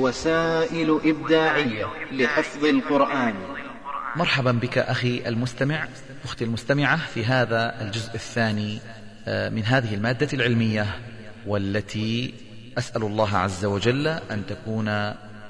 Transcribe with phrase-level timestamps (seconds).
[0.00, 3.34] وسائل إبداعية لحفظ القرآن.
[4.16, 5.88] مرحبا بك أخي المستمع
[6.24, 8.78] أختي المستمعة في هذا الجزء الثاني
[9.26, 10.86] آه، من هذه المادة العلمية
[11.46, 12.34] والتي
[12.78, 14.88] أسأل الله عز وجل أن تكون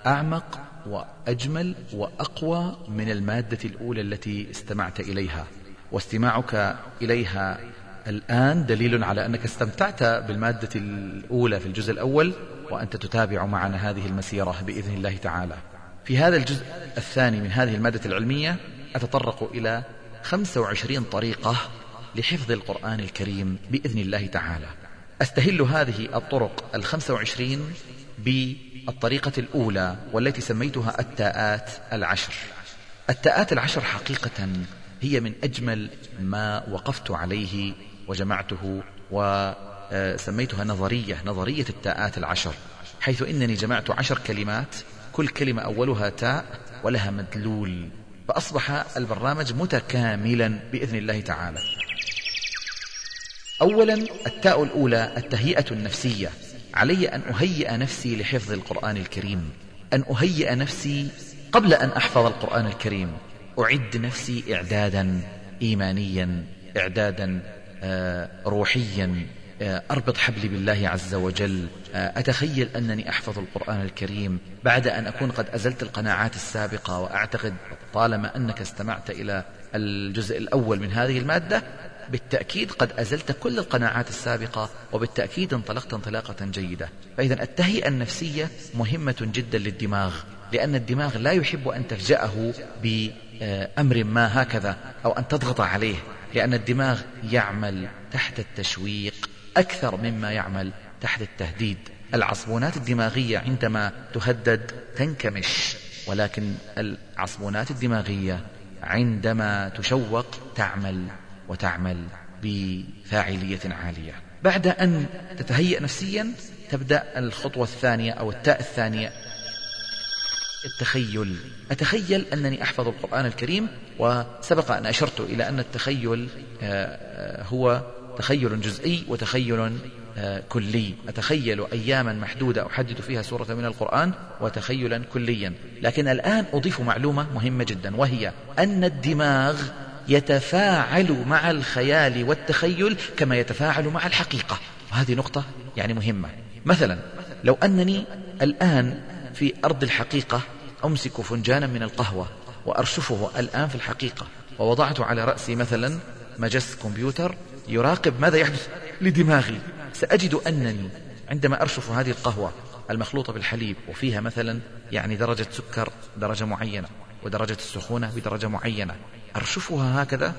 [0.07, 5.47] أعمق وأجمل وأقوى من المادة الأولى التي استمعت إليها.
[5.93, 7.59] واستماعك إليها
[8.07, 12.33] الآن دليل على أنك استمتعت بالمادة الأولى في الجزء الأول.
[12.71, 15.57] وأنت تتابع معنا هذه المسيرة بإذن الله تعالى.
[16.05, 16.65] في هذا الجزء
[16.97, 18.57] الثاني من هذه المادة العلمية
[18.95, 19.83] أتطرق إلى
[20.23, 21.57] 25 طريقة
[22.17, 24.67] لحفظ القرآن الكريم بإذن الله تعالى.
[25.23, 27.61] أستهل هذه الطرق الخمسة وعشرين
[28.19, 32.33] بالطريقة الأولى والتي سميتها التاءات العشر.
[33.11, 34.49] التاءات العشر حقيقة
[35.01, 37.73] هي من أجمل ما وقفت عليه
[38.09, 38.83] وجمعته
[39.93, 42.55] وسميتها نظرية نظرية التاءات العشر
[43.01, 44.77] حيث إنني جمعت عشر كلمات
[45.13, 46.45] كل كلمة أولها تاء
[46.83, 47.89] ولها مدلول
[48.29, 51.59] فأصبح البرنامج متكاملا بإذن الله تعالى.
[53.63, 53.95] أولا
[54.27, 56.31] التاء الأولى التهيئة النفسية.
[56.75, 59.51] علي أن أهيئ نفسي لحفظ القرآن الكريم.
[59.93, 61.09] أن أهيئ نفسي
[61.53, 63.13] قبل أن أحفظ القرآن الكريم.
[63.59, 65.21] أعد نفسي إعدادا
[65.63, 66.45] إيمانيا
[66.77, 67.43] إعدادا
[67.83, 69.05] آه، روحيا.
[69.05, 71.67] آه، أربط حبلي بالله عز وجل.
[71.95, 77.55] آه، أتخيل أنني أحفظ القرآن الكريم بعد أن أكون قد أزلت القناعات السابقة وأعتقد
[77.95, 79.45] طالما أنك استمعت إلى
[79.75, 81.63] الجزء الأول من هذه المادة
[82.11, 86.89] بالتأكيد قد أزلت كل القناعات السابقة وبالتأكيد انطلقت انطلاقة جيدة.
[87.17, 90.15] فإذا التهيئة النفسية مهمة جدا للدماغ
[90.53, 95.97] لأن الدماغ لا يحب أن تفجأه بأمر ما هكذا أو أن تضغط عليه
[96.35, 97.01] لأن الدماغ
[97.31, 99.29] يعمل تحت التشويق.
[99.57, 101.79] أكثر مما يعمل تحت التهديد.
[102.15, 105.77] العصبونات الدماغية عندما تهدد تنكمش
[106.07, 108.41] ولكن العصبونات الدماغية
[108.83, 111.07] عندما تشوق تعمل
[111.49, 112.05] وتعمل
[112.43, 114.13] بفاعلية عالية.
[114.43, 115.07] بعد أن
[115.39, 116.33] تتهيأ نفسيا
[116.71, 119.13] تبدأ الخطوة الثانية أو التاء الثانية.
[120.65, 121.37] التخيل.
[121.71, 126.29] أتخيل أنني أحفظ القرآن الكريم وسبق أن أشرت إلى أن التخيل
[126.63, 127.83] آه، آه، هو
[128.19, 129.73] تخيل جزئي وتخيل
[130.19, 130.95] آه، كلي.
[131.09, 135.53] أتخيل أياما محدودة أحدد فيها سورة من القرآن وتخيلا كليا.
[135.83, 139.63] لكن الآن أضيف معلومة مهمة جدا وهي أن الدماغ
[140.09, 144.59] يتفاعل مع الخيال والتخيل كما يتفاعل مع الحقيقة.
[144.93, 145.45] وهذه نقطة
[145.77, 146.29] يعني مهمة.
[146.65, 146.99] مثلا
[147.45, 148.05] لو أنني
[148.43, 149.01] الآن
[149.35, 150.41] في أرض الحقيقة
[150.85, 152.27] أمسك فنجانا من القهوة
[152.67, 154.27] وأرشفه الآن في الحقيقة
[154.59, 155.99] ووضعت على رأسي مثلا
[156.39, 157.35] مجس كمبيوتر
[157.69, 158.69] يراقب ماذا يحدث
[159.01, 159.59] لدماغي.
[159.93, 160.89] سأجد أنني
[161.29, 162.53] عندما أرشف هذه القهوة
[162.91, 164.59] المخلوطة بالحليب وفيها مثلا
[164.93, 166.89] يعني درجة سكر درجة معينة
[167.23, 168.95] ودرجة السخونة بدرجة معينة.
[169.37, 170.35] أرشفها هكذا.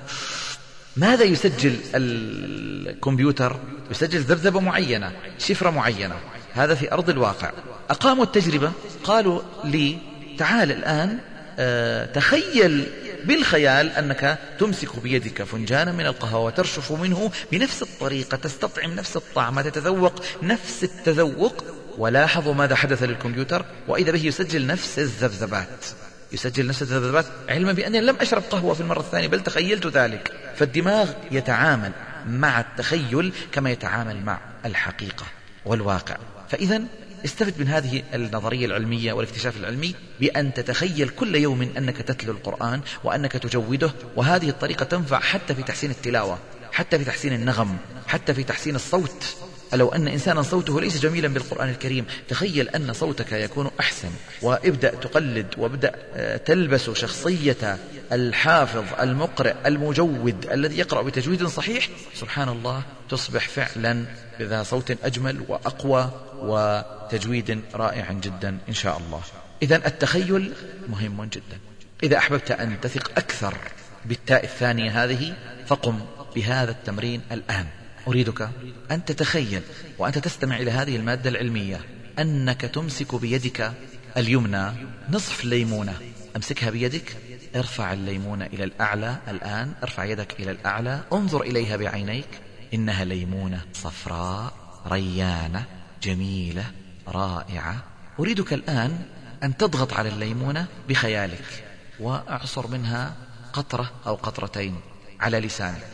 [0.97, 3.59] ماذا يسجل الكمبيوتر؟
[3.91, 6.15] يسجل ذبذبة معينة شفرة معينة.
[6.53, 7.51] هذا في أرض الواقع.
[7.89, 8.71] أقاموا التجربة.
[9.03, 9.97] قالوا لي
[10.37, 11.19] تعال الآن
[11.59, 12.87] آه تخيل
[13.25, 20.23] بالخيال أنك تمسك بيدك فنجانا من القهوة وترشف منه بنفس الطريقة تستطعم نفس الطعم تتذوق
[20.43, 21.63] نفس التذوق.
[21.97, 25.85] ولاحظوا ماذا حدث للكمبيوتر؟ وإذا به يسجل نفس الذبذبات.
[26.31, 30.31] يسجل نفس الذبذبات علما بأني لم أشرب قهوة في المرة الثانية بل تخيلت ذلك.
[30.55, 31.91] فالدماغ يتعامل
[32.27, 35.25] مع التخيل كما يتعامل مع الحقيقة
[35.65, 36.17] والواقع.
[36.49, 36.81] فإذا
[37.25, 43.31] استفد من هذه النظرية العلمية والاكتشاف العلمي بأن تتخيل كل يوم أنك تتلو القرآن وأنك
[43.31, 46.37] تجوده وهذه الطريقة تنفع حتى في تحسين التلاوة
[46.71, 47.77] حتى في تحسين النغم
[48.07, 49.35] حتى في تحسين الصوت.
[49.73, 54.09] لو أن إنسانا صوته ليس جميلا بالقرآن الكريم تخيل أن صوتك يكون أحسن.
[54.41, 57.77] وابدأ تقلد وابدأ آه، تلبس شخصية
[58.11, 61.89] الحافظ المقرئ المجود الذي يقرأ بتجويد صحيح.
[62.15, 64.05] سبحان الله تصبح فعلا
[64.39, 66.11] بذا صوت أجمل وأقوى.
[66.45, 69.22] وتجويد رائع جدا إن شاء الله.
[69.61, 70.53] إذا التخيل
[70.87, 71.59] مهم جدا.
[72.03, 73.58] إذا أحببت أن تثق أكثر
[74.05, 75.35] بالتاء الثانية هذه
[75.67, 75.99] فقم
[76.35, 77.66] بهذا التمرين الآن.
[78.08, 78.49] أريدك
[78.91, 79.61] أن تتخيل
[79.97, 81.79] وأنت تستمع إلى هذه المادة العلمية
[82.19, 83.72] أنك تمسك بيدك
[84.17, 84.72] اليمنى
[85.09, 86.02] نصف ليمونة.
[86.35, 87.17] أمسكها بيدك.
[87.55, 89.73] ارفع الليمونة إلى الأعلى الآن.
[89.84, 90.99] ارفع يدك إلى الأعلى.
[91.14, 92.28] انظر إليها بعينيك.
[92.73, 94.53] إنها ليمونة صفراء
[94.87, 95.66] ريانة.
[96.05, 96.72] جميلة
[97.07, 97.84] رائعة.
[98.19, 99.05] أريدك الآن
[99.43, 101.63] أن تضغط على الليمونة بخيالك
[101.99, 103.16] وأعصر منها
[103.53, 104.79] قطرة أو قطرتين
[105.19, 105.87] على لسانك.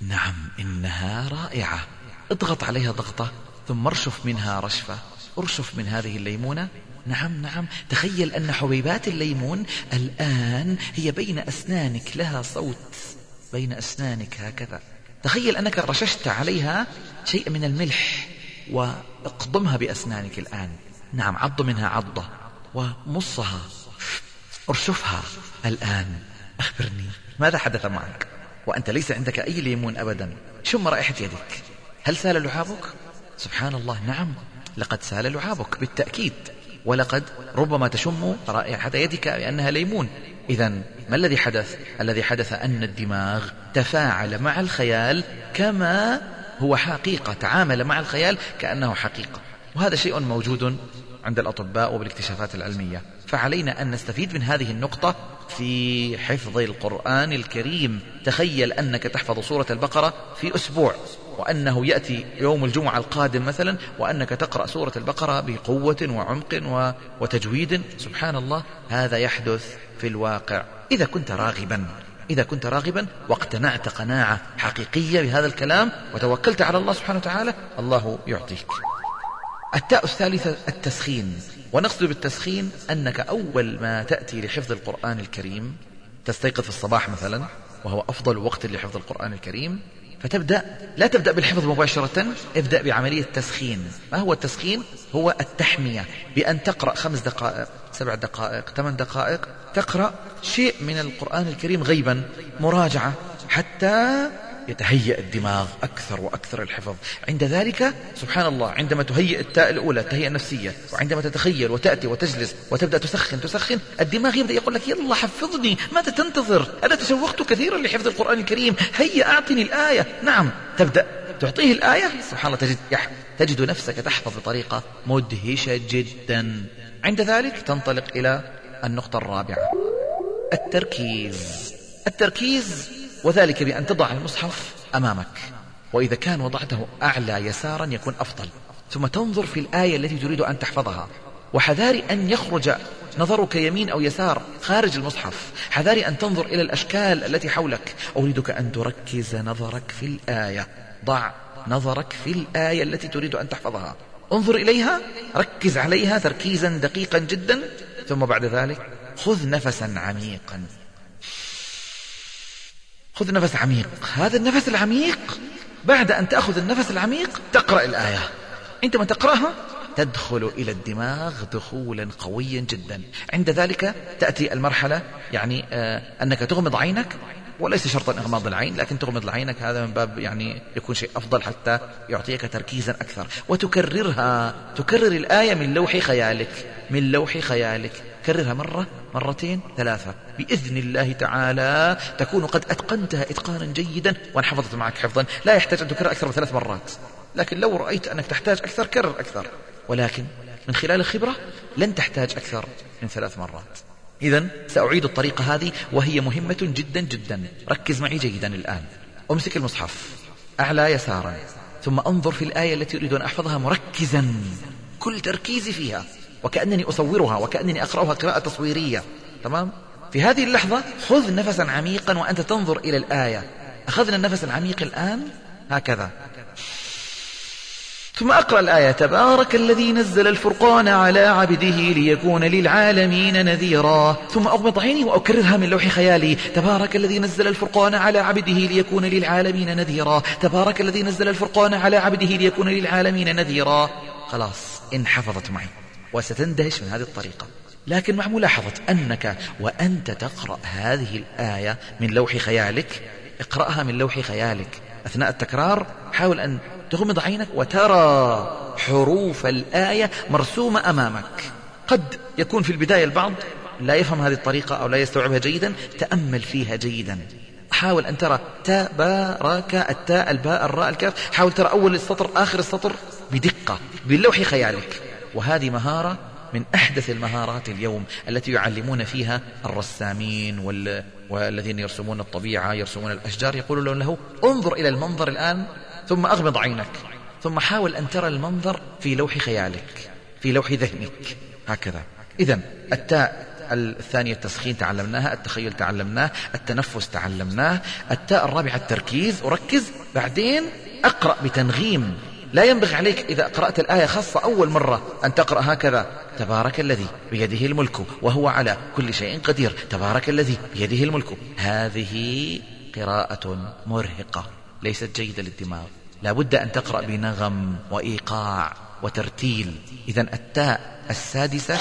[0.00, 1.86] نعم إنها رائعة.
[2.30, 3.32] اضغط عليها ضغطة
[3.68, 4.98] ثم ارشف منها رشفة.
[5.38, 6.68] ارشف من هذه الليمونة.
[7.06, 7.66] نعم نعم.
[7.88, 12.94] تخيل أن حبيبات الليمون الآن هي بين أسنانك لها صوت
[13.52, 14.80] بين أسنانك هكذا.
[15.22, 16.86] تخيل أنك رششت عليها
[17.24, 18.33] شيء من الملح.
[18.72, 20.70] واقضمها بأسنانك الآن.
[21.12, 22.24] نعم عض منها عضة
[22.74, 23.60] ومصها.
[24.68, 25.22] ارشفها
[25.66, 26.06] الآن.
[26.60, 27.04] أخبرني
[27.38, 28.26] ماذا حدث معك؟
[28.66, 30.36] وأنت ليس عندك أي ليمون أبدا.
[30.62, 31.62] شم رائحة يدك؟
[32.04, 32.84] هل سال لعابك
[33.36, 34.34] سبحان الله نعم.
[34.76, 36.32] لقد سال لعابك بالتأكيد.
[36.84, 37.24] ولقد
[37.56, 40.08] ربما تشم رائحة يدك بأنها ليمون.
[40.50, 40.68] إذا
[41.08, 45.24] ما الذي حدث؟ الذي حدث أن الدماغ تفاعل مع الخيال
[45.54, 46.20] كما
[46.58, 49.40] هو حقيقة تعامل مع الخيال كأنه حقيقة.
[49.76, 50.76] وهذا شيء موجود
[51.24, 53.02] عند الأطباء وبالاكتشافات العلمية.
[53.26, 55.14] فعلينا أن نستفيد من هذه النقطة
[55.48, 58.00] في حفظ القرآن الكريم.
[58.24, 60.94] تخيل أنك تحفظ سورة البقرة في أسبوع
[61.38, 67.82] وأنه يأتي يوم الجمعة القادم مثلا وأنك تقرأ سورة البقرة بقوة وعمق وتجويد.
[67.98, 70.64] سبحان الله هذا يحدث في الواقع.
[70.92, 71.86] إذا كنت راغبا
[72.30, 78.66] إذا كنت راغبا واقتنعت قناعة حقيقية بهذا الكلام وتوكلت على الله سبحانه وتعالى الله يعطيك.
[79.74, 81.40] التاء الثالثة التسخين.
[81.72, 85.76] ونقصد بالتسخين أنك أول ما تأتي لحفظ القرآن الكريم
[86.24, 87.44] تستيقظ في الصباح مثلا
[87.84, 89.80] وهو أفضل وقت لحفظ القرآن الكريم
[90.24, 90.62] فتبدأ
[90.96, 92.26] لا تبدأ بالحفظ مباشرة
[92.56, 94.82] ابدأ بعملية تسخين ما هو التسخين؟
[95.14, 96.04] هو التحمية
[96.36, 102.22] بأن تقرأ خمس دقائق سبع دقائق ثمان دقائق تقرأ شيء من القرآن الكريم غيبا
[102.60, 103.12] مراجعة
[103.48, 104.28] حتى
[104.68, 106.94] يتهيأ الدماغ أكثر وأكثر الحفظ.
[107.28, 112.98] عند ذلك سبحان الله عندما تهيئ التاء الأولى التهيئة النفسية وعندما تتخيل وتأتي وتجلس وتبدأ
[112.98, 118.38] تسخن تسخن الدماغ يبدأ يقول لك يلا حفظني ماذا تنتظر؟ أنا تشوقت كثيرا لحفظ القرآن
[118.38, 118.76] الكريم.
[118.96, 120.06] هيا أعطني الآية.
[120.22, 121.06] نعم تبدأ.
[121.40, 122.78] تعطيه الآية سبحان الله تجد
[123.38, 126.64] تجد نفسك تحفظ بطريقة مدهشة جدا.
[127.04, 128.42] عند ذلك تنطلق إلى
[128.84, 129.70] النقطة الرابعة.
[130.52, 131.74] التركيز.
[132.06, 132.88] التركيز
[133.24, 135.40] وذلك بأن تضع المصحف أمامك
[135.92, 138.48] وإذا كان وضعته أعلى يسارا يكون أفضل.
[138.90, 141.08] ثم تنظر في الآية التي تريد أن تحفظها.
[141.52, 142.70] وحذاري أن يخرج
[143.18, 145.52] نظرك يمين أو يسار خارج المصحف.
[145.70, 147.94] حذاري أن تنظر إلى الأشكال التي حولك.
[148.16, 150.66] أريدك أن تركز نظرك في الآية.
[151.04, 151.30] ضع
[151.68, 153.96] نظرك في الآية التي تريد أن تحفظها.
[154.32, 155.00] انظر إليها
[155.36, 157.60] ركز عليها تركيزا دقيقا جدا
[158.08, 158.78] ثم بعد ذلك
[159.16, 160.60] خذ نفسا عميقا.
[163.14, 165.38] خذ نفس عميق هذا النفس العميق
[165.84, 168.18] بعد أن تأخذ النفس العميق تقرأ الآية.
[168.82, 169.52] عندما تقرأها؟
[169.96, 173.02] تدخل إلى الدماغ دخولا قويا جدا.
[173.32, 175.02] عند ذلك تأتي المرحلة
[175.32, 177.16] يعني آه أنك تغمض عينك.
[177.60, 181.78] وليس شرطا إغماض العين لكن تغمض عينك هذا من باب يعني يكون شيء أفضل حتى
[182.08, 183.26] يعطيك تركيزا أكثر.
[183.48, 187.92] وتكررها تكرر الآية من لوح خيالك من لوح خيالك.
[188.26, 190.14] كررها مرة مرتين ثلاثة.
[190.38, 195.24] بإذن الله تعالى تكون قد أتقنتها إتقانا جيدا وأن حفظت معك حفظا.
[195.44, 196.90] لا يحتاج أن تكرر أكثر من ثلاث مرات.
[197.36, 199.46] لكن لو رأيت أنك تحتاج أكثر كرر أكثر.
[199.88, 200.24] ولكن
[200.68, 201.36] من خلال الخبرة
[201.76, 202.66] لن تحتاج أكثر
[203.02, 203.78] من ثلاث مرات.
[204.22, 207.42] إذا سأعيد الطريقة هذه وهي مهمة جدا جدا.
[207.68, 208.84] ركز معي جيدا الآن.
[209.30, 210.10] أمسك المصحف.
[210.60, 211.36] أعلى يسارا.
[211.84, 214.34] ثم أنظر في الآية التي أريد أن أحفظها مركزا.
[214.98, 216.04] كل تركيزي فيها.
[216.44, 219.02] وكأنني أصورها وكأنني أقرأها قراءة تصويرية.
[219.44, 219.70] تمام؟
[220.12, 223.44] في هذه اللحظة خذ نفسا عميقا وأنت تنظر إلى الآية.
[223.88, 225.20] أخذنا النفس العميق الآن؟
[225.70, 226.10] هكذا.
[228.14, 228.90] ثم أقرأ الآية.
[228.90, 234.16] تبارك الذي نزل الفرقان على عبده ليكون للعالمين نذيرا.
[234.30, 236.34] ثم أغمض عيني وأكررها من لوح خيالي.
[236.34, 240.22] تبارك الذي نزل الفرقان على عبده ليكون للعالمين نذيرا.
[240.40, 243.90] تبارك الذي نزل الفرقان على عبده ليكون للعالمين نذيرا.
[244.28, 245.83] خلاص إن حفظت معي.
[246.14, 247.46] وستندهش من هذه الطريقة.
[247.86, 253.02] لكن مع ملاحظة أنك وأنت تقرأ هذه الآية من لوح خيالك.
[253.40, 254.80] اقرأها من لوح خيالك.
[255.06, 256.58] أثناء التكرار حاول أن
[256.90, 261.52] تغمض عينك وترى حروف الآية مرسومة أمامك.
[261.88, 263.32] قد يكون في البداية البعض
[263.80, 265.72] لا يفهم هذه الطريقة أو لا يستوعبها جيدا.
[265.98, 267.18] تأمل فيها جيدا.
[267.70, 271.34] حاول أن ترى تبارك التاء الباء الراء الكاف.
[271.34, 272.92] حاول ترى أول السطر آخر السطر
[273.32, 275.00] بدقة باللوح خيالك.
[275.34, 276.18] وهذه مهارة
[276.52, 281.04] من أحدث المهارات اليوم التي يعلمون فيها الرسامين وال...
[281.30, 285.66] والذين يرسمون الطبيعة يرسمون الأشجار يقولون له انظر إلى المنظر الآن
[286.08, 286.86] ثم أغمض عينك
[287.42, 290.10] ثم حاول أن ترى المنظر في لوح خيالك
[290.40, 291.36] في لوح ذهنك.
[291.68, 292.02] هكذا.
[292.40, 292.60] إذا
[292.92, 299.42] التاء الثانية التسخين تعلمناها التخيل تعلمناه التنفس تعلمناه التاء الرابعة التركيز.
[299.42, 299.92] أركز.
[300.14, 300.62] بعدين
[301.04, 302.14] أقرأ بتنغيم.
[302.54, 306.06] لا ينبغي عليك إذا قرأت الآية خاصة أول مرة أن تقرأ هكذا.
[306.38, 309.70] تبارك الذي بيده الملك وهو على كل شيء قدير.
[309.90, 311.26] تبارك الذي بيده الملك.
[311.56, 312.60] هذه
[312.96, 314.46] قراءة مرهقة
[314.82, 315.84] ليست جيدة للدماغ.
[316.22, 319.74] لا بد أن تقرأ بنغم وإيقاع وترتيل.
[320.08, 321.78] إذا التاء السادسة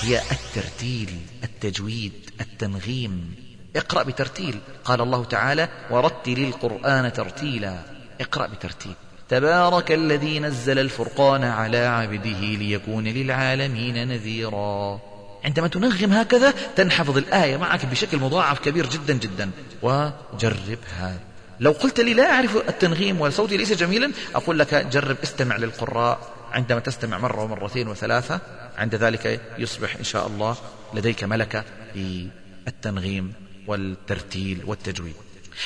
[0.00, 3.34] هي الترتيل التجويد التنغيم.
[3.76, 4.58] اقرأ بترتيل.
[4.84, 7.78] قال الله تعالى ورتل القرآن ترتيلا.
[8.20, 8.94] اقرأ بترتيل.
[9.30, 15.00] تبارك الذي نزل الفرقان على عبده ليكون للعالمين نذيرا.
[15.44, 19.50] عندما تنغم هكذا تنحفظ الآية معك بشكل مضاعف كبير جدا جدا.
[19.82, 21.20] وجرب هذا
[21.60, 26.18] لو قلت لي لا أعرف التنغيم وصوتي ليس جميلا أقول لك جرب استمع للقراء.
[26.52, 28.40] عندما تستمع مرة ومرتين وثلاثة
[28.78, 30.56] عند ذلك يصبح إن شاء الله
[30.94, 33.32] لديك ملكة بالتنغيم
[33.66, 35.14] والترتيل والتجويد.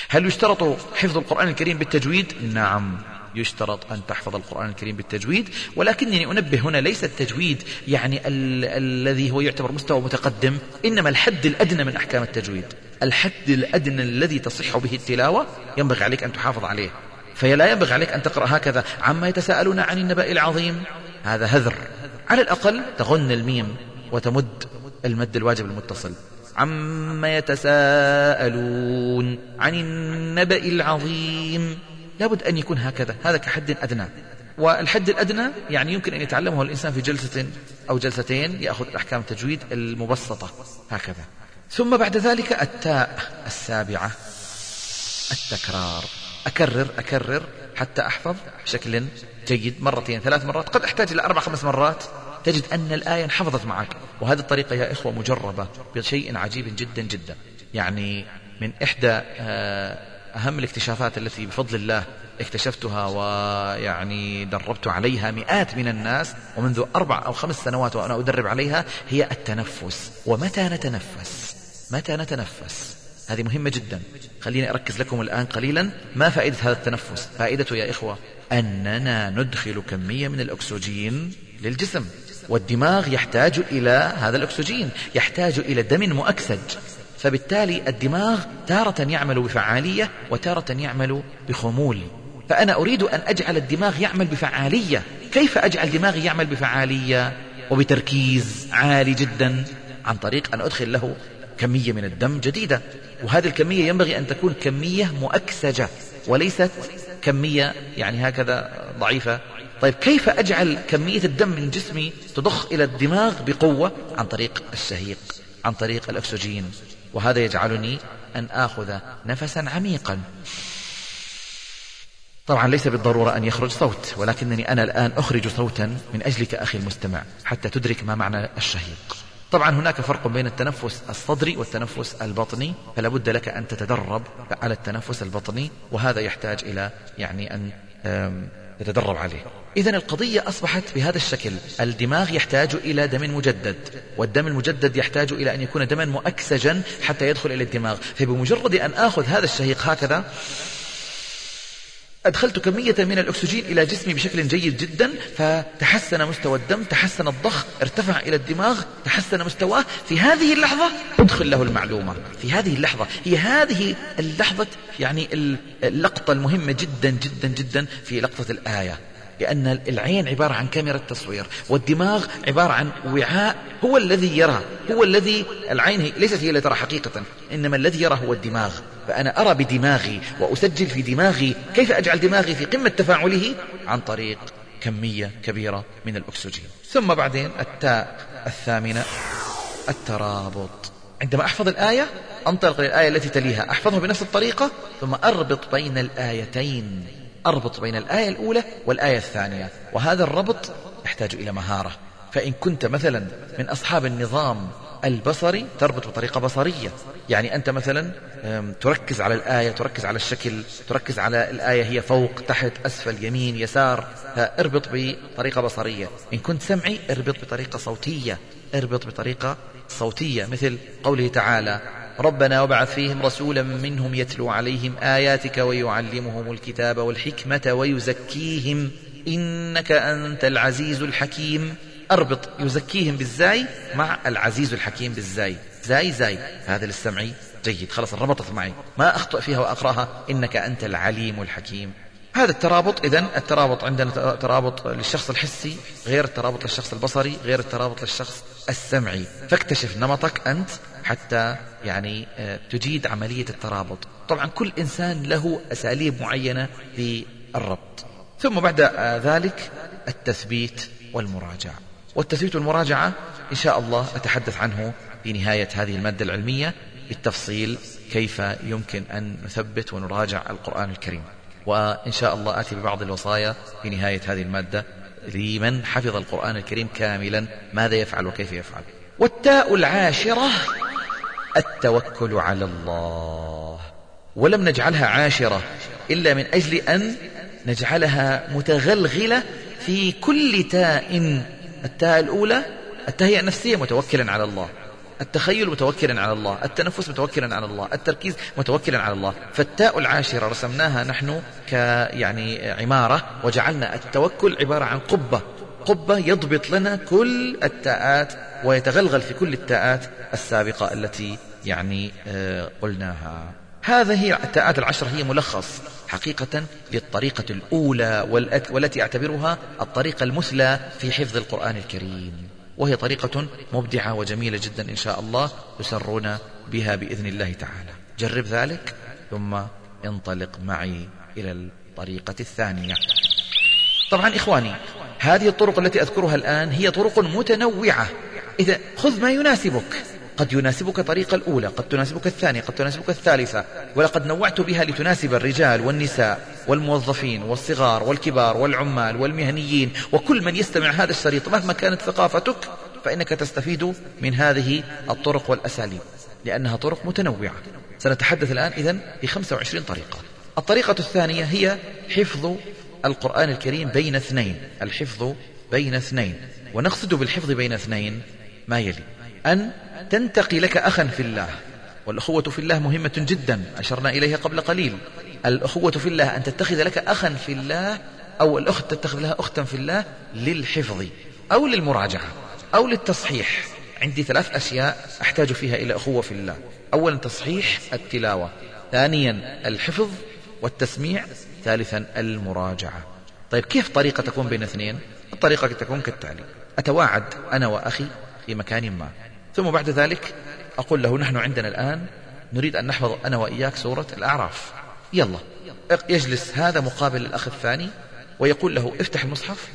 [0.08, 0.62] هل يشترط
[0.96, 2.98] حفظ القرآن الكريم بالتجويد؟ نعم.
[3.36, 9.40] يشترط أن تحفظ القرآن الكريم بالتجويد ولكنني أنبه هنا ليس التجويد يعني ال الذي هو
[9.40, 12.64] يعتبر مستوى متقدم إنما الحد الأدنى من أحكام التجويد.
[13.02, 15.46] الحد الأدنى الذي تصح به التلاوة
[15.78, 16.90] ينبغي عليك أن تحافظ عليه.
[17.34, 20.82] فلا ينبغي عليك أن تقرأ هكذا عما يتساءلون عن النبأ العظيم.
[21.22, 21.74] هذا هذر.
[22.28, 23.76] على الأقل تغن الميم
[24.12, 24.64] وتمد
[25.04, 26.12] المد الواجب المتصل.
[26.56, 31.78] عما يتساءلون عن النبأ العظيم.
[32.20, 33.16] لابد أن يكون هكذا.
[33.24, 34.04] هذا كحد أدنى.
[34.58, 37.46] والحد الأدنى يعني يمكن أن يتعلمه الإنسان في جلسة
[37.90, 40.50] أو جلستين يأخذ أحكام التجويد المبسطة.
[40.90, 41.24] هكذا.
[41.70, 44.10] ثم بعد ذلك التاء السابعة.
[45.32, 46.04] التكرار.
[46.46, 47.42] أكرر أكرر
[47.76, 49.04] حتى أحفظ بشكل
[49.46, 50.68] جيد مرتين ثلاث مرات.
[50.68, 52.04] قد أحتاج إلى أربع خمس مرات.
[52.44, 53.88] تجد أن الآية انحفظت معك.
[54.20, 57.36] وهذه الطريقة يا إخوة مجربة بشيء عجيب جدا جدا.
[57.74, 58.24] يعني
[58.60, 62.04] من إحدى آه، أهم الاكتشافات التي بفضل الله
[62.40, 68.84] اكتشفتها ويعني دربت عليها مئات من الناس ومنذ أربع أو خمس سنوات وأنا أدرب عليها
[69.10, 70.10] هي التنفس.
[70.26, 71.56] ومتى نتنفس؟
[71.90, 72.96] متى نتنفس؟
[73.28, 74.00] هذه مهمة جدا.
[74.40, 75.90] خليني أركز لكم الآن قليلا.
[76.16, 78.18] ما فائدة هذا التنفس؟ فائدته يا إخوة
[78.52, 82.04] أننا ندخل كمية من الأكسجين للجسم.
[82.48, 86.58] والدماغ يحتاج إلى هذا الأكسجين يحتاج إلى دم مؤكسج.
[87.24, 92.00] فبالتالي الدماغ تارة يعمل بفعالية وتارة يعمل بخمول.
[92.48, 95.02] فأنا أريد أن أجعل الدماغ يعمل بفعالية.
[95.32, 97.32] كيف أجعل دماغي يعمل بفعالية؟
[97.70, 99.64] وبتركيز عالي جدا
[100.04, 101.16] عن طريق أن أدخل له
[101.58, 102.80] كمية من الدم جديدة.
[103.22, 105.88] وهذه الكمية ينبغي أن تكون كمية مؤكسجة
[106.26, 106.70] وليست
[107.22, 109.40] كمية يعني هكذا ضعيفة.
[109.80, 115.18] طيب كيف أجعل كمية الدم من جسمي تضخ إلى الدماغ بقوة عن طريق الشهيق
[115.64, 116.64] عن طريق الأكسجين؟
[117.14, 117.98] وهذا يجعلني
[118.36, 120.20] أن آخذ نفسا عميقا.
[122.46, 127.22] طبعا ليس بالضرورة أن يخرج صوت ولكنني أنا الآن أخرج صوتا من أجلك أخي المستمع
[127.44, 129.16] حتى تدرك ما معنى الشهيق.
[129.52, 134.22] طبعا هناك فرق بين التنفس الصدري والتنفس البطني فلا بد لك أن تتدرب
[134.62, 137.70] على التنفس البطني وهذا يحتاج إلى يعني أن
[138.80, 139.44] تتدرب عليه.
[139.76, 141.50] إذا القضية أصبحت بهذا الشكل.
[141.80, 143.76] الدماغ يحتاج إلى دم مجدد
[144.16, 147.96] والدم المجدد يحتاج إلى أن يكون دما مؤكسجا حتى يدخل إلى الدماغ.
[148.14, 150.24] فبمجرد أن آخذ هذا الشهيق هكذا
[152.26, 158.20] أدخلت كمية من الأكسجين إلى جسمي بشكل جيد جدا فتحسن مستوى الدم تحسن الضخ ارتفع
[158.20, 159.84] إلى الدماغ تحسن مستواه.
[160.08, 162.14] في هذه اللحظة أدخل له المعلومة.
[162.42, 163.06] في هذه اللحظة.
[163.24, 164.66] هي هذه اللحظة
[165.00, 165.28] يعني
[165.84, 168.98] اللقطة المهمة جدا جدا جدا في لقطة الآية.
[169.40, 175.44] لأن العين عبارة عن كاميرا تصوير والدماغ عبارة عن وعاء هو الذي يرى هو الذي
[175.70, 177.22] العين ليست هي التي ترى حقيقة
[177.52, 178.72] إنما الذي يرى هو الدماغ.
[179.08, 183.54] فأنا أرى بدماغي وأسجل في دماغي كيف أجعل دماغي في قمة تفاعله؟
[183.86, 184.38] عن طريق
[184.80, 186.64] كمية كبيرة من الأكسجين.
[186.90, 189.04] ثم بعدين التاء الثامنة
[189.88, 190.92] الترابط.
[191.22, 192.06] عندما أحفظ الآية
[192.46, 193.70] أنطلق للآية التي تليها.
[193.70, 197.04] أحفظها بنفس الطريقة ثم أربط بين الآيتين.
[197.46, 200.72] أربط بين الآية الأولى والآية الثانية وهذا الربط
[201.04, 201.92] يحتاج إلى مهارة.
[202.32, 203.26] فإن كنت مثلا
[203.58, 204.68] من أصحاب النظام
[205.04, 206.90] البصري تربط بطريقة بصرية
[207.28, 208.10] يعني أنت مثلا
[208.80, 214.06] تركز على الآية تركز على الشكل تركز على الآية هي فوق تحت أسفل يمين يسار
[214.36, 216.08] اربط بطريقة بصرية.
[216.32, 218.38] إن كنت سمعي اربط بطريقة صوتية
[218.74, 219.56] اربط بطريقة
[219.88, 221.80] صوتية مثل قوله تعالى
[222.20, 228.90] ربنا وابعث فيهم رسولا منهم يتلو عليهم آياتك ويعلمهم الكتاب والحكمة ويزكيهم.
[229.28, 231.74] إنك أنت العزيز الحكيم.
[232.10, 235.56] أربط يزكيهم بالزاي مع العزيز الحكيم بالزاي.
[235.84, 236.38] زاي زاي.
[236.66, 237.32] هذا للسمعي
[237.64, 237.92] جيد.
[237.92, 238.72] خلاص ربطت معي.
[238.98, 240.08] ما أخطأ فيها وأقرأها.
[240.30, 241.92] إنك أنت العليم الحكيم.
[242.34, 248.42] هذا الترابط إذا الترابط عندنا ترابط للشخص الحسي غير الترابط للشخص البصري غير الترابط للشخص
[248.68, 249.24] السمعي.
[249.48, 250.70] فاكتشف نمطك أنت.
[251.04, 253.98] حتى يعني آه، تجيد عملية الترابط.
[254.28, 256.68] طبعا كل إنسان له أساليب معينة
[256.98, 258.04] للربط.
[258.40, 258.80] ثم بعد
[259.24, 259.70] ذلك
[260.08, 261.74] التثبيت والمراجعة.
[262.14, 263.12] والتثبيت والمراجعة
[263.50, 264.92] إن شاء الله أتحدث عنه
[265.22, 266.74] في نهاية هذه المادة العلمية
[267.08, 267.78] بالتفصيل
[268.12, 271.22] كيف يمكن أن نثبت ونراجع القرآن الكريم.
[271.66, 274.84] وإن شاء الله آتي ببعض الوصايا في نهاية هذه المادة
[275.34, 278.82] لمن حفظ القرآن الكريم كاملا ماذا يفعل وكيف يفعل.
[279.18, 280.48] والتاء العاشرة
[281.56, 283.78] التوكل على الله.
[284.36, 285.62] ولم نجعلها عاشرة
[286.10, 287.14] إلا من أجل أن
[287.66, 289.42] نجعلها متغلغلة
[289.86, 291.42] في كل تاء.
[291.84, 292.62] التاء الأولى
[293.08, 294.68] التهيئة النفسية متوكلا على الله.
[295.20, 296.58] التخيل متوكلا على الله.
[296.64, 297.88] التنفس متوكلا على الله.
[297.92, 299.34] التركيز متوكلا على الله.
[299.52, 301.72] فالتاء العاشرة رسمناها نحن ك
[302.12, 305.40] يعني عمارة وجعلنا التوكل عبارة عن قبة.
[305.86, 313.52] قبة يضبط لنا كل التاءات ويتغلغل في كل التاءات السابقة التي يعني آه، قلناها.
[313.82, 316.62] هذه التاءات العشر هي ملخص حقيقة
[316.92, 318.26] للطريقة الأولى
[318.70, 322.48] والتي أعتبرها الطريقة المثلى في حفظ القرآن الكريم.
[322.78, 326.36] وهي طريقة مبدعة وجميلة جدا إن شاء الله تسرون
[326.72, 327.92] بها بإذن الله تعالى.
[328.18, 328.94] جرب ذلك
[329.30, 329.58] ثم
[330.04, 332.94] انطلق معي إلى الطريقة الثانية.
[334.10, 334.72] طبعا إخواني
[335.24, 338.08] هذه الطرق التي أذكرها الآن هي طرق متنوعة.
[338.60, 340.02] إذا خذ ما يناسبك.
[340.36, 343.64] قد يناسبك طريق الأولى قد تناسبك الثانية قد تناسبك الثالثة
[343.96, 349.92] ولقد نوعت بها لتناسب الرجال والنساء والموظفين والصغار والكبار والعمال والمهنيين.
[350.12, 352.56] وكل من يستمع هذا الشريط مهما كانت ثقافتك
[353.04, 356.00] فإنك تستفيد من هذه الطرق والأساليب
[356.44, 357.54] لأنها طرق متنوعة.
[357.98, 360.18] سنتحدث الآن إذن في 25 طريقة.
[360.58, 361.78] الطريقة الثانية هي
[362.16, 362.56] حفظ
[363.04, 365.34] القرآن الكريم بين اثنين الحفظ
[365.72, 366.34] بين اثنين.
[366.74, 368.22] ونقصد بالحفظ بين اثنين
[368.68, 369.02] ما يلي
[369.46, 369.70] أن
[370.10, 371.48] تنتقي لك أخا في الله.
[372.06, 374.96] والأخوة في الله مهمة جدا أشرنا إليها قبل قليل.
[375.46, 377.98] الأخوة في الله أن تتخذ لك أخا في الله
[378.40, 381.06] أو الأخت تتخذ لها أختا في الله للحفظ
[381.52, 382.28] أو للمراجعة
[382.74, 383.64] أو للتصحيح.
[384.02, 386.56] عندي ثلاث أشياء أحتاج فيها إلى أخوة في الله.
[386.94, 388.50] أولا تصحيح التلاوة
[388.92, 390.08] ثانيا الحفظ
[390.62, 391.24] والتسميع
[391.64, 393.02] ثالثا المراجعة.
[393.50, 394.98] طيب كيف طريقة تكون بين اثنين؟
[395.32, 396.44] الطريقة تكون كالتالي.
[396.78, 398.06] أتواعد أنا وأخي
[398.46, 399.08] في مكان ما.
[399.54, 400.34] ثم بعد ذلك
[400.78, 402.06] أقول له نحن عندنا الآن
[402.52, 404.72] نريد أن نحفظ أنا وإياك سورة الأعراف.
[405.12, 405.38] يلا
[406.08, 407.88] يجلس هذا مقابل الأخ الثاني
[408.38, 409.68] ويقول له افتح المصحف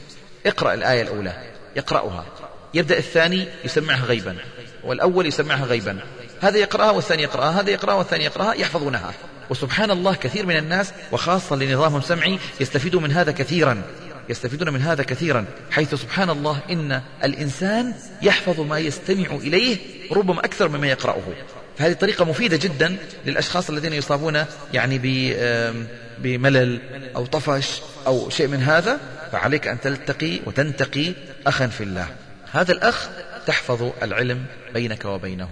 [0.46, 1.34] اقرأ الآية الأولى.
[1.76, 2.26] يقرأها.
[2.74, 4.38] يبدأ الثاني يسمعها غيبا
[4.84, 6.00] والأول يسمعها غيبا.
[6.42, 9.14] هذا يقرأها والثاني يقرأها هذا يقرأها والثاني يقرأها يحفظونها.
[9.50, 13.82] وسبحان الله كثير من الناس وخاصة لنظامهم سمعي يستفيدوا من هذا كثيرا.
[14.30, 15.46] يستفيدون من هذا كثيرا.
[15.72, 19.78] حيث سبحان الله إن الإنسان يحفظ ما يستمع إليه
[20.12, 21.24] ربما أكثر مما يقرأه.
[21.78, 24.98] فهذه طريقة مفيدة جدا للأشخاص الذين يصابون يعني
[26.18, 26.82] بملل
[27.16, 29.00] أو طفش أو شيء من هذا.
[29.32, 31.14] فعليك أن تلتقي وتنتقي
[31.48, 32.08] أخا في الله.
[32.52, 33.10] هذا الأخ
[33.46, 35.50] تحفظ العلم بينك وبينه.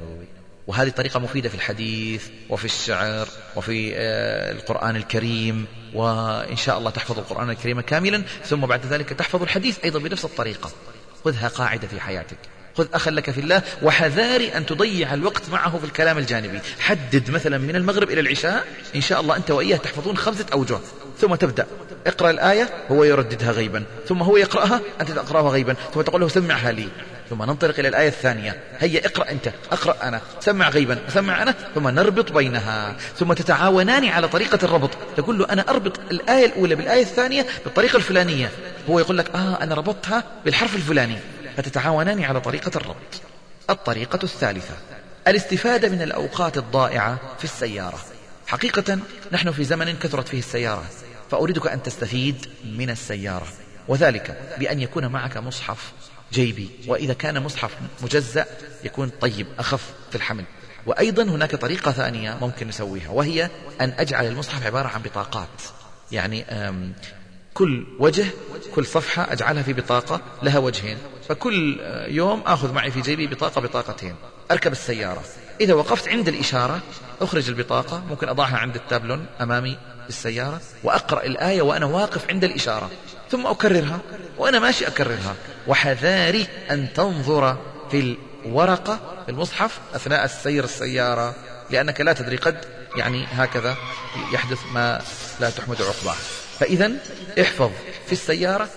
[0.68, 7.20] وهذه طريقة مفيدة في الحديث وفي الشعر وفي آه، القرآن الكريم وإن شاء الله تحفظ
[7.20, 10.72] القرآن الكريم كاملا ثم بعد ذلك تحفظ الحديث أيضا بنفس الطريقة.
[11.26, 12.38] خذها قاعدة في حياتك.
[12.78, 16.60] خذ أخا لك في الله وحذار أن تضيع الوقت معه في الكلام الجانبي.
[16.80, 20.80] حدد مثلا من المغرب إلى العشاء إن شاء الله أنت وإياه تحفظون خمسة أوجه.
[21.20, 21.68] ثم تبدأ.
[22.08, 23.84] اقرأ الآية هو يرددها غيبا.
[24.08, 25.76] ثم هو يقرأها أنت تقرأها غيبا.
[25.94, 26.88] ثم تقول له سمعها لي.
[27.30, 28.60] ثم ننطلق إلى الآية الثانية.
[28.80, 29.50] هيا اقرأ أنت.
[29.72, 30.22] أقرأ أنا.
[30.40, 31.00] سمع غيبا.
[31.10, 31.56] سمع أنا.
[31.76, 32.96] ثم نربط بينها.
[33.20, 34.90] ثم تتعاونان على طريقة الربط.
[35.18, 38.52] تقول له أنا أربط الآية الأولى بالآية الثانية بالطريقة الفلانية.
[38.90, 41.18] هو يقول لك آه أنا ربطتها بالحرف الفلاني.
[41.58, 43.22] فتتعاونان على طريقة الربط.
[43.70, 44.74] الطريقة الثالثة.
[45.28, 48.00] الاستفادة من الأوقات الضائعة في السيارة.
[48.48, 49.00] حقيقة
[49.32, 50.84] نحن في زمن كثرت فيه السيارة.
[51.32, 53.48] فأريدك أن تستفيد من السيارة.
[53.88, 55.92] وذلك بأن يكون معك مصحف
[56.34, 56.70] جيبي.
[56.88, 58.46] وإذا كان مصحف مجزأ
[58.84, 60.44] يكون طيب أخف في الحمل.
[60.86, 63.50] وأيضا هناك طريقة ثانية ممكن نسويها وهي
[63.82, 65.48] أن أجعل المصحف عبارة عن بطاقات.
[66.12, 66.46] يعني
[67.54, 68.26] كل وجه
[68.76, 70.98] كل صفحة أجعلها في بطاقة لها وجهين.
[71.30, 74.16] فكل يوم أخذ معي في جيبي بطاقة بطاقتين.
[74.52, 75.24] أركب السيارة.
[75.62, 76.82] إذا وقفت عند الإشارة
[77.22, 78.04] أخرج البطاقة.
[78.10, 82.92] ممكن أضعها عند التابلون أمامي بالسيارة وأقرأ الآية وأنا واقف عند الإشارة.
[83.32, 84.00] ثم أكررها
[84.38, 85.36] وأنا ماشي أكررها.
[85.68, 87.58] وحذاري أن تنظر
[87.92, 91.36] في الورقة في المصحف أثناء السير السيارة
[91.70, 93.76] لأنك لا تدري قد يعني هكذا
[94.34, 95.02] يحدث ما
[95.40, 96.16] لا تحمد عقباه.
[96.60, 96.92] فإذا
[97.42, 97.72] احفظ
[98.06, 98.70] في السيارة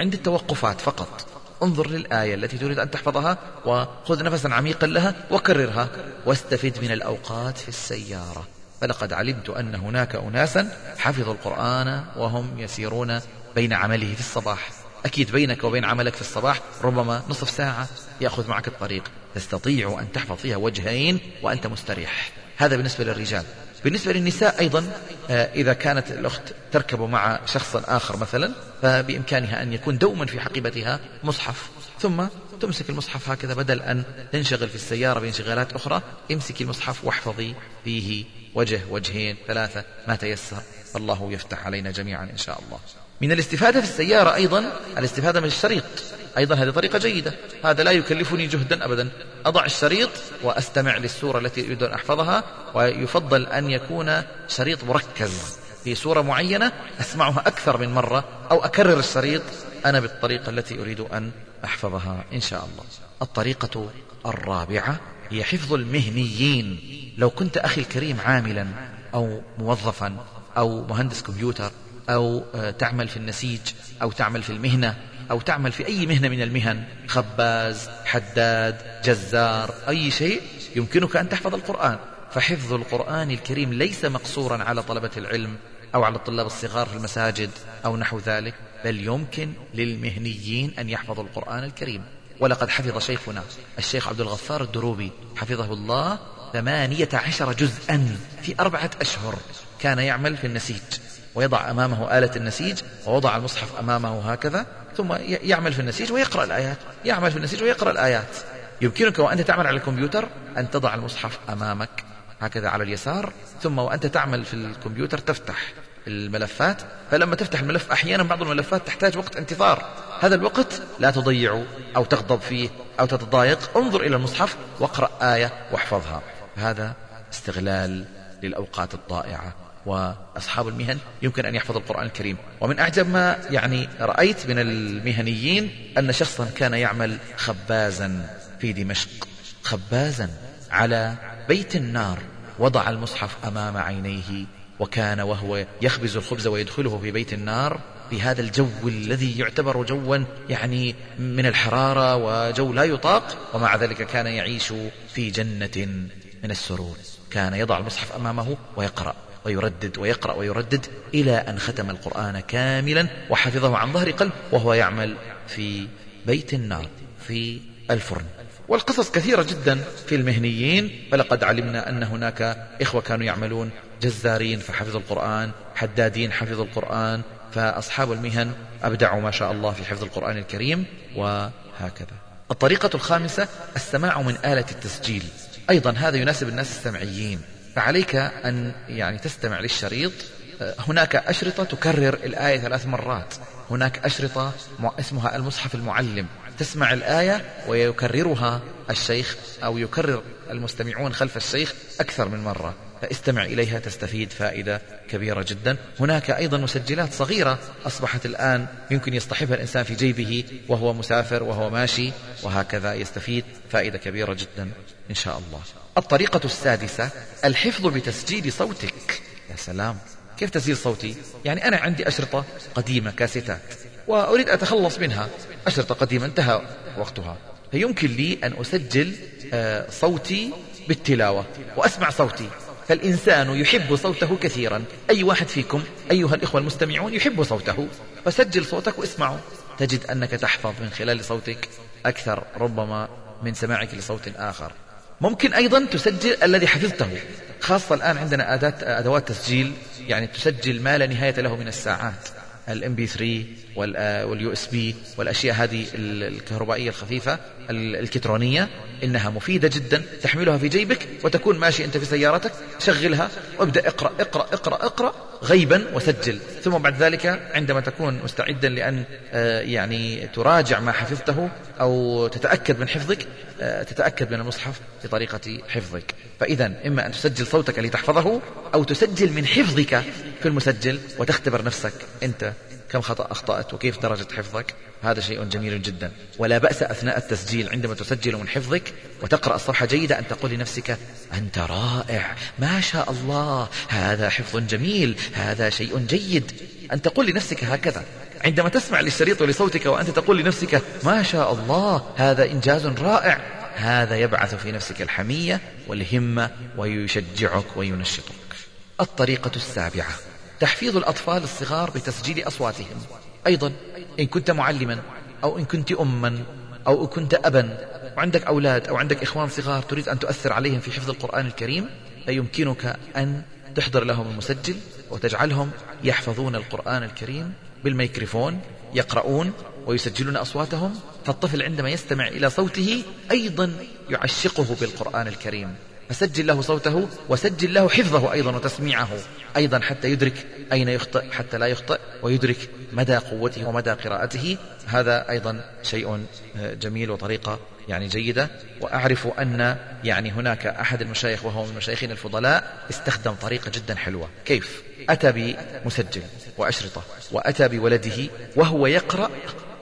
[0.00, 1.26] عند التوقفات فقط.
[1.62, 5.88] انظر للآية التي تريد أن تحفظها وخذ نفسا عميقا لها وكررها.
[6.26, 8.46] واستفد من الأوقات في السيارة.
[8.80, 13.20] فلقد علمت أن هناك أناسا حفظوا القرآن وهم يسيرون
[13.54, 14.70] بين عمله في الصباح.
[15.04, 17.88] أكيد بينك وبين عملك في الصباح ربما نصف ساعة
[18.20, 19.02] يأخذ معك الطريق.
[19.34, 22.30] تستطيع أن تحفظ فيها وجهين وأنت مستريح.
[22.56, 23.44] هذا بالنسبة للرجال.
[23.84, 24.92] بالنسبة للنساء أيضا
[25.30, 31.00] آه، إذا كانت الأخت تركب مع شخص آخر مثلا فبإمكانها أن يكون دوما في حقيبتها
[31.24, 31.70] مصحف.
[32.00, 32.24] ثم
[32.60, 38.80] تمسك المصحف هكذا بدل أن تنشغل في السيارة بانشغالات أخرى امسكي المصحف واحفظي فيه وجه
[38.90, 40.62] وجهين ثلاثة ما تيسر.
[40.92, 42.78] فالله يفتح علينا جميعا إن شاء الله.
[43.20, 45.84] من الاستفادة في السيارة أيضا الاستفادة من الشريط.
[46.38, 47.34] أيضا هذه طريقة جيدة.
[47.64, 49.08] هذا لا يكلفني جهدا أبدا.
[49.46, 50.10] أضع الشريط
[50.42, 55.58] وأستمع للسورة التي أريد أن أحفظها ويفضل أن يكون شريط مركز.
[55.84, 59.42] في سورة معينة أسمعها أكثر من مرة أو أكرر الشريط.
[59.86, 61.30] أنا بالطريقة التي أريد أن
[61.64, 62.84] أحفظها إن شاء الله.
[63.22, 63.90] الطريقة
[64.26, 66.80] الرابعة هي حفظ المهنيين.
[67.18, 68.66] لو كنت أخي الكريم عاملا
[69.14, 70.16] أو موظفا
[70.56, 71.70] أو مهندس كمبيوتر
[72.10, 73.60] أو آه، تعمل في النسيج
[74.02, 74.96] أو تعمل في المهنة
[75.30, 80.42] أو تعمل في أي مهنة من المهن خباز حداد جزار أي شيء
[80.76, 81.98] يمكنك أن تحفظ القرآن.
[82.30, 85.56] فحفظ القرآن الكريم ليس مقصورا على طلبة العلم
[85.94, 87.50] أو على الطلاب الصغار في المساجد
[87.84, 92.02] أو نحو ذلك بل يمكن للمهنيين أن يحفظوا القرآن الكريم.
[92.40, 93.42] ولقد حفظ شيخنا
[93.78, 96.18] الشيخ عبد الغفار الدروبي حفظه الله
[96.54, 99.34] ثمانية عشر جزءا في أربعة أشهر.
[99.80, 100.82] كان يعمل في النسيج
[101.34, 107.30] ويضع أمامه آلة النسيج ووضع المصحف أمامه هكذا ثم يعمل في النسيج ويقرأ الآيات يعمل
[107.30, 108.36] في النسيج ويقرأ الآيات.
[108.80, 112.04] يمكنك وأنت تعمل على الكمبيوتر أن تضع المصحف أمامك
[112.40, 115.72] هكذا على اليسار ثم وأنت تعمل في الكمبيوتر تفتح
[116.06, 116.82] الملفات.
[117.10, 119.84] فلما تفتح الملف أحيانا بعض الملفات تحتاج وقت انتظار.
[120.20, 121.64] هذا الوقت لا تضيعه
[121.96, 122.68] أو تغضب فيه
[123.00, 123.76] أو تتضايق.
[123.76, 126.22] انظر إلى المصحف واقرأ آية واحفظها.
[126.56, 126.94] هذا
[127.32, 128.04] استغلال
[128.42, 129.54] للأوقات الضائعة
[129.86, 132.36] وأصحاب المهن يمكن أن يحفظ القرآن الكريم.
[132.60, 139.28] ومن أعجب ما يعني رأيت من المهنيين أن شخصا كان يعمل خبازا في دمشق
[139.62, 140.30] خبازا
[140.70, 141.14] على
[141.48, 142.18] بيت النار
[142.58, 144.44] وضع المصحف أمام عينيه
[144.80, 150.94] وكان وهو يخبز الخبز ويدخله في بيت النار في هذا الجو الذي يعتبر جوا يعني
[151.18, 154.72] من الحرارة وجو لا يطاق ومع ذلك كان يعيش
[155.14, 156.06] في جنة
[156.44, 156.96] من السرور.
[157.30, 163.92] كان يضع المصحف أمامه ويقرأ ويردد ويقرأ ويردد إلى أن ختم القرآن كاملا وحفظه عن
[163.92, 165.16] ظهر قلب وهو يعمل
[165.48, 165.88] في
[166.26, 166.88] بيت النار
[167.26, 168.24] في الفرن.
[168.68, 173.70] والقصص كثيرة جدا في المهنيين فلقد علمنا أن هناك إخوة كانوا يعملون
[174.02, 177.22] جزارين فحفظوا القرآن حدادين حفظوا القرآن
[177.54, 178.52] فأصحاب المهن
[178.82, 180.84] أبدعوا ما شاء الله في حفظ القرآن الكريم
[181.16, 182.16] وهكذا.
[182.50, 185.22] الطريقة الخامسة السماع من آلة التسجيل.
[185.70, 187.40] أيضا هذا يناسب الناس السمعيين
[187.76, 190.12] فعليك أن يعني تستمع للشريط.
[190.78, 193.34] هناك أشرطة تكرر الآية ثلاث مرات.
[193.70, 194.52] هناك أشرطة
[195.00, 196.26] اسمها المصحف المعلم.
[196.58, 202.74] تسمع الآية ويكررها الشيخ أو يكرر المستمعون خلف الشيخ أكثر من مرة.
[203.02, 205.76] فاستمع إليها تستفيد فائدة كبيرة جدا.
[206.00, 212.12] هناك أيضا مسجلات صغيرة أصبحت الآن يمكن يصطحبها الإنسان في جيبه وهو مسافر وهو ماشي
[212.42, 214.70] وهكذا يستفيد فائدة كبيرة جدا.
[215.10, 215.60] إن شاء الله.
[215.98, 217.10] الطريقة السادسة
[217.44, 219.22] الحفظ بتسجيل صوتك.
[219.50, 219.98] يا سلام.
[220.38, 221.14] كيف تسجيل صوتي؟
[221.44, 223.62] يعني أنا عندي أشرطة قديمة كاسيتات
[224.06, 225.28] وأريد أتخلص منها.
[225.66, 226.62] أشرطة قديمة انتهى
[226.98, 227.36] وقتها.
[227.72, 229.12] فيمكن لي أن أسجل
[229.52, 230.52] آه، صوتي
[230.88, 231.44] بالتلاوة
[231.76, 232.48] وأسمع صوتي.
[232.88, 234.84] فالإنسان يحب صوته كثيرا.
[235.10, 237.88] أي واحد فيكم أيها الإخوة المستمعون يحب صوته؟
[238.24, 239.40] فسجل صوتك واسمعه.
[239.78, 241.68] تجد أنك تحفظ من خلال صوتك
[242.06, 243.08] أكثر ربما
[243.42, 244.72] من سماعك لصوت آخر.
[245.20, 247.08] ممكن أيضا تسجل الذي حفظته.
[247.60, 248.54] خاصة الآن عندنا
[248.98, 249.72] أدوات تسجيل
[250.06, 252.28] يعني تسجل ما لا نهاية له من الساعات.
[252.68, 257.38] ال MP3 وال USB والأشياء هذه الكهربائية الخفيفة
[257.70, 258.68] الإلكترونية
[259.04, 264.42] إنها مفيدة جدا تحملها في جيبك وتكون ماشي أنت في سيارتك شغلها وابدأ اقرأ اقرأ
[264.42, 266.38] اقرأ اقرأ غيبا وسجل.
[266.62, 271.48] ثم بعد ذلك عندما تكون مستعدا لأن آه، يعني تراجع ما حفظته
[271.80, 273.26] أو تتأكد من حفظك
[273.60, 276.14] آه، تتأكد من المصحف بطريقة حفظك.
[276.40, 278.40] فاذا إما أن تسجل صوتك لتحفظه
[278.74, 280.02] أو تسجل من حفظك
[280.42, 282.52] في المسجل وتختبر نفسك أنت
[282.94, 286.12] كم خطأ أخطأت وكيف درجة حفظك؟ هذا شيء جميل جدا.
[286.38, 290.98] ولا بأس أثناء التسجيل عندما تسجل من حفظك وتقرأ الصفحة جيدة أن تقول لنفسك
[291.32, 296.52] أنت رائع ما شاء الله هذا حفظ جميل هذا شيء جيد.
[296.92, 298.04] أن تقول لنفسك هكذا.
[298.44, 303.40] عندما تسمع للشريط ولصوتك وأنت تقول لنفسك ما شاء الله هذا إنجاز رائع.
[303.74, 308.34] هذا يبعث في نفسك الحمية والهمة ويشجعك وينشطك.
[309.00, 310.14] الطريقة السابعة.
[310.60, 313.02] تحفيظ الأطفال الصغار بتسجيل أصواتهم.
[313.46, 313.72] أيضا
[314.20, 315.02] إن كنت معلما
[315.44, 316.38] أو إن كنت أما
[316.86, 317.78] أو إن كنت أبا
[318.16, 321.90] وعندك أولاد أو عندك إخوان صغار تريد أن تؤثر عليهم في حفظ القرآن الكريم
[322.26, 323.42] فيمكنك أن
[323.74, 324.76] تحضر لهم المسجل
[325.10, 325.70] وتجعلهم
[326.04, 327.52] يحفظون القرآن الكريم
[327.84, 328.60] بالميكروفون
[328.94, 329.52] يقرؤون
[329.86, 330.94] ويسجلون أصواتهم.
[331.26, 333.72] فالطفل عندما يستمع إلى صوته أيضا
[334.10, 335.74] يعشقه بالقرآن الكريم.
[336.08, 339.08] فسجل له صوته وسجل له حفظه أيضا وتسميعه.
[339.56, 344.56] أيضا حتى يدرك أين يخطئ حتى لا يخطئ ويدرك مدى قوته ومدى قراءته.
[344.86, 346.24] هذا أيضا شيء
[346.56, 348.50] جميل وطريقة يعني جيدة.
[348.80, 354.28] وأعرف أن يعني هناك أحد المشايخ وهو من مشايخنا الفضلاء استخدم طريقة جدا حلوة.
[354.44, 356.22] كيف؟ أتى بمسجل
[356.58, 359.30] وأشرطة وأتى بولده وهو يقرأ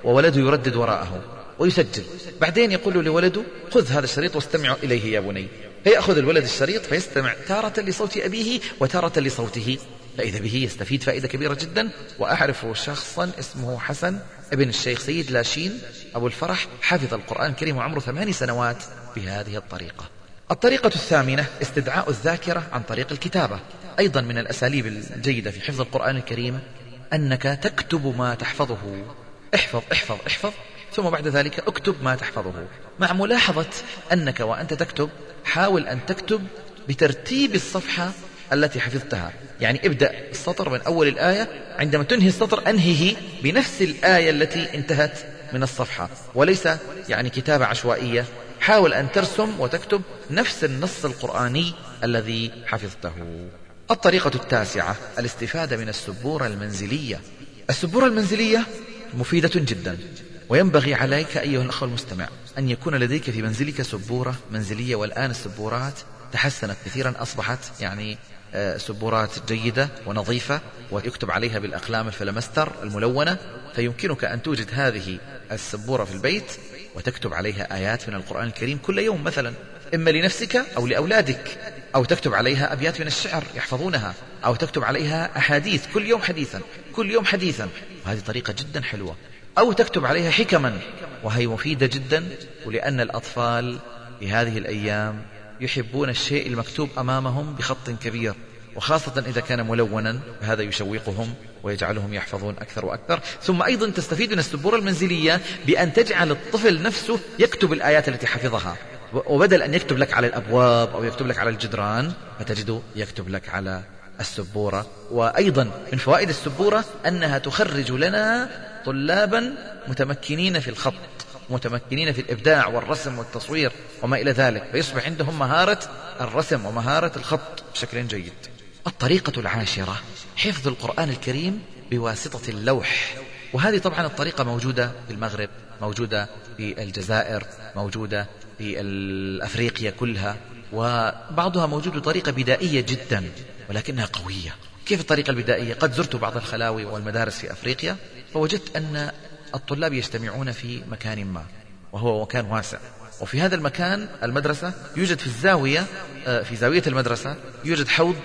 [0.05, 1.25] وولده يردد وراءه
[1.59, 2.03] ويسجل.
[2.41, 5.49] بعدين يقول لولده خذ هذا الشريط واستمع إليه يا بني.
[5.85, 9.79] فيأخذ الولد الشريط فيستمع تارة لصوت أبيه وتارة لصوته.
[10.19, 11.91] فإذا به يستفيد فائدة كبيرة جدا.
[12.19, 14.19] وأعرف شخصا اسمه حسن
[14.53, 15.81] ابن الشيخ سيد لاشين
[16.15, 18.85] أبو الفرح حفظ القرآن الكريم وعمره ثماني سنوات
[19.17, 20.05] بهذه الطريقة.
[20.51, 23.61] الطريقة الثامنة استدعاء الذاكرة عن طريق الكتابة.
[23.99, 26.61] أيضا من الأساليب الجيدة في حفظ القرآن الكريم
[27.13, 29.05] أنك تكتب ما تحفظه.
[29.55, 30.53] احفظ احفظ احفظ
[30.93, 32.67] ثم بعد ذلك اكتب ما تحفظه.
[32.99, 33.67] مع ملاحظة
[34.13, 35.11] أنك وأنت تكتب
[35.45, 36.47] حاول أن تكتب
[36.89, 38.13] بترتيب الصفحة
[38.53, 39.33] التي حفظتها.
[39.61, 45.19] يعني ابدأ السطر من أول الآية عندما تنهي السطر أنهيه بنفس الآية التي انتهت
[45.53, 46.11] من الصفحة.
[46.35, 46.69] وليس
[47.09, 48.25] يعني كتابة عشوائية.
[48.61, 51.73] حاول أن ترسم وتكتب نفس النص القرآني
[52.05, 53.13] الذي حفظته.
[53.91, 57.21] الطريقة التاسعة الاستفادة من السبورة المنزلية.
[57.71, 58.67] السبورة المنزلية
[59.15, 59.99] مفيدة جدا
[60.49, 65.95] وينبغي عليك أيها الأخ المستمع أن يكون لديك في منزلك سبورة منزلية والآن السبورات
[66.33, 68.19] تحسنت كثيرا أصبحت يعني
[68.55, 70.61] آه، سبورات جيدة ونظيفة
[70.91, 73.39] ويكتب عليها بالأقلام الفلمستر الملونة.
[73.75, 75.19] فيمكنك أن توجد هذه
[75.53, 76.53] السبورة في البيت
[76.95, 79.55] وتكتب عليها آيات من القرآن الكريم كل يوم مثلا
[79.95, 81.59] إما لنفسك أو لأولادك
[81.95, 86.61] أو تكتب عليها أبيات من الشعر يحفظونها أو تكتب عليها أحاديث كل يوم حديثا
[86.93, 87.69] كل يوم حديثا.
[88.07, 89.17] وهذه طريقة جدا حلوة.
[89.59, 90.79] أو تكتب عليها حكما
[91.23, 92.25] وهي مفيدة جدا
[92.67, 93.79] ولأن الأطفال
[94.21, 95.23] في هذه الأيام
[95.61, 98.35] يحبون الشيء المكتوب أمامهم بخط كبير
[98.77, 103.21] وخاصة إذا كان ملونا هذا يشوقهم ويجعلهم يحفظون أكثر وأكثر.
[103.43, 108.77] ثم أيضا تستفيد من السبورة المنزلية بأن تجعل الطفل نفسه يكتب الآيات التي حفظها.
[109.13, 113.83] وبدل أن يكتب لك على الأبواب أو يكتب لك على الجدران فتجده يكتب لك على
[114.21, 114.87] السبورة.
[115.11, 118.49] وأيضا من فوائد السبورة أنها تخرج لنا
[118.85, 119.55] طلابا
[119.89, 120.93] متمكنين في الخط
[121.51, 125.79] متمكنين في الإبداع والرسم والتصوير وما إلى ذلك فيصبح عندهم مهارة
[126.21, 128.33] الرسم ومهارة الخط بشكل جيد.
[128.87, 130.01] الطريقة العاشرة
[130.37, 133.15] حفظ القرآن الكريم بواسطة اللوح.
[133.53, 135.49] وهذه طبعا الطريقة موجودة في المغرب
[135.81, 137.45] موجودة في الجزائر
[137.77, 138.27] موجودة
[138.59, 138.77] في
[139.43, 140.37] أفريقيا كلها
[140.73, 143.25] وبعضها موجود بطريقة بدائية جدا
[143.71, 144.55] ولكنها قوية.
[144.87, 147.97] كيف الطريقة البدائية؟ قد زرت بعض الخلاوي والمدارس في أفريقيا
[148.35, 149.11] فوجدت أن
[149.55, 151.45] الطلاب يجتمعون في مكان ما
[151.93, 152.79] وهو مكان واسع.
[153.21, 155.87] وفي هذا المكان المدرسة يوجد في الزاوية
[156.27, 158.17] آه، في زاوية المدرسة يوجد حوض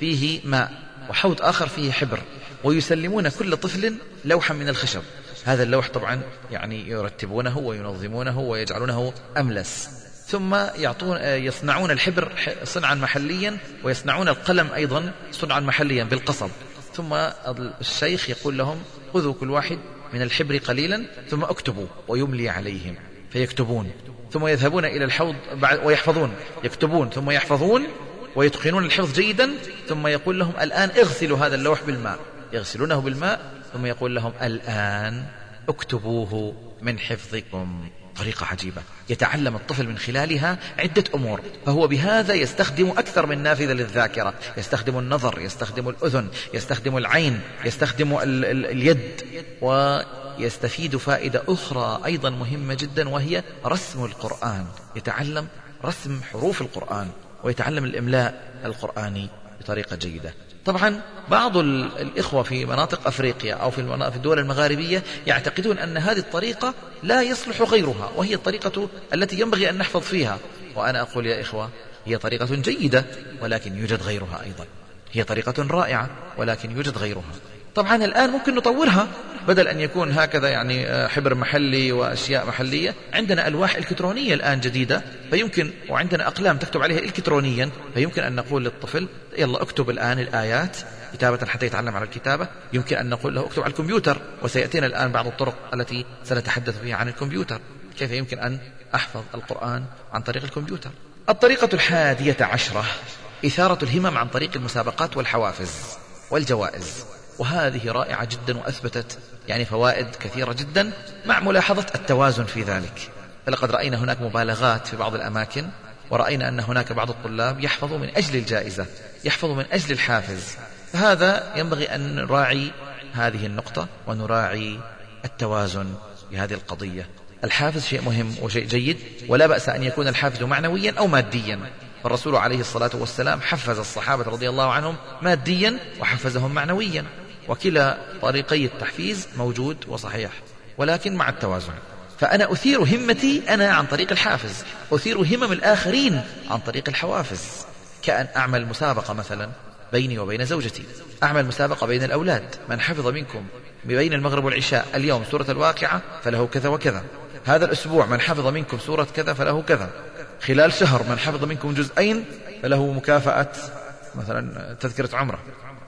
[0.00, 0.72] فيه ماء
[1.10, 2.18] وحوض آخر فيه حبر
[2.64, 3.94] ويسلمون كل طفل
[4.24, 5.02] لوحا من الخشب.
[5.44, 9.90] هذا اللوح طبعا يعني يرتبونه وينظمونه ويجعلونه أملس.
[10.26, 12.32] ثم يعطون آه، يصنعون الحبر
[12.64, 16.50] صنعا محليا ويصنعون القلم أيضا صنعا محليا بالقصب.
[16.94, 17.14] ثم
[17.80, 18.82] الشيخ يقول لهم
[19.14, 19.78] خذوا كل واحد
[20.14, 22.94] من الحبر قليلا ثم اكتبوا ويملي عليهم
[23.30, 23.90] فيكتبون.
[24.32, 25.36] ثم يذهبون إلى الحوض
[25.84, 26.34] ويحفظون.
[26.64, 27.82] يكتبون ثم يحفظون
[28.36, 29.50] ويتقنون الحفظ جيدا
[29.88, 32.18] ثم يقول لهم الآن اغسلوا هذا اللوح بالماء.
[32.52, 35.24] يغسلونه بالماء ثم يقول لهم الآن
[35.68, 37.88] اكتبوه من حفظكم.
[38.16, 38.82] طريقة عجيبة.
[39.08, 41.40] يتعلم الطفل من خلالها عدة أمور.
[41.66, 44.34] فهو بهذا يستخدم أكثر من نافذة للذاكرة.
[44.56, 49.22] يستخدم النظر يستخدم الأذن يستخدم العين يستخدم ال ال اليد
[49.60, 54.66] ويستفيد فائدة أخرى أيضا مهمة جدا وهي رسم القرآن.
[54.96, 55.46] يتعلم
[55.84, 57.10] رسم حروف القرآن
[57.44, 59.28] ويتعلم الإملاء القرآني
[59.60, 60.34] بطريقة جيدة.
[60.66, 63.80] طبعا بعض الإخوة في مناطق أفريقيا أو في
[64.16, 70.00] الدول المغاربية يعتقدون أن هذه الطريقة لا يصلح غيرها وهي الطريقة التي ينبغي أن نحفظ
[70.00, 70.38] فيها.
[70.74, 71.70] وأنا أقول يا إخوة
[72.06, 73.04] هي طريقة جيدة
[73.40, 74.66] ولكن يوجد غيرها أيضا.
[75.12, 77.32] هي طريقة رائعة ولكن يوجد غيرها.
[77.74, 79.08] طبعا الآن ممكن نطورها
[79.48, 82.94] بدل أن يكون هكذا يعني آه، حبر محلي وأشياء محلية.
[83.12, 89.08] عندنا ألواح إلكترونية الآن جديدة فيمكن وعندنا أقلام تكتب عليها إلكترونيا فيمكن أن نقول للطفل
[89.38, 90.76] يلا اكتب الآن الآيات.
[91.12, 92.48] كتابة حتى يتعلم على الكتابة.
[92.72, 97.08] يمكن أن نقول له اكتب على الكمبيوتر وسيأتينا الآن بعض الطرق التي سنتحدث فيها عن
[97.08, 97.60] الكمبيوتر.
[97.98, 98.58] كيف يمكن أن
[98.94, 100.90] أحفظ القرآن عن طريق الكمبيوتر؟
[101.28, 102.84] الطريقة الحادية عشرة
[103.46, 105.72] إثارة الهمم عن طريق المسابقات والحوافز
[106.30, 107.04] والجوائز.
[107.38, 109.18] وهذه رائعة جدا وأثبتت
[109.48, 110.90] يعني فوائد كثيرة جدا
[111.26, 113.10] مع ملاحظة التوازن في ذلك.
[113.46, 115.66] فلقد رأينا هناك مبالغات في بعض الأماكن
[116.10, 118.86] ورأينا أن هناك بعض الطلاب يحفظوا من أجل الجائزة
[119.24, 120.56] يحفظوا من أجل الحافز.
[120.92, 122.70] فهذا ينبغي أن نراعي
[123.12, 124.78] هذه النقطة ونراعي
[125.24, 125.94] التوازن
[126.32, 127.06] بهذه القضية.
[127.44, 131.60] الحافز شيء مهم وشيء جيد ولا بأس أن يكون الحافز معنويا أو ماديا.
[132.04, 137.04] فالرسول عليه الصلاة والسلام حفز الصحابة رضي الله عنهم ماديا وحفزهم معنويا
[137.48, 140.30] وكلا طريقي التحفيز موجود وصحيح
[140.78, 141.72] ولكن مع التوازن.
[142.20, 147.66] فأنا أثير همتي أنا عن طريق الحافز أثير همم الآخرين عن طريق الحوافز.
[148.02, 149.48] كأن أعمل مسابقة مثلا
[149.92, 150.82] بيني وبين زوجتي
[151.22, 153.44] أعمل مسابقة بين الأولاد من حفظ منكم
[153.84, 157.04] بين المغرب والعشاء اليوم سورة الواقعة فله كذا وكذا
[157.44, 159.90] هذا الأسبوع من حفظ منكم سورة كذا فله كذا.
[160.46, 162.24] خلال شهر من حفظ منكم جزئين
[162.62, 163.52] فله مكافأة
[164.14, 165.38] مثلا تذكرة عمرة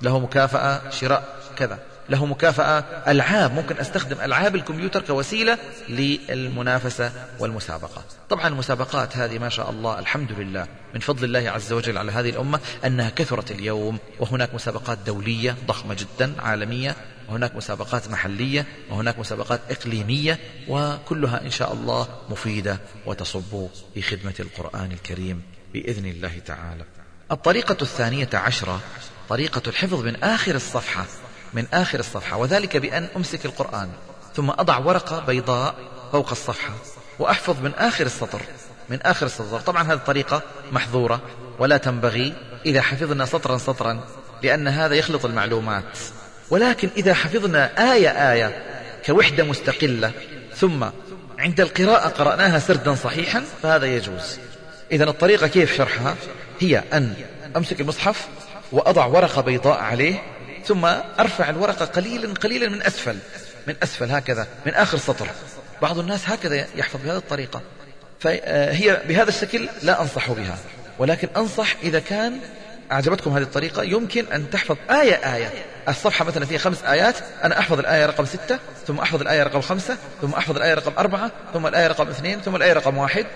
[0.03, 1.25] له مكافأة شراء
[1.57, 8.03] كذا له مكافأة ألعاب ممكن أستخدم ألعاب الكمبيوتر كوسيلة للمنافسة والمسابقة.
[8.31, 12.31] طبعا المسابقات هذه ما شاء الله الحمد لله من فضل الله عز وجل على هذه
[12.31, 16.97] الأمة أنها كثرت اليوم وهناك مسابقات دولية ضخمة جدا عالمية
[17.29, 24.93] وهناك مسابقات محلية وهناك مسابقات إقليمية وكلها إن شاء الله مفيدة وتصب في خدمة القرآن
[24.93, 26.85] الكريم بإذن الله تعالى.
[27.33, 28.81] الطريقة الثانية عشرة
[29.29, 31.07] طريقة الحفظ من آخر الصفحة
[31.55, 33.91] من آخر الصفحة وذلك بأن أمسك القرآن
[34.35, 35.75] ثم أضع ورقة بيضاء
[36.13, 36.75] فوق الصفحة
[37.19, 38.41] وأحفظ من آخر السطر
[38.89, 39.61] من آخر السطر.
[39.61, 41.21] طبعا هذه الطريقة محظورة
[41.59, 42.35] ولا تنبغي
[42.67, 44.05] إذا حفظنا سطرا سطرا
[44.43, 45.99] لأن هذا يخلط المعلومات.
[46.51, 48.63] ولكن إذا حفظنا آية آية
[49.07, 50.13] كوحدة مستقلة
[50.57, 50.85] ثم
[51.39, 54.39] عند القراءة قرأناها سردا صحيحا فهذا يجوز.
[54.93, 56.17] إذا الطريقة كيف شرحها؟
[56.61, 57.15] هي أن
[57.57, 58.29] أمسك المصحف
[58.73, 60.23] وأضع ورقة بيضاء عليه
[60.67, 60.85] ثم
[61.21, 63.17] أرفع الورقة قليلا قليلا من أسفل
[63.67, 65.27] من أسفل هكذا من آخر سطر.
[65.83, 67.63] بعض الناس هكذا يحفظ بهذه الطريقة.
[68.21, 70.59] فهي بهذا الشكل لا أنصح بها.
[70.99, 72.39] ولكن أنصح إذا كان
[72.93, 75.51] أعجبتكم هذه الطريقة يمكن أن تحفظ آية آية.
[75.89, 79.97] الصفحة مثلا فيها خمس آيات أنا أحفظ الآية رقم ستة ثم أحفظ الآية رقم خمسة
[80.23, 83.27] ثم أحفظ الآية رقم أربعة ثم الآية رقم اثنين ثم الآية رقم واحد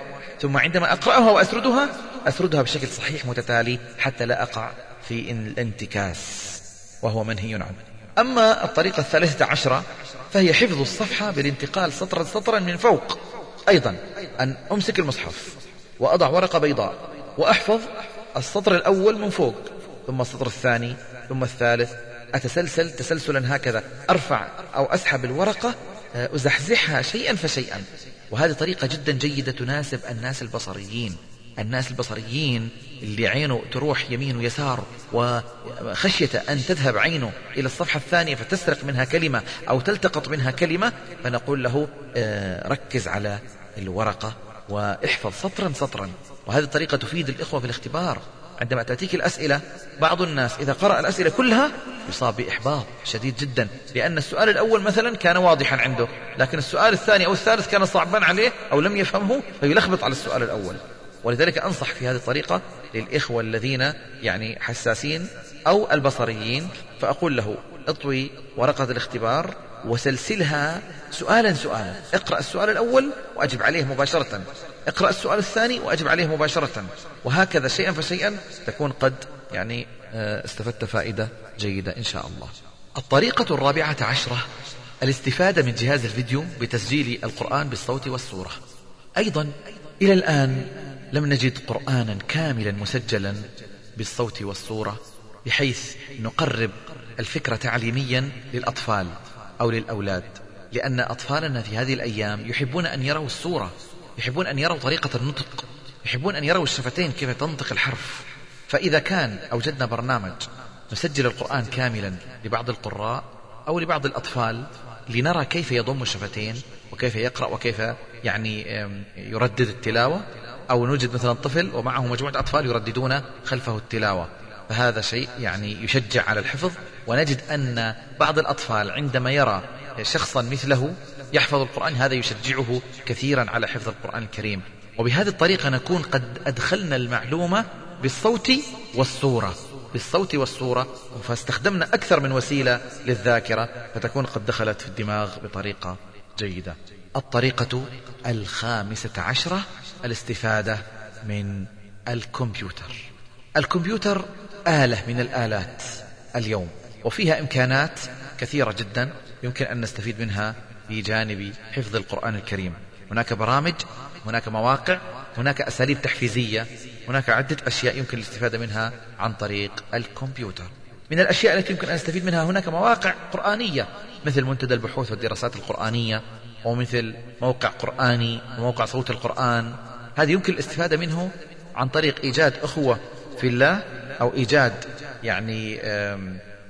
[0.40, 1.88] ثم عندما أقرأها وأسردها
[2.26, 4.70] أسردها بشكل صحيح متتالي حتى لا أقع
[5.08, 6.18] في الانتكاس
[7.02, 7.74] وهو منهي عنه
[8.18, 9.84] أما الطريقة الثالثة عشرة
[10.32, 13.18] فهي حفظ الصفحة بالانتقال سطرا سطرا من فوق.
[13.68, 13.96] أيضا
[14.40, 15.54] أن أمسك المصحف
[16.00, 16.94] وأضع ورقة بيضاء
[17.38, 17.80] وأحفظ
[18.36, 19.54] السطر الأول من فوق
[20.06, 20.96] ثم السطر الثاني
[21.28, 21.92] ثم الثالث
[22.34, 25.74] أتسلسل تسلسلا هكذا أرفع أو أسحب الورقة
[26.14, 27.84] آه، أزحزحها شيئا فشيئا.
[28.30, 31.16] وهذه طريقة جدا جيدة تناسب الناس البصريين.
[31.58, 32.68] الناس البصريين
[33.02, 39.42] اللي عينه تروح يمين ويسار وخشية أن تذهب عينه إلى الصفحة الثانية فتسرق منها كلمة
[39.68, 40.92] أو تلتقط منها كلمة
[41.24, 43.38] فنقول له آه، ركز على
[43.78, 44.36] الورقة
[44.68, 46.10] وإحفظ سطرا سطرا.
[46.46, 48.22] وهذه الطريقة تفيد الإخوة في الاختبار.
[48.60, 49.60] عندما تأتيك الأسئلة
[50.00, 51.70] بعض الناس إذا قرأ الأسئلة كلها
[52.08, 57.32] يصاب بإحباط شديد جدا لأن السؤال الأول مثلا كان واضحا عنده لكن السؤال الثاني أو
[57.32, 60.76] الثالث كان صعبا عليه أو لم يفهمه فيلخبط على السؤال الأول.
[61.24, 62.60] ولذلك أنصح في هذه الطريقة
[62.94, 63.92] للإخوة الذين
[64.22, 65.28] يعني حساسين
[65.66, 66.68] أو البصريين
[67.00, 67.56] فأقول له
[67.88, 71.94] اطوي ورقة الاختبار وسلسلها سؤالا سؤالا.
[72.14, 74.40] اقرأ السؤال الأول وأجب عليه مباشرة.
[74.88, 76.84] اقرأ السؤال الثاني وأجب عليه مباشرة.
[77.24, 79.14] وهكذا شيئا فشيئا تكون قد
[79.52, 82.48] يعني آه، استفدت فائدة جيدة إن شاء الله.
[82.98, 84.46] الطريقة الرابعة عشرة
[85.02, 88.50] الاستفادة من جهاز الفيديو بتسجيل القرآن بالصوت والصورة.
[89.16, 89.52] أيضا
[90.02, 90.66] إلى الآن
[91.12, 93.34] لم نجد قرآنا كاملا مسجلا
[93.96, 95.00] بالصوت والصورة
[95.46, 96.70] بحيث نقرب
[97.18, 99.06] الفكرة تعليميا للأطفال
[99.60, 100.24] أو للأولاد.
[100.72, 103.72] لأن أطفالنا في هذه الأيام يحبون أن يروا الصورة.
[104.18, 105.64] يحبون أن يروا طريقة النطق
[106.06, 108.22] يحبون أن يروا الشفتين كيف تنطق الحرف.
[108.68, 110.32] فإذا كان أوجدنا برنامج
[110.92, 112.14] نسجل القرآن كاملا
[112.44, 113.24] لبعض القراء
[113.68, 114.64] أو لبعض الأطفال
[115.08, 116.60] لنرى كيف يضم الشفتين
[116.92, 117.82] وكيف يقرأ وكيف
[118.24, 118.66] يعني
[119.16, 120.20] يردد التلاوة.
[120.70, 124.28] أو نوجد مثلا طفل ومعه مجموعة أطفال يرددون خلفه التلاوة.
[124.68, 126.72] فهذا شيء يعني يشجع على الحفظ.
[127.06, 129.62] ونجد أن بعض الأطفال عندما يرى
[130.02, 130.94] شخصا مثله
[131.32, 134.62] يحفظ القرآن هذا يشجعه كثيرا على حفظ القرآن الكريم.
[134.98, 137.64] وبهذه الطريقة نكون قد أدخلنا المعلومة
[138.02, 138.52] بالصوت
[138.94, 139.54] والصورة.
[139.92, 140.94] بالصوت والصورة
[141.28, 145.96] فاستخدمنا أكثر من وسيلة للذاكرة فتكون قد دخلت في الدماغ بطريقة
[146.38, 146.74] جيدة.
[147.16, 147.84] الطريقة
[148.26, 149.60] الخامسة عشرة
[150.04, 150.78] الاستفادة
[151.28, 151.64] من
[152.08, 152.94] الكمبيوتر.
[153.56, 154.24] الكمبيوتر
[154.68, 155.82] آلة من الآلات
[156.36, 156.68] اليوم
[157.04, 158.00] وفيها إمكانات
[158.38, 159.12] كثيرة جدا
[159.42, 160.54] يمكن أن نستفيد منها
[160.88, 162.72] في جانب حفظ القرآن الكريم.
[163.10, 163.74] هناك برامج
[164.26, 164.98] هناك مواقع
[165.36, 166.66] هناك أساليب تحفيزية
[167.08, 170.64] هناك عدة أشياء يمكن الاستفادة منها عن طريق الكمبيوتر.
[171.10, 173.86] من الأشياء التي يمكن أن نستفيد منها هناك مواقع قرآنية
[174.26, 176.22] مثل منتدى البحوث والدراسات القرآنية
[176.64, 179.74] ومثل موقع قرآني وموقع صوت القرآن.
[180.16, 181.30] هذه يمكن الاستفادة منه
[181.76, 182.98] عن طريق إيجاد أخوة
[183.40, 183.82] في الله
[184.20, 184.72] أو إيجاد
[185.22, 185.80] يعني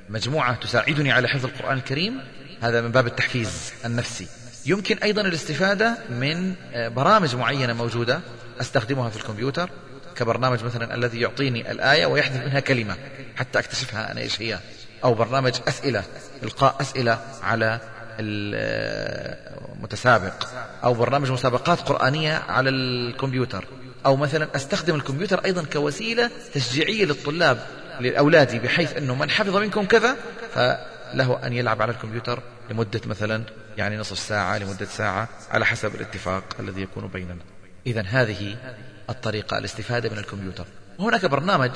[0.08, 2.20] مجموعة تساعدني على حفظ القرآن الكريم.
[2.60, 4.26] هذا من باب التحفيز النفسي.
[4.66, 8.20] يمكن أيضا الاستفادة من آه، برامج معينة موجودة
[8.60, 9.70] أستخدمها في الكمبيوتر
[10.16, 12.96] كبرنامج مثلا الذي يعطيني الآية ويحذف منها كلمة
[13.36, 14.58] حتى أكتشفها أنا إيش هي
[15.04, 16.02] أو برنامج أسئلة
[16.42, 17.80] إلقاء أسئلة على
[19.78, 23.64] المتسابق آه، أو برنامج مسابقات قرآنية على الكمبيوتر.
[24.06, 27.66] أو مثلا أستخدم الكمبيوتر أيضا كوسيلة تشجيعية للطلاب
[28.00, 30.16] لأولادي بحيث أنه من حفظ منكم كذا
[31.12, 33.44] فله أن يلعب على الكمبيوتر لمدة مثلا
[33.76, 37.36] يعني نصف ساعة لمدة ساعة على حسب الاتفاق الذي يكون بيننا.
[37.86, 38.56] إذا هذه
[39.10, 40.66] الطريقة الاستفادة من الكمبيوتر.
[40.98, 41.70] وهناك برنامج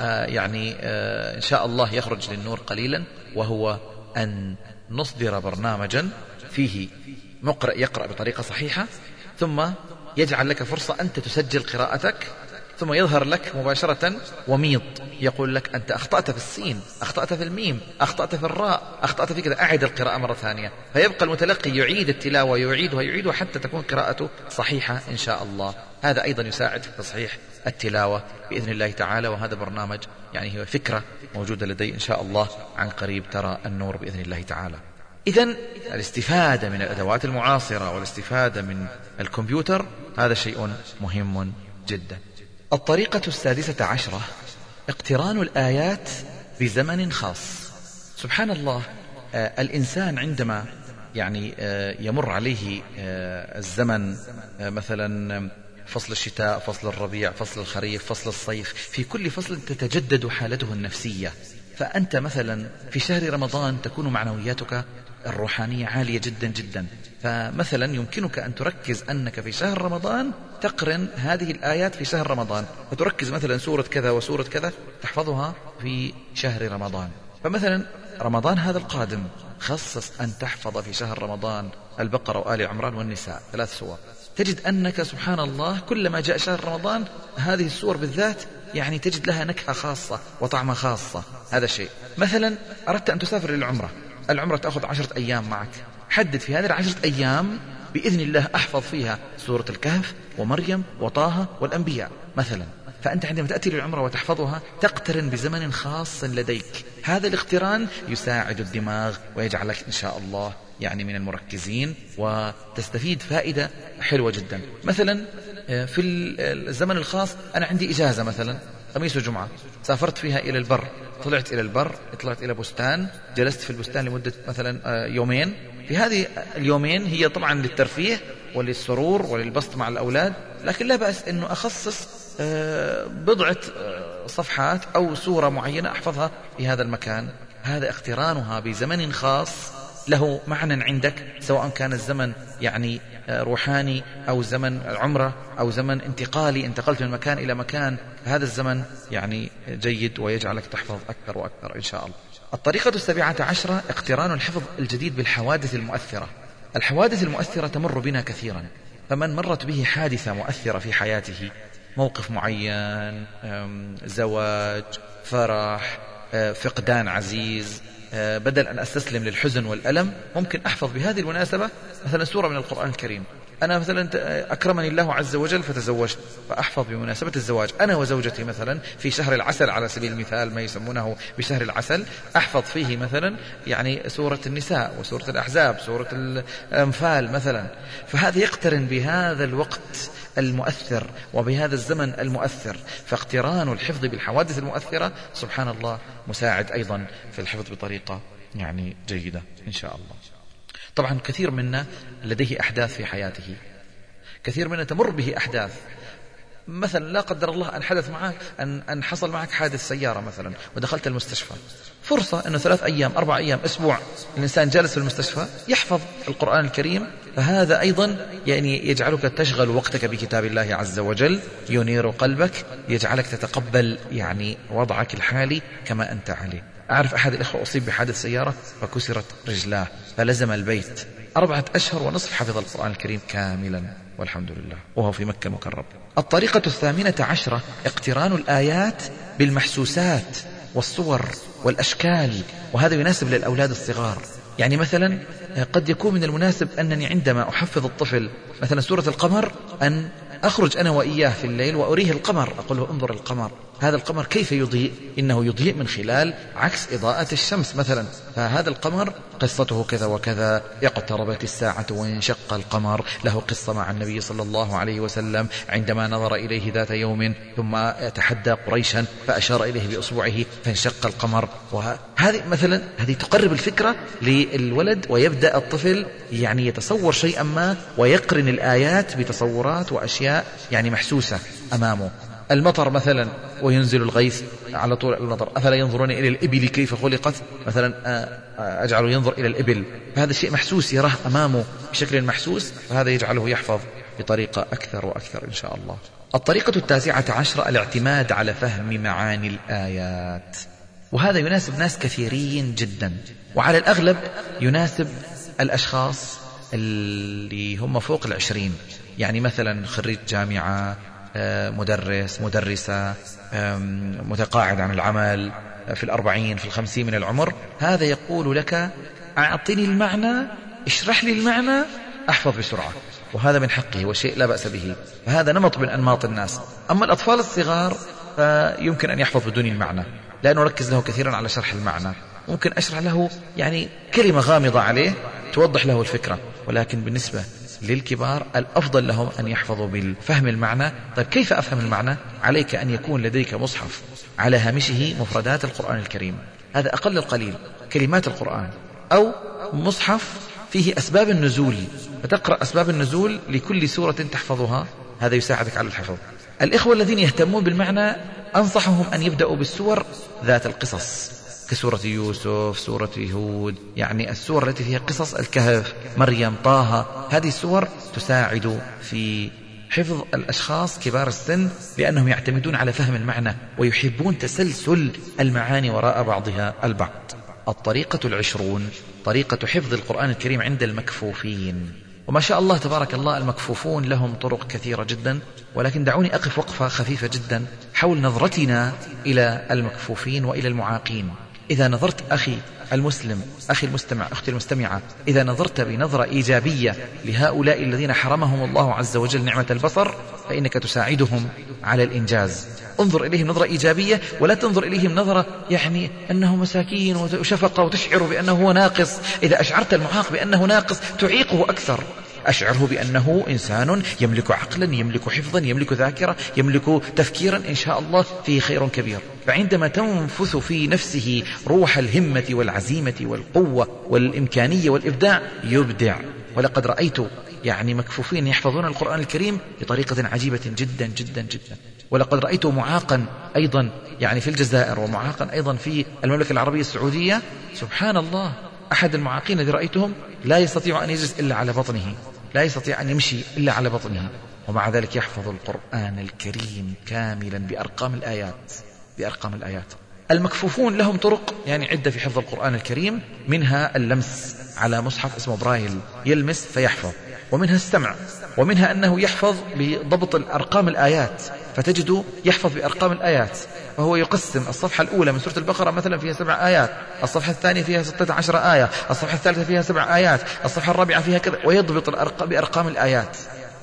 [0.00, 3.04] آه يعني آه إن شاء الله يخرج للنور قليلا
[3.34, 3.78] وهو
[4.16, 4.54] أن
[4.90, 6.08] نصدر برنامجا
[6.50, 6.88] فيه
[7.42, 8.86] مقرئ يقرأ بطريقة صحيحة
[9.38, 9.64] ثم
[10.16, 12.26] يجعل لك فرصة أنت تسجل قراءتك
[12.84, 14.12] ثم يظهر لك مباشرة
[14.48, 14.82] وميض
[15.20, 19.62] يقول لك أنت أخطأت في السين أخطأت في الميم أخطأت في الراء أخطأت في كذا.
[19.62, 20.72] أعد القراءة مرة ثانية.
[20.92, 25.74] فيبقى المتلقي يعيد التلاوة يعيدها يعيدها حتى تكون قراءته صحيحة إن شاء الله.
[26.02, 29.28] هذا أيضا يساعد في تصحيح التلاوة بإذن الله تعالى.
[29.28, 29.98] وهذا برنامج
[30.34, 31.02] يعني هو فكرة
[31.34, 34.76] موجودة لدي إن شاء الله عن قريب ترى النور بإذن الله تعالى.
[35.26, 35.42] إذا
[35.92, 38.86] الاستفادة من الأدوات المعاصرة والاستفادة من
[39.20, 39.86] الكمبيوتر
[40.18, 40.68] هذا شيء
[41.00, 41.52] مهم
[41.88, 42.18] جدا.
[42.72, 44.20] الطريقة السادسة عشرة.
[44.88, 46.08] اقتران الآيات
[46.60, 47.38] بزمن خاص.
[48.16, 48.82] سبحان الله
[49.34, 50.64] آه الإنسان عندما
[51.14, 54.16] يعني آه يمر عليه آه الزمن
[54.60, 55.50] مثلا
[55.86, 61.32] فصل الشتاء فصل الربيع فصل الخريف فصل الصيف في كل فصل تتجدد حالته النفسية.
[61.76, 64.84] فأنت مثلا في شهر رمضان تكون معنوياتك
[65.26, 66.86] الروحانية عالية جدا جدا.
[67.22, 72.64] فمثلا يمكنك أن تركز أنك في شهر رمضان تقرن هذه الآيات في شهر رمضان.
[72.90, 74.72] فتركز مثلا سورة كذا وسورة كذا
[75.02, 77.08] تحفظها في شهر رمضان.
[77.44, 77.86] فمثلا
[78.20, 79.22] رمضان هذا القادم
[79.58, 81.68] خصص أن تحفظ في شهر رمضان
[82.00, 83.98] البقرة وآل عمران والنساء ثلاث سور.
[84.36, 87.04] تجد أنك سبحان الله كلما جاء شهر رمضان
[87.36, 88.42] هذه السور بالذات
[88.74, 91.22] يعني تجد لها نكهة خاصة وطعمة خاصة.
[91.50, 91.88] هذا شيء.
[92.18, 92.54] مثلا
[92.88, 93.90] أردت أن تسافر للعمرة.
[94.30, 95.68] العمرة تأخذ عشرة أيام معك.
[96.10, 97.58] حدد في هذه العشرة أيام
[97.94, 102.64] بإذن الله أحفظ فيها سورة الكهف ومريم وطه والأنبياء مثلا.
[103.02, 106.84] فأنت عندما تأتي للعمرة وتحفظها تقترن بزمن خاص لديك.
[107.02, 113.70] هذا الاقتران يساعد الدماغ ويجعلك إن شاء الله يعني من المركزين وتستفيد فائدة
[114.00, 114.60] حلوة جدا.
[114.84, 115.24] مثلا
[115.68, 118.58] آه، في الزمن الخاص أنا عندي إجازة مثلا
[118.94, 119.48] خميس وجمعة
[119.82, 120.84] سافرت فيها إلى البر.
[121.24, 123.06] طلعت إلى البر طلعت إلى بستان
[123.36, 125.54] جلست في البستان لمدة مثلا آه، يومين.
[125.88, 128.20] في هذه اليومين هي طبعا للترفيه
[128.54, 130.32] وللسرور وللبسط مع الأولاد
[130.64, 132.08] لكن لا بأس أنه أخصص
[132.40, 137.28] آه، بضعة آه، صفحات أو سورة معينة أحفظها في هذا المكان.
[137.62, 139.50] هذا اقترانها بزمن خاص.
[140.08, 146.66] له معنى عندك سواء كان الزمن يعني آه، روحاني أو زمن عمرة أو زمن انتقالي
[146.66, 152.04] انتقلت من مكان إلى مكان هذا الزمن يعني جيد ويجعلك تحفظ أكثر وأكثر إن شاء
[152.04, 152.16] الله.
[152.54, 156.28] الطريقة السابعة عشرة اقتران الحفظ الجديد بالحوادث المؤثرة.
[156.76, 158.64] الحوادث المؤثرة تمر بنا كثيرا.
[159.10, 161.50] فمن مرت به حادثة مؤثرة في حياته
[161.96, 163.26] موقف معين
[164.04, 164.84] زواج
[165.24, 165.98] فرح
[166.34, 167.82] آه، فقدان عزيز
[168.16, 171.68] بدل أن أستسلم للحزن والألم ممكن أحفظ بهذه المناسبة
[172.06, 173.24] مثلا سورة من القرآن الكريم.
[173.62, 174.08] أنا مثلا
[174.52, 177.70] أكرمني الله عز وجل فتزوجت فأحفظ بمناسبة الزواج.
[177.80, 182.04] أنا وزوجتي مثلا في شهر العسل على سبيل المثال ما يسمونه بشهر العسل
[182.36, 183.36] أحفظ فيه مثلا
[183.66, 187.66] يعني سورة النساء وسورة الأحزاب سورة الأنفال مثلا.
[188.08, 192.76] فهذا يقترن بهذا الوقت المؤثر وبهذا الزمن المؤثر.
[193.06, 198.20] فاقتران الحفظ بالحوادث المؤثرة سبحان الله مساعد أيضا في الحفظ بطريقة
[198.54, 200.16] يعني جيدة إن شاء الله.
[200.96, 201.86] طبعا كثير منا
[202.24, 203.56] لديه أحداث في حياته.
[204.44, 205.80] كثير منا تمر به أحداث.
[206.68, 211.06] مثلا لا قدر الله أن حدث معك أن, أن حصل معك حادث سيارة مثلا ودخلت
[211.06, 211.54] المستشفى.
[212.04, 213.98] فرصة أنه ثلاث أيام أربع أيام أسبوع
[214.36, 220.74] الإنسان جالس في المستشفى يحفظ القرآن الكريم فهذا أيضا يعني يجعلك تشغل وقتك بكتاب الله
[220.74, 222.52] عز وجل ينير قلبك
[222.88, 226.62] يجعلك تتقبل يعني وضعك الحالي كما أنت عليه.
[226.90, 229.86] أعرف أحد الإخوة أصيب بحادث سيارة فكسرت رجلاه
[230.16, 231.06] فلزم البيت.
[231.36, 233.82] أربعة أشهر ونصف حفظ القرآن الكريم كاملا
[234.18, 234.76] والحمد لله.
[234.96, 235.84] وهو في مكة المكرمة
[236.18, 239.02] الطريقة الثامنة عشرة اقتران الآيات
[239.38, 240.53] بالمحسوسات.
[240.74, 241.26] والصور
[241.64, 242.40] والأشكال
[242.72, 244.18] وهذا يناسب للأولاد الصغار.
[244.58, 245.18] يعني مثلا
[245.72, 248.30] قد يكون من المناسب أنني عندما أحفظ الطفل
[248.62, 249.52] مثلا سورة القمر
[249.82, 250.08] أن
[250.44, 253.50] أخرج أنا وإياه في الليل وأريه القمر أقول له انظر القمر.
[253.80, 258.04] هذا القمر كيف يضيء؟ إنه يضيء من خلال عكس إضاءة الشمس مثلا.
[258.36, 260.62] فهذا القمر قصته كذا وكذا.
[260.82, 263.04] اقتربت الساعة وانشق القمر.
[263.24, 268.50] له قصة مع النبي صلى الله عليه وسلم عندما نظر إليه ذات يوم ثم تحدى
[268.50, 271.48] قريشا فأشار إليه بأصبعه فانشق القمر.
[271.72, 279.92] وهذه مثلا هذه تقرب الفكرة للولد ويبدأ الطفل يعني يتصور شيئا ما ويقرن الآيات بتصورات
[279.92, 281.38] وأشياء يعني محسوسة
[281.72, 282.10] أمامه.
[282.50, 283.28] المطر مثلا
[283.62, 284.42] وينزل الغيث
[284.72, 285.52] على طول المطر.
[285.56, 287.34] أفلا ينظرون إلى الإبل كيف خلقت؟
[287.66, 289.84] مثلا آه، آه، أجعله ينظر إلى الإبل.
[290.16, 293.80] فهذا الشيء محسوس يراه أمامه بشكل محسوس فهذا يجعله يحفظ
[294.18, 295.96] بطريقة أكثر وأكثر إن شاء الله.
[296.34, 300.56] الطريقة التاسعة عشرة الاعتماد على فهم معاني الآيات.
[301.12, 303.12] وهذا يناسب ناس كثيرين جدا.
[303.54, 304.16] وعلى الأغلب
[304.60, 305.08] يناسب
[305.60, 306.38] الأشخاص
[306.74, 308.74] اللي هم فوق العشرين.
[309.18, 310.96] يعني مثلا خريج جامعة
[311.76, 313.14] مدرس مدرسة
[314.28, 315.52] متقاعد عن العمل
[315.94, 317.54] في الأربعين في الخمسين من العمر.
[317.78, 318.90] هذا يقول لك
[319.38, 320.46] أعطني المعنى
[320.86, 321.84] اشرح لي المعنى
[322.30, 322.92] أحفظ بسرعة.
[323.32, 324.94] وهذا من حقه وشيء لا بأس به.
[325.26, 326.60] فهذا نمط من أنماط الناس.
[326.90, 327.96] أما الأطفال الصغار
[328.36, 330.04] فيمكن أن يحفظ بدون المعنى.
[330.42, 332.14] لا نركز له كثيرا على شرح المعنى.
[332.48, 335.12] ممكن أشرح له يعني كلمة غامضة عليه
[335.52, 336.38] توضح له الفكرة.
[336.66, 337.44] ولكن بالنسبة
[337.82, 340.92] للكبار الأفضل لهم أن يحفظوا بالفهم المعنى.
[341.16, 344.02] طيب كيف أفهم المعنى؟ عليك أن يكون لديك مصحف
[344.38, 346.38] على هامشه مفردات القرآن الكريم.
[346.72, 347.54] هذا أقل القليل
[347.92, 348.70] كلمات القرآن
[349.12, 349.32] أو
[349.72, 350.34] مصحف
[350.70, 351.74] فيه أسباب النزول.
[352.22, 354.86] فتقرأ أسباب النزول لكل سورة تحفظها.
[355.20, 356.16] هذا يساعدك على الحفظ.
[356.62, 358.16] الإخوة الذين يهتمون بالمعنى
[358.56, 360.06] أنصحهم أن يبدأوا بالسور
[360.44, 361.43] ذات القصص.
[361.74, 368.80] كسورة يوسف سورة هود يعني السور التي فيها قصص الكهف مريم طه هذه السور تساعد
[369.02, 369.50] في
[369.90, 371.68] حفظ الأشخاص كبار السن
[371.98, 375.10] لأنهم يعتمدون على فهم المعنى ويحبون تسلسل
[375.40, 377.32] المعاني وراء بعضها البعض.
[377.68, 378.88] الطريقة العشرون
[379.24, 381.92] طريقة حفظ القرآن الكريم عند المكفوفين.
[382.26, 385.38] وما شاء الله تبارك الله المكفوفون لهم طرق كثيرة جدا
[385.74, 387.64] ولكن دعوني أقف وقفة خفيفة جدا
[387.94, 388.92] حول نظرتنا
[389.26, 391.30] إلى المكفوفين وإلى المعاقين.
[391.70, 392.56] إذا نظرت أخي
[392.92, 399.44] المسلم أخي المستمع أختي المستمعة إذا نظرت بنظرة إيجابية لهؤلاء الذين حرمهم الله عز وجل
[399.44, 400.10] نعمة البصر
[400.48, 401.48] فإنك تساعدهم
[401.84, 402.66] على الإنجاز.
[403.00, 408.72] انظر إليهم نظرة إيجابية ولا تنظر إليهم نظرة يعني أنه مساكين وشفقة وتشعر بأنه هو
[408.72, 409.18] ناقص.
[409.42, 412.04] إذا أشعرت المعاق بأنه ناقص تعيقه أكثر.
[412.46, 418.60] أشعره بأنه إنسان يملك عقلا يملك حفظا يملك ذاكرة يملك تفكيرا إن شاء الله فيه
[418.60, 419.18] خير كبير.
[419.46, 426.16] فعندما تنفث في نفسه روح الهمة والعزيمة والقوة والإمكانية والإبداع يبدع.
[426.56, 427.16] ولقد رأيت
[427.64, 431.76] يعني مكفوفين يحفظون القرآن الكريم بطريقة عجيبة جدا جدا جدا.
[432.10, 433.26] ولقد رأيت معاقا
[433.56, 433.90] أيضا
[434.20, 437.42] يعني في الجزائر ومعاقا أيضا في المملكة العربية السعودية.
[437.74, 438.52] سبحان الله
[438.92, 440.12] أحد المعاقين الذي رأيتهم
[440.44, 442.14] لا يستطيع أن يجلس إلا على بطنه.
[442.54, 444.28] لا يستطيع أن يمشي إلا على بطنه
[444.68, 448.72] ومع ذلك يحفظ القرآن الكريم كاملا بأرقام الآيات
[449.18, 449.92] بأرقام الآيات.
[450.30, 453.20] المكفوفون لهم طرق يعني عدة في حفظ القرآن الكريم.
[453.48, 457.12] منها اللمس على مصحف اسمه برايل يلمس فيحفظ.
[457.52, 458.14] ومنها السمع.
[458.56, 461.42] ومنها أنه يحفظ بضبط الأرقام الآيات
[461.76, 463.58] فتجد يحفظ بأرقام الآيات
[463.96, 466.90] فهو يقسم الصفحة الأولى من سورة البقرة مثلا فيها سبع آيات
[467.22, 471.58] الصفحة الثانية فيها ستة عشر آية الصفحة الثالثة فيها سبع آيات الصفحة الرابعة فيها كذا
[471.64, 473.36] ويضبط الأرقام بأرقام الآيات.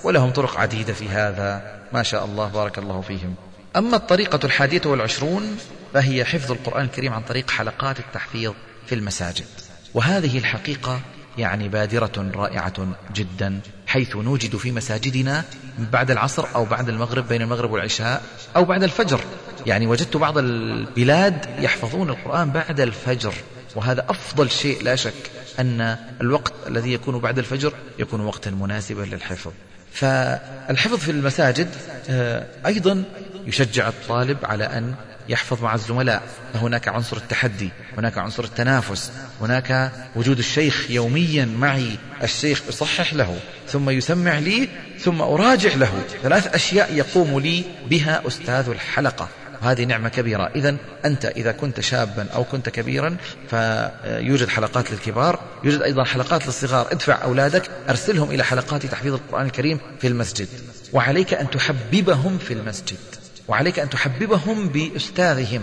[0.03, 1.79] ولهم طرق عديدة في هذا.
[1.93, 3.35] ما شاء الله بارك الله فيهم.
[3.75, 5.57] أما الطريقة الحادية والعشرون
[5.93, 8.53] فهي حفظ القرآن الكريم عن طريق حلقات التحفيظ
[8.85, 9.45] في المساجد.
[9.93, 10.99] وهذه الحقيقة
[11.37, 12.73] يعني بادرة رائعة
[13.15, 15.43] جدا حيث نوجد في مساجدنا
[15.79, 18.23] بعد العصر أو بعد المغرب بين المغرب والعشاء
[18.55, 19.21] أو بعد الفجر.
[19.65, 23.33] يعني وجدت بعض البلاد يحفظون القرآن بعد الفجر
[23.75, 25.13] وهذا أفضل شيء لا شك
[25.59, 29.51] أن الوقت الذي يكون بعد الفجر يكون وقتا مناسبا للحفظ.
[29.91, 31.69] فالحفظ في المساجد
[32.09, 33.03] آه، أيضا
[33.47, 34.95] يشجع الطالب على أن
[35.29, 39.11] يحفظ مع الزملاء فهناك عنصر التحدي هناك عنصر التنافس
[39.41, 44.69] هناك وجود الشيخ يوميا معي الشيخ يصحح له ثم يسمع لي
[44.99, 46.03] ثم أراجع له.
[46.23, 49.27] ثلاث أشياء يقوم لي بها أستاذ الحلقة.
[49.61, 50.51] وهذه نعمة كبيرة.
[50.55, 53.17] إذا أنت إذا كنت شابا أو كنت كبيرا
[53.49, 56.91] فيوجد حلقات للكبار يوجد أيضا حلقات للصغار.
[56.91, 60.47] ادفع أولادك أرسلهم إلى حلقات تحفيظ القرآن الكريم في المسجد.
[60.93, 63.20] وعليك أن تحببهم في المسجد.
[63.51, 65.61] وعليك أن تحببهم بأستاذهم.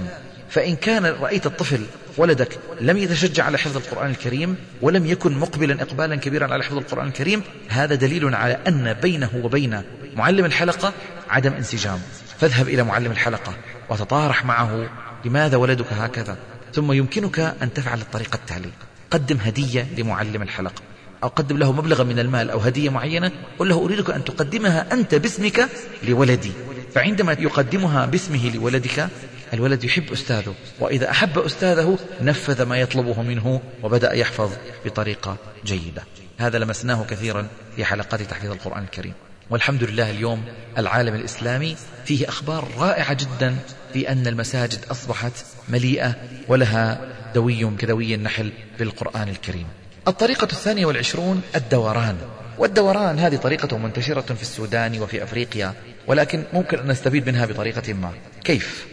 [0.51, 1.80] فإن كان رأيت الطفل
[2.16, 7.07] ولدك لم يتشجع على حفظ القرآن الكريم ولم يكن مقبلا إقبالا كبيرا على حفظ القرآن
[7.07, 9.82] الكريم هذا دليل على أن بينه وبين
[10.16, 10.93] معلم الحلقة
[11.30, 12.01] عدم انسجام.
[12.39, 13.53] فاذهب إلى معلم الحلقة
[13.91, 14.91] وتطارح معه
[15.24, 16.36] لماذا ولدك هكذا؟
[16.74, 18.72] ثم يمكنك أن تفعل الطريقة التالية.
[19.11, 20.82] قدم هدية لمعلم الحلقة
[21.22, 25.14] أو قدم له مبلغا من المال أو هدية معينة قل له أريدك أن تقدمها أنت
[25.14, 25.68] باسمك
[26.09, 26.53] لولدي.
[26.99, 29.09] فعندما يقدمها باسمه لولدك
[29.55, 34.51] الولد يحب أستاذه وإذا أحب أستاذه نفذ ما يطلبه منه وبدأ يحفظ
[34.84, 36.03] بطريقة جيدة.
[36.38, 39.12] هذا لمسناه كثيرا في حلقات تحفيظ القرآن الكريم.
[39.51, 40.44] والحمد لله اليوم
[40.78, 43.57] العالم الإسلامي فيه أخبار رائعة جدا
[43.92, 45.32] في أن المساجد أصبحت
[45.68, 46.14] مليئة
[46.49, 47.01] ولها
[47.34, 49.66] دوي كدوي النحل بالقرآن الكريم.
[50.09, 52.16] الطريقة الثانية والعشرون الدوران.
[52.59, 55.74] والدوران هذه طريقة منتشرة في السودان وفي أفريقيا
[56.09, 58.12] ولكن ممكن أن نستفيد منها بطريقة ما.
[58.44, 58.86] كيف؟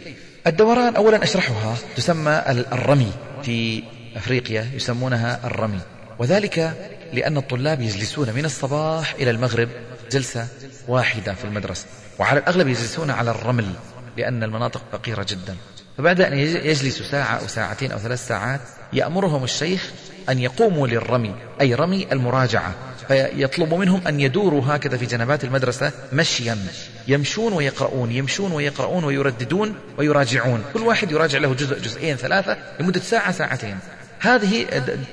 [0.46, 2.42] الدوران أولا أشرحها تسمى
[2.72, 3.12] الرمي.
[3.42, 3.82] في
[4.16, 5.80] أفريقيا يسمونها الرمي.
[6.18, 6.72] وذلك
[7.12, 9.68] لأن الطلاب يجلسون من الصباح إلى المغرب
[10.12, 10.46] جلسة
[10.88, 11.86] واحدة في المدرسة.
[12.18, 13.66] وعلى الأغلب يجلسون على الرمل
[14.16, 15.56] لأن المناطق فقيرة جدا.
[15.98, 18.60] فبعد أن يجلسوا ساعة أو ساعتين أو ثلاث ساعات
[18.92, 19.90] يأمرهم الشيخ
[20.28, 22.74] أن يقوموا للرمي أي رمي المراجعة.
[23.08, 26.58] فيطلب منهم أن يدوروا هكذا في جنبات المدرسة مشيا.
[27.08, 30.64] يمشون ويقرؤون يمشون ويقرؤون ويرددون ويراجعون.
[30.74, 33.78] كل واحد يراجع له جزء جزئين ثلاثة لمدة ساعة ساعتين.
[34.20, 34.66] هذه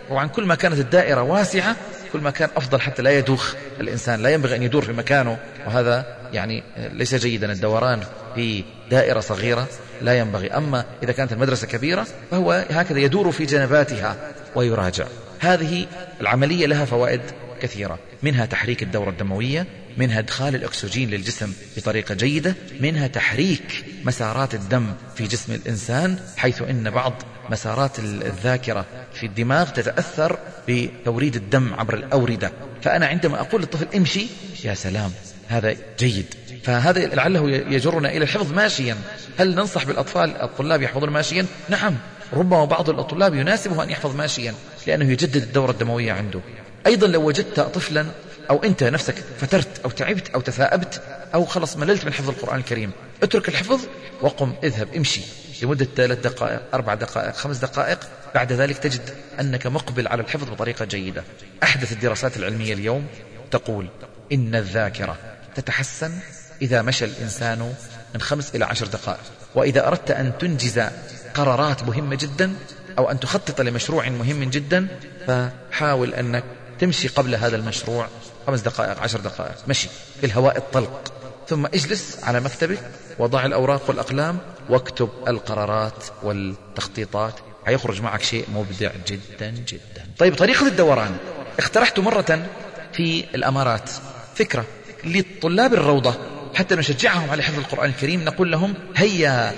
[0.10, 1.76] طبعا كل ما كانت الدائرة واسعة
[2.14, 5.38] كل ما كان أفضل حتى لا يدوخ الإنسان لا ينبغي أن يدور في مكانه.
[5.68, 7.52] وهذا يعني ليس جيدا.
[7.52, 8.00] الدوران
[8.36, 9.68] في دائرة صغيرة
[10.02, 10.52] لا ينبغي.
[10.52, 14.16] أما إذا كانت المدرسة كبيرة فهو هكذا يدور في جنباتها
[14.56, 15.06] ويراجع.
[15.40, 15.86] هذه
[16.22, 17.22] العملية لها فوائد
[17.62, 19.66] كثيرة منها تحريك الدورة الدموية
[19.98, 26.90] منها ادخال الأكسجين للجسم بطريقة جيدة منها تحريك مسارات الدم في جسم الإنسان حيث إن
[26.90, 27.14] بعض
[27.50, 32.52] مسارات الذاكرة في الدماغ تتأثر بتوريد الدم عبر الأوردة.
[32.82, 34.28] فأنا عندما أقول للطفل امشي
[34.64, 35.12] يا سلام
[35.48, 36.26] هذا جيد.
[36.64, 38.98] فهذا لعله يجرنا إلى الحفظ ماشيا.
[39.40, 41.98] هل ننصح بالأطفال الطلاب يحفظون ماشيا؟ نعم.
[42.34, 44.54] ربما بعض الطلاب يناسبه أن يحفظ ماشيا
[44.88, 46.40] لأنه يجدد الدورة الدموية عنده.
[46.86, 48.06] أيضا لو وجدت طفلا
[48.50, 51.02] أو أنت نفسك فترت أو تعبت أو تثاءبت
[51.34, 52.92] أو خلص مللت من حفظ القرآن الكريم.
[53.24, 53.80] اترك الحفظ
[54.22, 55.22] وقم اذهب امشي.
[55.62, 58.00] لمدة ثلاث دقائق أربع دقائق خمس دقائق.
[58.36, 61.24] بعد ذلك تجد أنك مقبل على الحفظ بطريقة جيدة.
[61.64, 63.08] أحدث الدراسات العلمية اليوم
[63.52, 63.88] تقول
[64.32, 65.18] إن الذاكرة
[65.56, 66.12] تتحسن
[66.62, 67.74] إذا مشى الإنسان
[68.14, 69.24] من خمس إلى عشر دقائق.
[69.56, 70.82] وإذا أردت أن تنجز
[71.34, 72.54] قرارات مهمة جدا
[72.98, 74.88] أو أن تخطط لمشروع مهم جدا
[75.28, 76.44] فحاول أنك
[76.80, 78.08] تمشي قبل هذا المشروع
[78.48, 79.56] خمس دقائق عشر دقائق.
[79.68, 79.90] مشي.
[80.20, 81.14] في الهواء الطلق.
[81.48, 82.80] ثم اجلس على مكتبك.
[83.20, 84.38] وضع الأوراق والأقلام.
[84.70, 87.34] واكتب القرارات والتخطيطات.
[87.66, 90.08] حيخرج معك شيء مبدع جدا جدا.
[90.18, 91.18] طيب طريقة الدوران
[91.60, 92.48] اقترحت مرة
[92.94, 93.90] في الأمارات.
[94.36, 94.66] فكرة
[95.04, 96.16] لطلاب الروضة.
[96.56, 98.26] حتى نشجعهم على حفظ القرآن الكريم.
[98.26, 99.54] نقول لهم هيا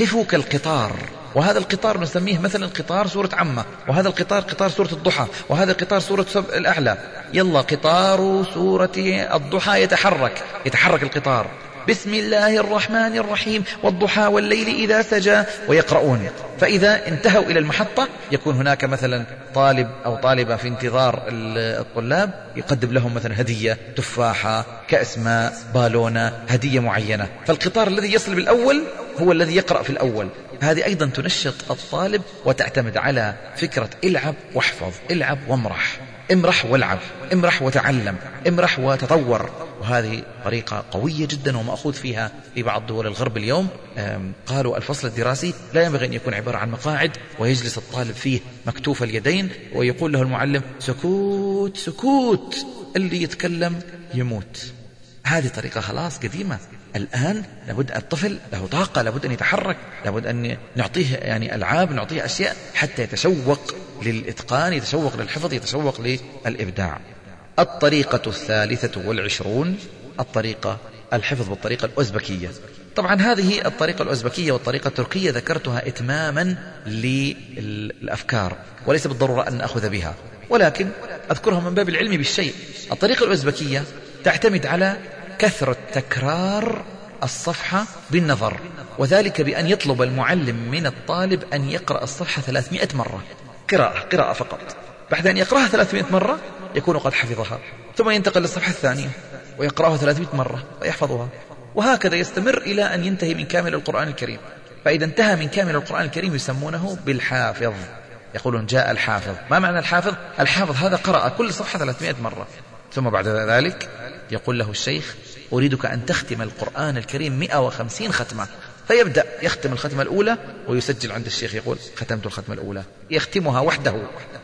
[0.00, 0.96] قفوا كالقطار.
[1.34, 6.26] وهذا القطار نسميه مثلا قطار سورة عمة وهذا القطار قطار سورة الضحى وهذا قطار سورة
[6.54, 6.98] الأعلى.
[7.32, 8.92] يلا قطار سورة
[9.34, 11.46] الضحى يتحرك يتحرك القطار.
[11.88, 16.28] بسم الله الرحمن الرحيم والضحى والليل إذا سجى ويقرؤون.
[16.60, 19.24] فإذا انتهوا إلى المحطة يكون هناك مثلا
[19.54, 26.80] طالب أو طالبة في انتظار الطلاب يقدم لهم مثلا هدية تفاحة كأس ماء بالونة هدية
[26.80, 27.28] معينة.
[27.46, 28.82] فالقطار الذي يصل بالأول
[29.20, 30.28] هو الذي يقرأ في الأول.
[30.60, 36.00] هذه أيضا تنشط الطالب وتعتمد على فكرة العب واحفظ العب وامرح.
[36.32, 36.98] امرح والعب
[37.32, 38.16] امرح وتعلم
[38.48, 39.50] امرح وتطور.
[39.80, 43.68] وهذه طريقة قوية جدا ومأخوذ فيها في بعض دول الغرب اليوم.
[44.46, 49.48] قالوا الفصل الدراسي لا ينبغي أن يكون عبارة عن مقاعد ويجلس الطالب فيه مكتوف اليدين
[49.74, 52.56] ويقول له المعلم سكوت سكوت
[52.96, 53.80] اللي يتكلم
[54.14, 54.72] يموت.
[55.24, 56.58] هذه طريقة خلاص قديمة.
[56.96, 62.56] الآن لابد الطفل له طاقة لابد أن يتحرك لابد أن نعطيه يعني ألعاب نعطيه أشياء
[62.74, 67.00] حتى يتشوق للإتقان يتشوق للحفظ يتشوق للإبداع.
[67.58, 69.78] الطريقة الثالثة والعشرون
[70.20, 70.78] الطريقة
[71.12, 72.50] الحفظ بالطريقة الأوزبكية.
[72.96, 80.14] طبعا هذه الطريقة الأوزبكية والطريقة التركية ذكرتها إتماما للأفكار وليس بالضرورة أن نأخذ بها.
[80.50, 80.88] ولكن
[81.30, 82.54] أذكرها من باب العلم بالشيء.
[82.92, 83.84] الطريقة الأوزبكية
[84.24, 84.96] تعتمد على
[85.40, 86.82] كثرة تكرار
[87.22, 88.60] الصفحة بالنظر
[88.98, 93.22] وذلك بأن يطلب المعلم من الطالب أن يقرأ الصفحة 300 مرة.
[93.72, 94.76] قراءة قراءة فقط.
[95.10, 96.38] بعد أن يقرأها 300 مرة
[96.74, 97.58] يكون قد حفظها.
[97.96, 99.08] ثم ينتقل للصفحة الثانية
[99.58, 101.28] ويقرأها 300 مرة ويحفظها.
[101.74, 104.38] وهكذا يستمر إلى أن ينتهي من كامل القرآن الكريم.
[104.84, 107.74] فإذا انتهى من كامل القرآن الكريم يسمونه بالحافظ.
[108.34, 109.34] يقولون جاء الحافظ.
[109.50, 112.46] ما معنى الحافظ؟ الحافظ هذا قرأ كل صفحة 300 مرة.
[112.92, 113.88] ثم بعد ذلك
[114.30, 115.16] يقول له الشيخ
[115.52, 118.48] أريدك أن تختم القرآن الكريم 150 ختمة.
[118.88, 120.38] فيبدأ يختم الختمة الأولى
[120.68, 122.82] ويسجل عند الشيخ يقول ختمت الختمة الأولى.
[123.10, 123.94] يختمها وحده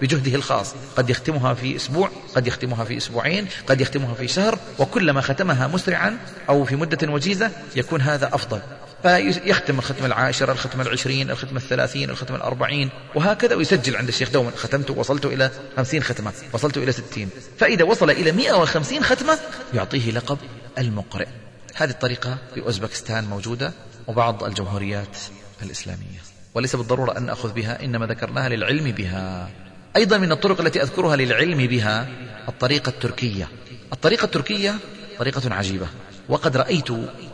[0.02, 0.74] بجهده الخاص.
[0.96, 6.18] قد يختمها في أسبوع قد يختمها في أسبوعين قد يختمها في شهر وكلما ختمها مسرعا
[6.48, 8.61] أو في مدة وجيزة يكون هذا أفضل.
[9.02, 14.50] فيختم الختمة العاشرة الختمة العشرين الختمة الثلاثين الختمة الأربعين وهكذا ويسجل عند الشيخ دوما.
[14.57, 17.28] ختمت وصلت إلى خمسين ختمة وصلت إلى ستين.
[17.59, 19.38] فإذا وصل إلى مئة وخمسين ختمة
[19.74, 20.38] يعطيه لقب
[20.78, 21.26] المقرئ.
[21.74, 23.72] هذه الطريقة في أوزبكستان موجودة
[24.06, 25.16] وبعض الجمهوريات
[25.62, 26.20] الإسلامية.
[26.54, 29.50] وليس بالضرورة أن نأخذ بها إنما ذكرناها للعلم بها.
[29.96, 32.08] أيضا من الطرق التي أذكرها للعلم بها
[32.48, 33.48] الطريقة التركية.
[33.92, 34.74] الطريقة التركية
[35.18, 35.86] طريقة عجيبة.
[36.28, 36.88] وقد رأيت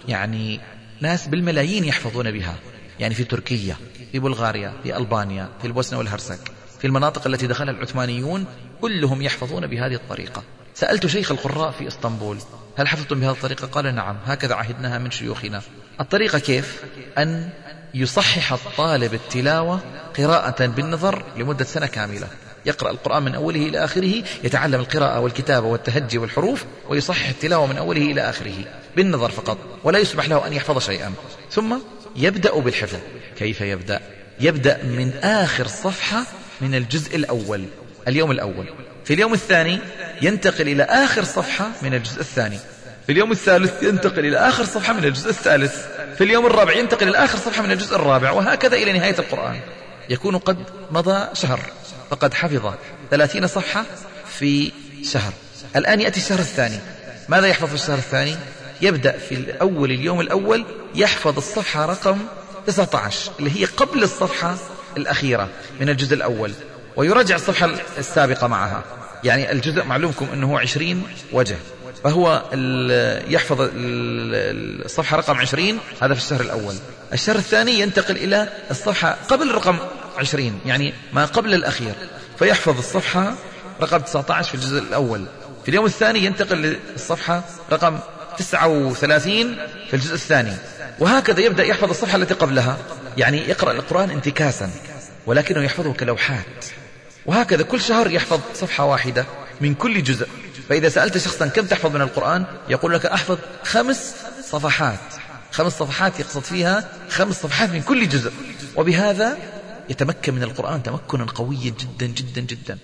[0.09, 0.61] يعني
[1.01, 2.55] ناس بالملايين يحفظون بها.
[3.01, 3.77] يعني في تركيا
[4.13, 6.39] في بلغاريا في ألبانيا في البوسنة والهرسك
[6.79, 8.47] في المناطق التي دخلها العثمانيون
[8.81, 10.43] كلهم يحفظون بهذه الطريقة.
[10.75, 12.39] سألت شيخ القراء في إسطنبول
[12.77, 15.63] هل حفظتم بهذه الطريقة؟ قال نعم هكذا عهدناها من شيوخنا.
[16.01, 16.83] الطريقة كيف؟
[17.19, 17.51] أن
[17.95, 19.81] يصحح الطالب التلاوة
[20.19, 22.29] قراءة بالنظر لمدة سنة كاملة.
[22.67, 28.03] يقرأ القرآن من أوله إلى آخره يتعلم القراءة والكتابة والتهجي والحروف ويصحح التلاوة من أوله
[28.03, 28.55] إلى آخره
[28.97, 31.13] بالنظر فقط ولا يسمح له أن يحفظ شيئا.
[31.51, 31.77] ثم
[32.17, 32.99] يبدأ بالحفظ.
[33.39, 34.01] كيف يبدأ؟
[34.41, 36.27] يبدأ من آخر صفحة
[36.61, 37.65] من الجزء الأول
[38.09, 38.67] اليوم الأول.
[39.05, 39.79] في اليوم الثاني
[40.23, 42.59] ينتقل إلى آخر صفحة من الجزء الثاني.
[43.07, 45.87] في اليوم الثالث ينتقل إلى آخر صفحة من الجزء الثالث.
[46.19, 49.61] في اليوم الرابع ينتقل إلى آخر صفحة من الجزء الرابع وهكذا إلى نهاية القرآن.
[50.11, 50.59] يكون قد
[50.91, 51.61] مضى شهر
[52.11, 52.75] فقد حفظ
[53.11, 53.85] ثلاثين صفحة
[54.39, 54.73] في
[55.05, 55.33] شهر.
[55.77, 56.79] الآن يأتي الشهر الثاني.
[57.29, 58.37] ماذا يحفظ في الشهر الثاني؟
[58.81, 62.19] يبدأ في الأول اليوم الأول يحفظ الصفحة رقم
[62.67, 64.57] 19 اللي هي قبل الصفحة
[64.97, 65.49] الأخيرة
[65.81, 66.53] من الجزء الأول.
[66.97, 68.85] ويراجع الصفحة السابقة معها.
[69.25, 71.57] يعني الجزء معلومكم أنه عشرين وجه.
[72.05, 72.43] فهو
[73.29, 76.75] يحفظ الصفحة رقم عشرين هذا في الشهر الأول.
[77.13, 79.77] الشهر الثاني ينتقل إلى الصفحة قبل رقم
[80.19, 81.95] عشرين يعني ما قبل الأخير.
[82.39, 83.35] فيحفظ الصفحة
[83.83, 85.25] رقم 19 في الجزء الأول.
[85.63, 87.99] في اليوم الثاني ينتقل للصفحة رقم
[88.39, 89.57] 39
[89.89, 90.53] في الجزء الثاني.
[90.99, 92.77] وهكذا يبدأ يحفظ الصفحة التي قبلها.
[93.17, 94.71] يعني يقرأ القرآن انتكاسا
[95.27, 96.65] ولكنه يحفظه كلوحات.
[97.27, 99.25] وهكذا كل شهر يحفظ صفحة واحدة
[99.61, 100.27] من كل جزء.
[100.69, 104.15] فإذا سألت شخصا كم تحفظ من القرآن يقول لك أحفظ خمس
[104.45, 105.01] صفحات.
[105.53, 108.33] خمس صفحات يقصد فيها خمس صفحات من كل جزء.
[108.77, 109.39] وبهذا
[109.91, 112.79] يتمكن من القرآن تمكنا قويا جدا جدا جدا.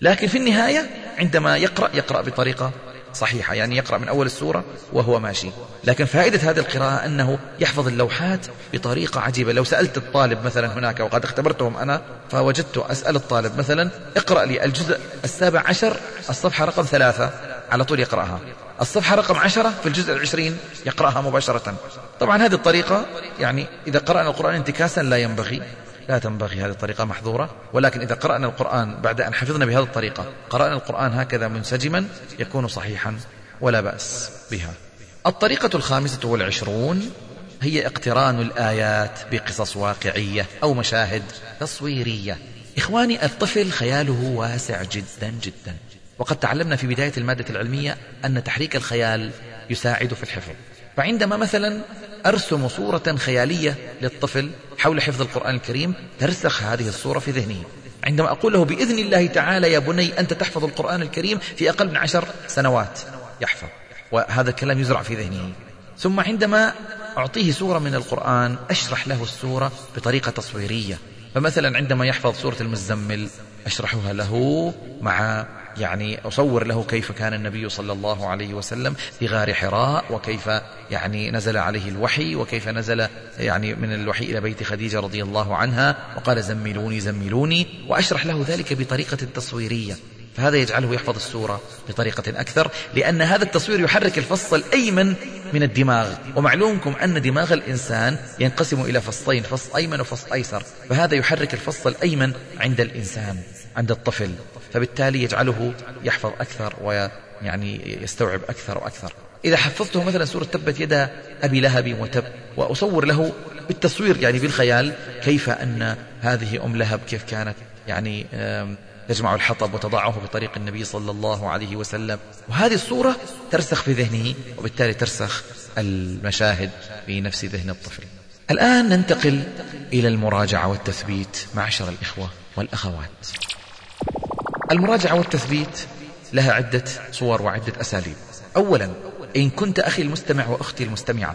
[0.00, 2.72] لكن في النهاية عندما يقرأ يقرأ بطريقة
[3.14, 5.50] صحيحة يعني يقرأ من أول السورة وهو ماشي.
[5.84, 9.52] لكن فائدة هذه القراءة أنه يحفظ اللوحات بطريقة عجيبة.
[9.52, 14.98] لو سألت الطالب مثلا هناك وقد اختبرتهم أنا فوجدت أسأل الطالب مثلا اقرأ لي الجزء
[15.24, 15.96] السابع عشر
[16.28, 17.30] الصفحة رقم ثلاثة
[17.70, 18.40] على طول يقرأها.
[18.80, 21.74] الصفحة رقم عشرة في الجزء العشرين يقرأها مباشرة.
[22.20, 23.06] طبعا هذه الطريقة
[23.40, 25.62] يعني إذا قرأنا القرآن انتكاسا لا ينبغي.
[26.08, 30.74] لا تنبغي هذه الطريقة محظورة ولكن إذا قرأنا القرآن بعد أن حفظنا بهذه الطريقة قرأنا
[30.74, 32.04] القرآن هكذا منسجما
[32.38, 33.16] يكون صحيحا
[33.60, 34.74] ولا بأس بها.
[35.26, 37.10] الطريقة الخامسة والعشرون
[37.62, 41.22] هي اقتران الآيات بقصص واقعية أو مشاهد
[41.60, 42.38] تصويرية.
[42.78, 45.76] إخواني الطفل خياله واسع جدا جدا.
[46.18, 49.30] وقد تعلمنا في بداية المادة العلمية أن تحريك الخيال
[49.70, 50.52] يساعد في الحفظ.
[50.96, 51.80] فعندما مثلا
[52.26, 57.62] أرسم صورة خيالية للطفل حول حفظ القرآن الكريم ترسخ هذه الصورة في ذهنه.
[58.04, 61.96] عندما أقول له بإذن الله تعالى يا بني أنت تحفظ القرآن الكريم في أقل من
[61.96, 63.00] عشر سنوات.
[63.40, 63.68] يحفظ.
[64.12, 65.52] وهذا الكلام يزرع في ذهنه.
[65.98, 66.72] ثم عندما
[67.18, 70.98] أعطيه سورة من القرآن أشرح له السورة بطريقة تصويرية.
[71.34, 73.28] فمثلا عندما يحفظ سورة المزمل
[73.66, 75.46] أشرحها له مع
[75.78, 80.50] يعني أصور له كيف كان النبي صلى الله عليه وسلم في غار حراء وكيف
[80.90, 83.08] يعني نزل عليه الوحي وكيف نزل
[83.38, 88.72] يعني من الوحي إلى بيت خديجة رضي الله عنها وقال زملوني زملوني وأشرح له ذلك
[88.72, 89.96] بطريقة تصويرية.
[90.36, 95.14] فهذا يجعله يحفظ السورة بطريقة أكثر لأن هذا التصوير يحرك الفص الأيمن
[95.52, 96.14] من الدماغ.
[96.36, 100.62] ومعلومكم أن دماغ الإنسان ينقسم إلى فصين فص أيمن وفص أيسر.
[100.88, 103.36] فهذا يحرك الفص الأيمن عند الإنسان.
[103.76, 104.30] عند الطفل
[104.72, 109.12] فبالتالي يجعله يحفظ أكثر ويعني يستوعب أكثر وأكثر.
[109.44, 111.10] إذا حفظته مثلا سورة تبت يدا
[111.42, 112.24] أبي لهب وتب
[112.56, 113.32] وأصور له
[113.68, 117.56] بالتصوير يعني بالخيال كيف أن هذه أم لهب كيف كانت
[117.88, 118.26] يعني
[119.08, 122.18] تجمع الحطب وتضعه في طريق النبي صلى الله عليه وسلم.
[122.48, 123.16] وهذه الصورة
[123.50, 125.44] ترسخ في ذهنه وبالتالي ترسخ
[125.78, 126.70] المشاهد
[127.06, 128.02] في نفس ذهن الطفل.
[128.50, 129.42] الآن ننتقل
[129.92, 133.10] إلى المراجعة والتثبيت معشر الإخوة والأخوات.
[134.70, 135.86] المراجعة والتثبيت
[136.32, 138.16] لها عدة صور وعدة أساليب.
[138.56, 138.90] أولا
[139.36, 141.34] إن كنت أخي المستمع وأختي المستمعة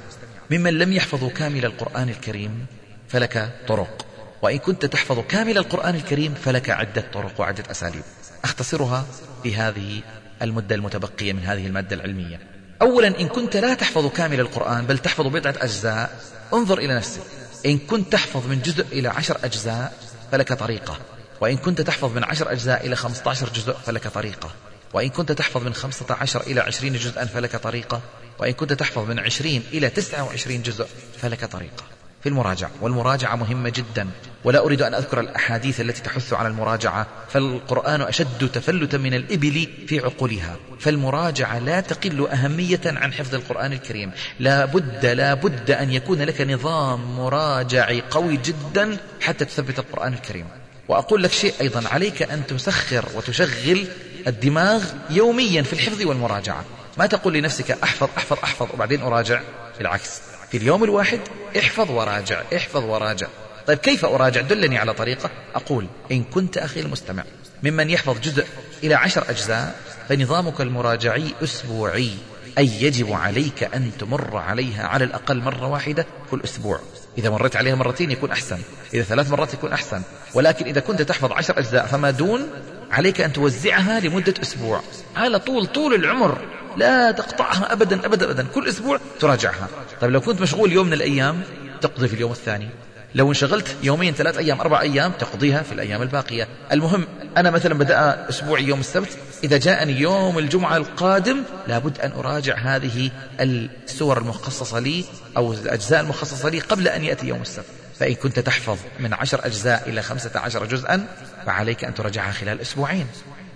[0.51, 2.65] ممن لم يحفظوا كامل القرآن الكريم
[3.07, 4.05] فلك طرق.
[4.41, 8.03] وإن كنت تحفظ كامل القرآن الكريم فلك عدة طرق وعدة أساليب.
[8.43, 9.05] أختصرها
[9.43, 10.01] في هذه
[10.41, 12.39] المدة المتبقية من هذه المادة العلمية.
[12.82, 16.19] أولا إن كنت لا تحفظ كامل القرآن بل تحفظ بضعة أجزاء
[16.53, 17.21] انظر إلى نفسك.
[17.65, 19.93] إن كنت تحفظ من جزء إلى عشر أجزاء
[20.32, 20.97] فلك طريقة.
[21.42, 24.50] وإن كنت تحفظ من عشر أجزاء إلى خمسة عشر جزء فلك طريقة.
[24.94, 28.02] وإن كنت تحفظ من خمسة عشر إلى عشرين جزءا فلك طريقة.
[28.40, 30.88] وإن كنت تحفظ من عشرين إلى تسعة وعشرين جزء
[31.18, 31.84] فلك طريقة.
[32.24, 34.08] في المراجعة والمراجعة مهمة جدا.
[34.44, 37.08] ولا أريد أن أذكر الأحاديث التي تحث على المراجعة.
[37.30, 40.56] فالقرآن أشد تفلتا من الإبل في عقولها.
[40.80, 44.12] فالمراجعة لا تقل أهمية عن حفظ القرآن الكريم.
[44.40, 50.46] لا بد لا بد أن يكون لك نظام مراجعي قوي جدا حتى تثبت القرآن الكريم.
[50.90, 53.88] وأقول لك شيء أيضا عليك أن تسخر وتشغل
[54.28, 56.66] الدماغ يوميا في الحفظ والمراجعة.
[56.98, 59.42] ما تقول لنفسك أحفظ أحفظ أحفظ وبعدين أراجع.
[59.78, 60.22] بالعكس
[60.52, 61.20] في اليوم الواحد
[61.58, 63.28] احفظ وراجع احفظ وراجع.
[63.68, 65.30] طيب كيف أراجع؟ دلني على طريقة.
[65.56, 67.24] أقول إن كنت أخي المستمع
[67.64, 68.46] ممن يحفظ جزء
[68.84, 69.80] إلى عشر أجزاء
[70.10, 72.12] فنظامك المراجعي أسبوعي
[72.58, 76.80] أي يجب عليك أن تمر عليها على الأقل مرة واحدة كل أسبوع
[77.20, 78.57] إذا مريت عليها مرتين يكون أحسن
[78.93, 80.01] إذا ثلاث مرات يكون أحسن
[80.34, 82.47] ولكن إذا كنت تحفظ عشر أجزاء فما دون
[82.91, 84.82] عليك أن توزعها لمدة أسبوع.
[85.15, 86.38] على طول طول العمر.
[86.78, 89.67] لا تقطعها أبدا أبدا أبدا كل أسبوع تراجعها.
[90.01, 91.41] طيب لو كنت مشغول يوم من الأيام
[91.82, 92.70] تقضي في اليوم الثاني.
[93.16, 96.47] لو انشغلت يومين ثلاث أيام أربع أيام تقضيها في الأيام الباقية.
[96.72, 97.07] المهم
[97.38, 103.12] أنا مثلا بدأ أسبوعي يوم السبت إذا جاءني يوم الجمعة القادم لابد أن أراجع هذه
[103.39, 105.05] السور المخصصة لي
[105.38, 107.66] أو الأجزاء المخصصة لي قبل أن يأتي يوم السبت.
[107.99, 111.05] فإن كنت تحفظ من عشر أجزاء إلى خمسة عشر جزءا
[111.45, 113.07] فعليك أن تراجعها خلال أسبوعين.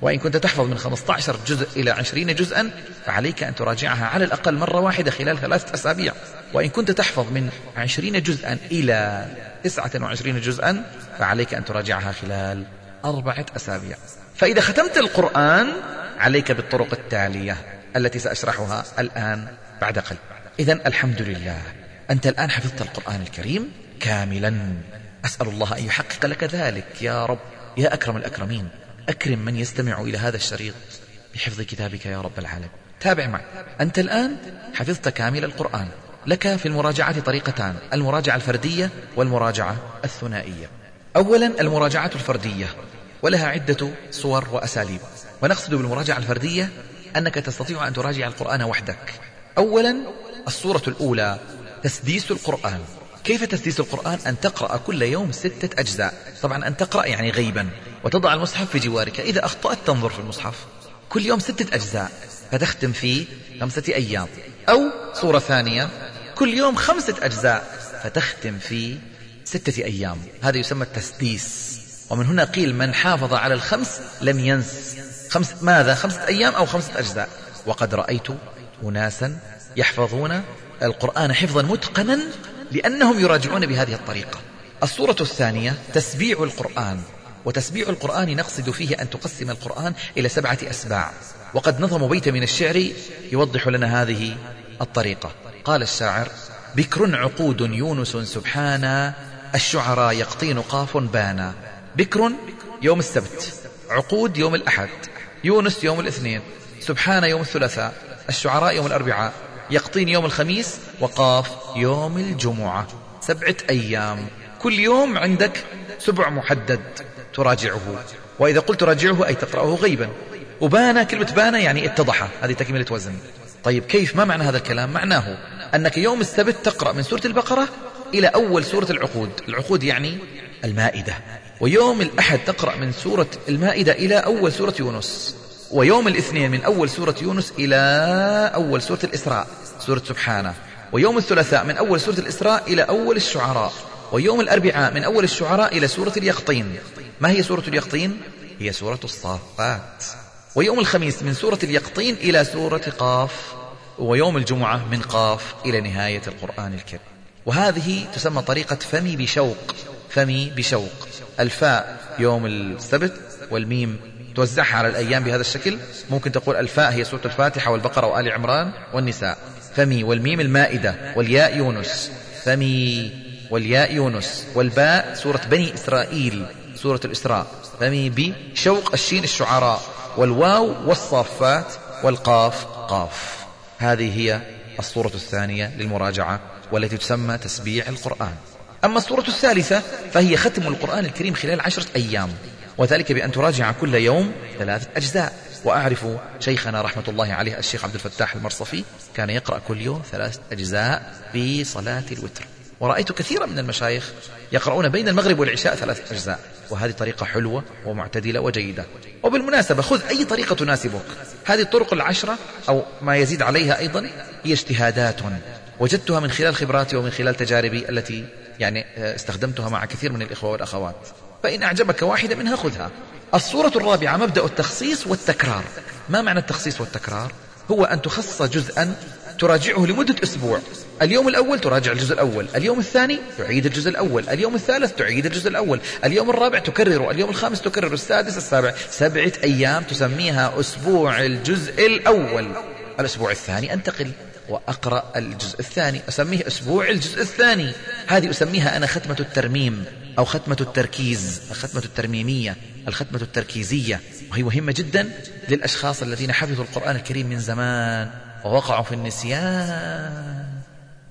[0.04, 2.72] وإن كنت تحفظ من 15 جزء إلى 20 جزءا
[3.06, 6.14] فعليك أن تراجعها على الأقل مرة واحدة خلال ثلاثة أسابيع.
[6.54, 9.28] وإن كنت تحفظ من 20 جزءا إلى
[9.64, 10.84] 29 جزءا
[11.20, 12.66] فعليك أن تراجعها خلال
[13.06, 13.98] أربعة أسابيع.
[14.36, 15.68] فإذا ختمت القرآن
[16.18, 17.58] عليك بالطرق التالية
[17.96, 19.48] التي سأشرحها الآن
[19.82, 20.20] بعد قليل.
[20.60, 21.62] إذا الحمد لله.
[22.12, 24.54] أنت الآن حفظت القرآن الكريم كاملا.
[25.26, 27.40] أسأل الله أن يحقق لك ذلك يا رب
[27.78, 28.83] يا أكرم الأكرمين.
[29.10, 30.74] أكرم من يستمع إلى هذا الشريط
[31.34, 32.70] بحفظ كتابك يا رب العالمين.
[33.00, 33.44] تابع معي.
[33.82, 34.38] أنت الآن
[34.74, 35.88] حفظت كامل القرآن.
[36.28, 40.70] لك في المراجعة طريقتان المراجعة الفردية والمراجعة الثنائية.
[41.16, 42.68] أولا المراجعة الفردية
[43.22, 45.00] ولها عدة صور وأساليب.
[45.42, 46.70] ونقصد بالمراجعة الفردية
[47.18, 49.14] أنك تستطيع أن تراجع القرآن وحدك.
[49.58, 49.96] أولا
[50.48, 51.40] الصورة الأولى
[51.84, 52.80] تسديس القرآن.
[53.24, 56.14] كيف تسديس القرآن؟ أن تقرأ كل يوم ستة أجزاء.
[56.42, 57.70] طبعا أن تقرأ يعني غيبا.
[58.04, 59.20] وتضع المصحف في جوارك.
[59.20, 60.56] إذا أخطأت تنظر في المصحف.
[61.10, 62.12] كل يوم ستة أجزاء.
[62.52, 63.26] فتختم فيه
[63.62, 64.28] خمسة أيام.
[64.70, 64.82] أو
[65.14, 65.90] صورة ثانية.
[66.36, 67.80] كل يوم خمسة أجزاء.
[68.04, 68.98] فتختم في
[69.46, 70.18] ستة أيام.
[70.42, 71.80] هذا يسمى التسديس.
[72.10, 74.96] ومن هنا قيل من حافظ على الخمس لم ينس.
[75.30, 77.30] خمس ماذا؟ خمسة أيام أو خمسة أجزاء.
[77.66, 78.28] وقد رأيت
[78.84, 79.38] أناسا
[79.78, 80.42] يحفظون
[80.84, 82.20] القرآن حفظا متقنا
[82.72, 84.40] لأنهم يراجعون بهذه الطريقة.
[84.84, 87.02] الصورة الثانية تسبيع القرآن.
[87.46, 91.12] وتسبيع القرآن نقصد فيه أن تقسم القرآن إلى سبعة أسباع.
[91.54, 92.88] وقد نظموا بيت من الشعر
[93.32, 94.38] يوضح لنا هذه
[94.82, 95.32] الطريقة.
[95.66, 96.28] قال الشاعر
[96.76, 99.14] بكر عقود يونس سبحانا
[99.56, 101.54] الشعراء يقطين قاف بانا.
[101.96, 102.32] بكر
[102.82, 103.54] يوم السبت
[103.90, 104.90] عقود يوم الأحد
[105.44, 106.42] يونس يوم الاثنين
[106.80, 107.94] سبحان يوم الثلاثاء
[108.30, 109.34] الشعراء يوم الأربعاء
[109.72, 112.88] يقطين يوم الخميس وقاف يوم الجمعة.
[113.22, 114.28] سبعة أيام.
[114.62, 115.64] كل يوم عندك
[116.00, 116.82] سبع محدد.
[117.34, 118.04] تراجعه.
[118.40, 120.10] وإذا قلت تراجعه أي تقرأه غيبا.
[120.62, 123.14] وبان كلمة بان يعني اتضح هذه تكملة وزن.
[123.64, 125.38] طيب كيف؟ ما معنى هذا الكلام؟ معناه
[125.76, 127.68] أنك يوم السبت تقرأ من سورة البقرة
[128.14, 129.30] إلى أول سورة العقود.
[129.48, 130.18] العقود يعني
[130.64, 131.14] المائدة.
[131.62, 135.36] ويوم الأحد تقرأ من سورة المائدة إلى أول سورة يونس.
[135.72, 137.76] ويوم الاثنين من أول سورة يونس إلى
[138.56, 139.48] أول سورة الإسراء
[139.80, 140.54] سورة سبحانه.
[140.92, 143.74] ويوم الثلاثاء من أول سورة الإسراء إلى أول الشعراء.
[144.12, 146.76] ويوم الأربعاء من أول الشعراء إلى سورة اليقطين.
[147.22, 148.22] ما هي سورة اليقطين؟
[148.60, 150.04] هي سورة الصافات.
[150.56, 153.54] ويوم الخميس من سورة اليقطين إلى سورة قاف
[154.00, 157.02] ويوم الجمعة من قاف إلى نهاية القرآن الكريم.
[157.46, 159.76] وهذه تسمى طريقة فمي بشوق
[160.10, 161.08] فمي بشوق.
[161.40, 163.14] الفاء يوم السبت
[163.52, 164.00] والميم
[164.36, 165.78] توزعها على الأيام بهذا الشكل.
[166.10, 169.38] ممكن تقول الفاء هي سورة الفاتحة والبقرة وآل عمران والنساء.
[169.76, 172.12] فمي والميم المائدة والياء يونس.
[172.44, 173.12] فمي
[173.52, 174.48] والياء يونس.
[174.56, 176.46] والباء سورة بني إسرائيل.
[176.84, 177.48] سورة الإسراء.
[177.80, 179.82] فمي بشوق الشين الشعراء.
[180.18, 181.74] والواو والصافات
[182.04, 183.46] والقاف قاف.
[183.78, 184.42] هذه هي
[184.80, 186.40] الصورة الثانية للمراجعة
[186.72, 188.36] والتي تسمى تسبيع القرآن.
[188.84, 189.82] أما الصورة الثالثة
[190.14, 192.34] فهي ختم القرآن الكريم خلال عشرة أيام.
[192.78, 195.34] وذلك بأن تراجع كل يوم ثلاثة أجزاء.
[195.64, 196.06] وأعرف
[196.40, 201.64] شيخنا رحمة الله عليه الشيخ عبد الفتاح المرصفي كان يقرأ كل يوم ثلاثة أجزاء في
[201.64, 202.46] صلاة الوتر.
[202.80, 204.12] ورأيت كثيرا من المشايخ
[204.52, 206.40] يقرؤون بين المغرب والعشاء ثلاثة أجزاء.
[206.74, 208.86] وهذه طريقة حلوة ومعتدلة وجيدة.
[209.24, 211.06] وبالمناسبة خذ أي طريقة تناسبك.
[211.46, 212.38] هذه الطرق العشرة
[212.70, 214.10] أو ما يزيد عليها أيضا
[214.44, 215.16] هي اجتهادات.
[215.80, 218.26] وجدتها من خلال خبراتي ومن خلال تجاربي التي
[218.60, 220.96] يعني آه، استخدمتها مع كثير من الإخوة والأخوات.
[221.44, 222.92] فإن أعجبك واحدة منها خذها.
[223.34, 225.64] الصورة الرابعة مبدأ التخصيص والتكرار.
[226.10, 227.32] ما معنى التخصيص والتكرار؟
[227.72, 228.96] هو أن تخصص جزءا
[229.40, 230.60] تراجعه لمدة أسبوع.
[231.02, 235.80] اليوم الأول تراجع الجزء الأول اليوم الثاني تعيد الجزء الأول اليوم الثالث تعيد الجزء الأول
[236.06, 238.74] اليوم الرابع تكرره اليوم الخامس تكرر السادس السابع.
[238.90, 242.48] سبعة أيام تسميها أسبوع الجزء الأول.
[243.00, 244.12] الأسبوع الثاني أنتقل
[244.50, 247.72] وأقرأ الجزء الثاني أسميه أسبوع الجزء الثاني.
[248.08, 249.86] هذه أسميها أنا ختمة الترميم
[250.20, 252.58] أو ختمة التركيز الختمة الترميمية
[252.88, 254.00] الختمة التركيزية.
[254.32, 255.10] وهي مهمة جدا
[255.50, 258.10] للأشخاص الذين حفظوا القرآن الكريم من زمان.
[258.46, 260.46] ووقعوا في النسيان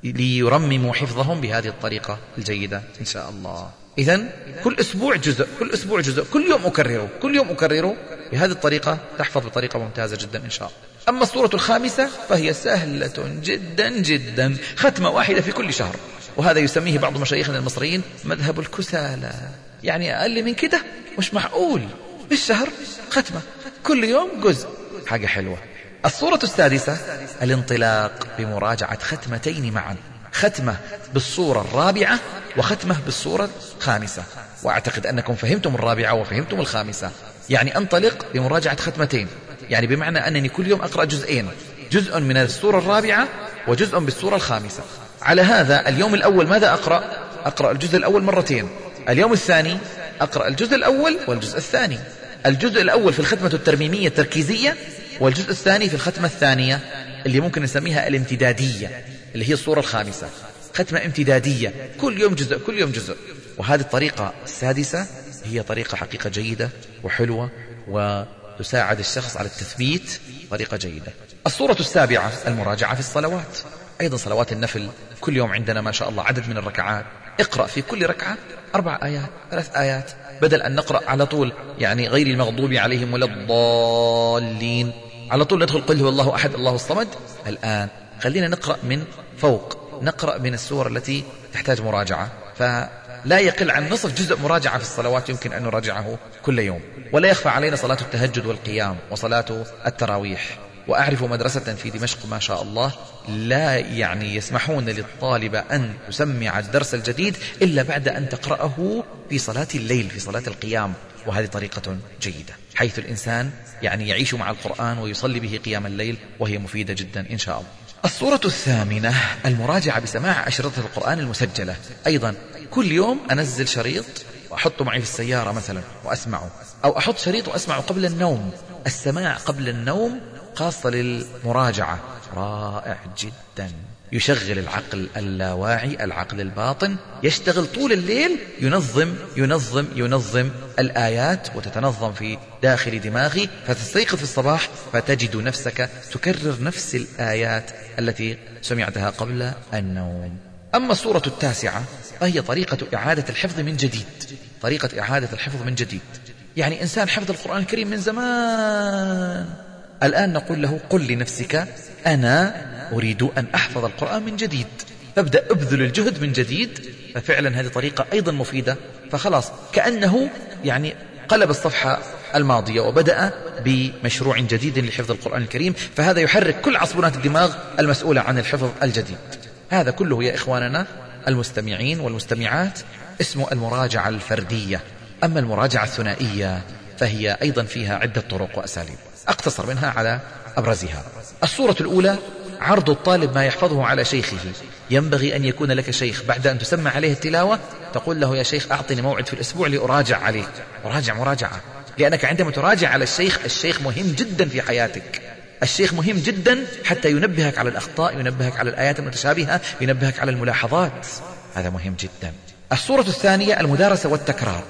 [0.05, 3.71] ليرمموا حفظهم بهذه الطريقة الجيدة إن شاء الله.
[3.99, 4.21] إذا
[4.65, 7.97] كل أسبوع جزء كل أسبوع جزء كل يوم أكرره كل يوم أكرره
[8.33, 10.79] بهذه الطريقة تحفظ بطريقة ممتازة جدا إن شاء الله.
[11.09, 15.97] أما الصورة الخامسة فهي سهلة جدا جدا ختمة واحدة في كل شهر.
[16.37, 19.33] وهذا يسميه بعض مشايخنا المصريين مذهب الكسالى.
[19.85, 20.83] يعني أقل من كده
[21.19, 21.83] مش معقول.
[22.29, 22.69] في الشهر
[23.11, 23.41] ختمة
[23.85, 24.69] كل يوم جزء.
[25.07, 25.59] حاجة حلوة.
[26.07, 26.99] الصورة السادسة
[27.43, 29.97] الانطلاق بمراجعة ختمتين معا.
[30.33, 30.77] ختمة
[31.15, 32.19] بالصورة الرابعة
[32.57, 33.49] وختمة بالصورة
[33.79, 34.23] الخامسة.
[34.63, 37.11] وأعتقد أنكم فهمتم الرابعة وفهمتم الخامسة.
[37.51, 39.29] يعني أنطلق بمراجعة ختمتين.
[39.71, 41.49] يعني بمعنى أنني كل يوم أقرأ جزئين.
[41.93, 43.29] جزء من الصورة الرابعة
[43.69, 44.83] وجزء بالصورة الخامسة.
[45.23, 47.05] على هذا اليوم الأول ماذا أقرأ؟
[47.45, 48.69] أقرأ الجزء الأول مرتين.
[49.09, 49.79] اليوم الثاني
[50.21, 51.99] أقرأ الجزء الأول والجزء الثاني.
[52.47, 54.77] الجزء الأول في الختمة الترميمية التركيزية
[55.23, 56.81] والجزء الثاني في الختمة الثانية
[57.27, 59.05] اللي ممكن نسميها الامتدادية
[59.35, 60.29] اللي هي الصورة الخامسة.
[60.75, 63.17] ختمة امتدادية كل يوم جزء كل يوم جزء.
[63.59, 65.07] وهذه الطريقة السادسة
[65.45, 66.71] هي طريقة حقيقة جيدة
[67.05, 67.51] وحلوة
[67.89, 70.21] وتساعد الشخص على التثبيت
[70.51, 71.13] طريقة جيدة.
[71.47, 73.59] الصورة السابعة المراجعة في الصلوات.
[74.01, 74.89] أيضا صلوات النفل
[75.21, 77.05] كل يوم عندنا ما شاء الله عدد من الركعات.
[77.41, 78.37] اقرأ في كل ركعة
[78.75, 80.11] أربع آيات ثلاث آيات
[80.43, 84.93] بدل أن نقرأ على طول يعني غير المغضوب عليهم ولا الضالين.
[85.33, 87.09] على طول ندخل قل هو الله أحد الله الصمد.
[87.47, 87.89] الآن
[88.21, 89.05] خلينا نقرأ من
[89.39, 92.29] فوق نقرأ من السور التي تحتاج مراجعة.
[92.57, 96.81] فلا يقل عن نصف جزء مراجعة في الصلوات يمكن أن نراجعه كل يوم.
[97.13, 100.59] ولا يخفى علينا صلاة التهجد والقيام وصلاة التراويح.
[100.89, 102.93] وأعرف مدرسة في دمشق ما شاء الله
[103.29, 110.11] لا يعني يسمحون للطالبة أن تسمع الدرس الجديد إلا بعد أن تقرأه في صلاة الليل
[110.11, 110.93] في صلاة القيام.
[111.27, 112.55] وهذه طريقة جيدة.
[112.75, 113.51] حيث الإنسان
[113.83, 117.69] يعني يعيش مع القرآن ويصلي به قيام الليل وهي مفيدة جدا إن شاء الله.
[118.05, 119.15] الصورة الثامنة
[119.47, 121.77] المراجعة بسماع أشرطة القرآن المسجلة.
[122.07, 122.35] أيضا
[122.71, 124.05] كل يوم أنزل شريط
[124.51, 126.51] وأحطه معي في السيارة مثلا وأسمعه
[126.85, 128.53] أو أحط شريط وأسمعه قبل النوم.
[128.87, 130.21] السماع قبل النوم
[130.55, 131.99] خاصة للمراجعة.
[132.35, 133.73] رائع جدا.
[134.13, 143.01] يشغل العقل اللاواعي العقل الباطن يشتغل طول الليل ينظم ينظم ينظم الآيات وتتنظم في داخل
[143.01, 150.37] دماغي فتستيقظ في الصباح فتجد نفسك تكرر نفس الآيات التي سمعتها قبل النوم.
[150.75, 151.85] أما الصورة التاسعة
[152.21, 154.07] فهي طريقة إعادة الحفظ من جديد
[154.63, 156.01] طريقة إعادة الحفظ من جديد.
[156.57, 159.47] يعني إنسان حفظ القرآن الكريم من زمان.
[160.03, 161.69] الآن نقول له قل لنفسك
[162.07, 164.67] أنا أريد أن أحفظ القرآن من جديد.
[165.17, 166.95] فابدأ أبذل الجهد من جديد.
[167.15, 168.77] ففعلا هذه طريقة أيضا مفيدة.
[169.11, 170.31] فخلاص كأنه
[170.65, 170.95] يعني
[171.29, 171.99] قلب الصفحة
[172.35, 173.33] الماضية وبدأ
[173.65, 175.73] بمشروع جديد لحفظ القرآن الكريم.
[175.73, 179.17] فهذا يحرك كل عصبونات الدماغ المسؤولة عن الحفظ الجديد.
[179.71, 180.87] هذا كله يا إخواننا
[181.29, 182.79] المستمعين والمستمعات
[183.21, 184.81] اسمه المراجعة الفردية.
[185.25, 186.63] أما المراجعة الثنائية
[186.99, 188.99] فهي أيضا فيها عدة طرق وأساليب.
[189.29, 190.21] أقتصر منها على
[190.57, 191.05] أبرزها.
[191.43, 192.19] الصورة الأولى
[192.63, 194.37] عرض الطالب ما يحفظه على شيخه.
[194.91, 196.23] ينبغي أن يكون لك شيخ.
[196.23, 197.59] بعد أن تسمع عليه التلاوة
[197.95, 200.45] تقول له يا شيخ أعطني موعد في الأسبوع لأراجع عليه
[200.85, 201.61] أراجع مراجعة.
[201.99, 205.21] لأنك عندما تراجع على الشيخ الشيخ مهم جدا في حياتك.
[205.63, 211.07] الشيخ مهم جدا حتى ينبهك على الأخطاء ينبهك على الآيات المتشابهة ينبهك على الملاحظات.
[211.55, 212.33] هذا مهم جدا.
[212.73, 214.63] الصورة الثانية المدارسة والتكرار.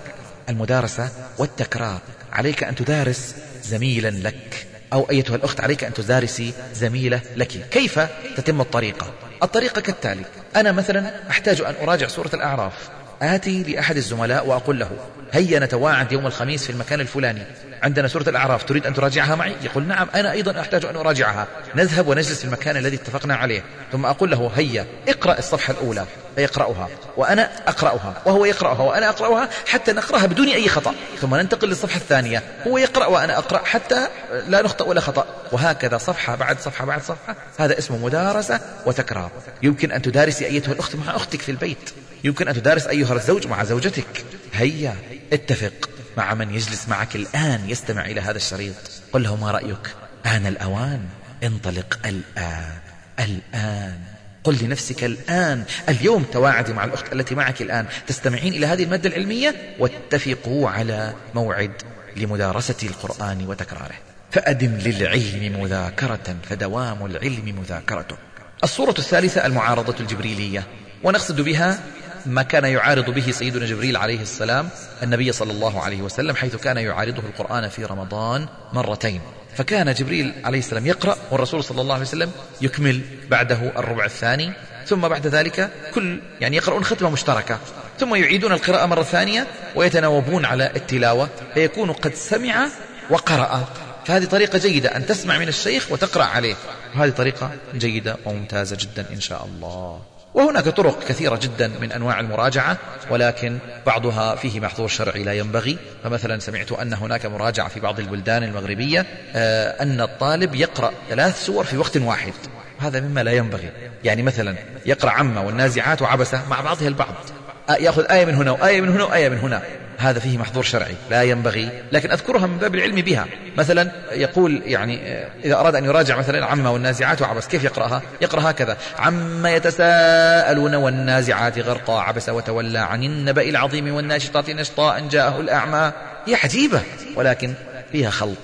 [0.49, 2.01] المدارسة والتكرار.
[2.33, 3.35] عليك أن تدارس
[3.65, 4.67] زميلا لك.
[4.93, 7.49] أو أيتها الأخت عليك أن تدارسي زميلة لك.
[7.71, 8.01] كيف
[8.37, 9.13] تتم الطريقة؟
[9.43, 10.25] الطريقة كالتالي.
[10.57, 13.02] أنا مثلا أحتاج أن أراجع سورة الأعراف.
[13.23, 14.91] آتي لأحد الزملاء وأقول له
[15.33, 17.43] هيا نتواعد يوم الخميس في المكان الفلاني.
[17.83, 21.47] عندنا سورة الأعراف تريد أن تراجعها معي؟ يقول نعم أنا أيضا أحتاج أن أراجعها.
[21.75, 23.63] نذهب ونجلس في المكان الذي اتفقنا عليه.
[23.93, 26.07] ثم أقول له هيا اقرأ الصفحة الأولى.
[26.37, 26.89] فيقرأها.
[27.17, 28.15] وأنا أقرأها.
[28.27, 28.83] وهو يقرأها.
[28.83, 30.95] وأنا أقرأها حتى نقرأها بدون أي خطأ.
[31.21, 32.43] ثم ننتقل للصفحة الثانية.
[32.67, 34.09] هو يقرأ وأنا أقرأ حتى
[34.49, 35.27] لا نخطأ ولا خطأ.
[35.53, 37.37] وهكذا صفحة بعد صفحة بعد صفحة.
[37.59, 39.31] هذا اسمه مدارسة وتكرار.
[39.63, 41.91] يمكن أن تدارسي أيتها الأخت مع أختك في البيت.
[42.25, 44.25] يمكن أن تدارس أيها الزوج مع زوجتك.
[44.55, 44.97] هيا
[45.33, 48.75] اتفق مع من يجلس معك الآن يستمع إلى هذا الشريط.
[49.13, 49.95] قل له ما رأيك.
[50.27, 51.05] آن الأوان
[51.43, 52.73] انطلق الآن
[53.19, 53.99] الآن.
[54.45, 57.87] قل لنفسك الآن اليوم تواعدي مع الأخت التي معك الآن.
[58.07, 61.73] تستمعين إلى هذه المادة العلمية؟ واتفقوا على موعد
[62.17, 63.95] لمدارسة القرآن وتكراره.
[64.31, 68.17] فأدم للعلم مذاكرة فدوام العلم مذاكرته.
[68.65, 70.67] الصورة الثالثة المعارضة الجبريلية.
[71.03, 71.81] ونقصد بها
[72.27, 74.69] ما كان يعارض به سيدنا جبريل عليه السلام
[75.03, 79.21] النبي صلى الله عليه وسلم حيث كان يعارضه القرآن في رمضان مرتين.
[79.57, 83.01] فكان جبريل عليه السلام يقرأ والرسول صلى الله عليه وسلم يكمل
[83.31, 84.53] بعده الربع الثاني
[84.87, 87.59] ثم بعد ذلك كل يعني يقرؤون ختمة مشتركة
[88.01, 92.69] ثم يعيدون القراءة مرة ثانية ويتناوبون على التلاوة فيكون قد سمع
[93.11, 93.65] وقرأ.
[94.07, 96.55] فهذه طريقة جيدة أن تسمع من الشيخ وتقرأ عليه.
[96.97, 100.01] وهذه طريقة جيدة وممتازة جدا إن شاء الله.
[100.35, 102.77] وهناك طرق كثيرة جدا من أنواع المراجعة
[103.11, 105.79] ولكن بعضها فيه محظور شرعي لا ينبغي.
[106.05, 111.65] فمثلا سمعت أن هناك مراجعة في بعض البلدان المغربية آه، أن الطالب يقرأ ثلاث سور
[111.65, 112.33] في وقت واحد.
[112.79, 113.71] هذا مما لا ينبغي.
[114.05, 114.57] يعني مثلا
[114.87, 117.15] يقرأ عمة والنازعات وعبسة مع بعضها البعض.
[117.71, 119.63] آه، يأخذ آية من هنا وآية من هنا وآية من هنا.
[119.99, 123.27] هذا فيه محظور شرعي لا ينبغي لكن أذكرها من باب العلم بها.
[123.59, 128.51] مثلا يقول يعني آه، إذا أراد أن يراجع مثلا عما والنازعات وعبس كيف يقرأها؟ يقرأ
[128.51, 135.93] هكذا عما يتساءلون والنازعات غرقا عبس وتولى عن النبأ العظيم والناشطات نشطا أن جاءه الأعمى.
[136.27, 136.83] هي عجيبة
[137.17, 137.55] ولكن
[137.93, 138.39] فيها خلط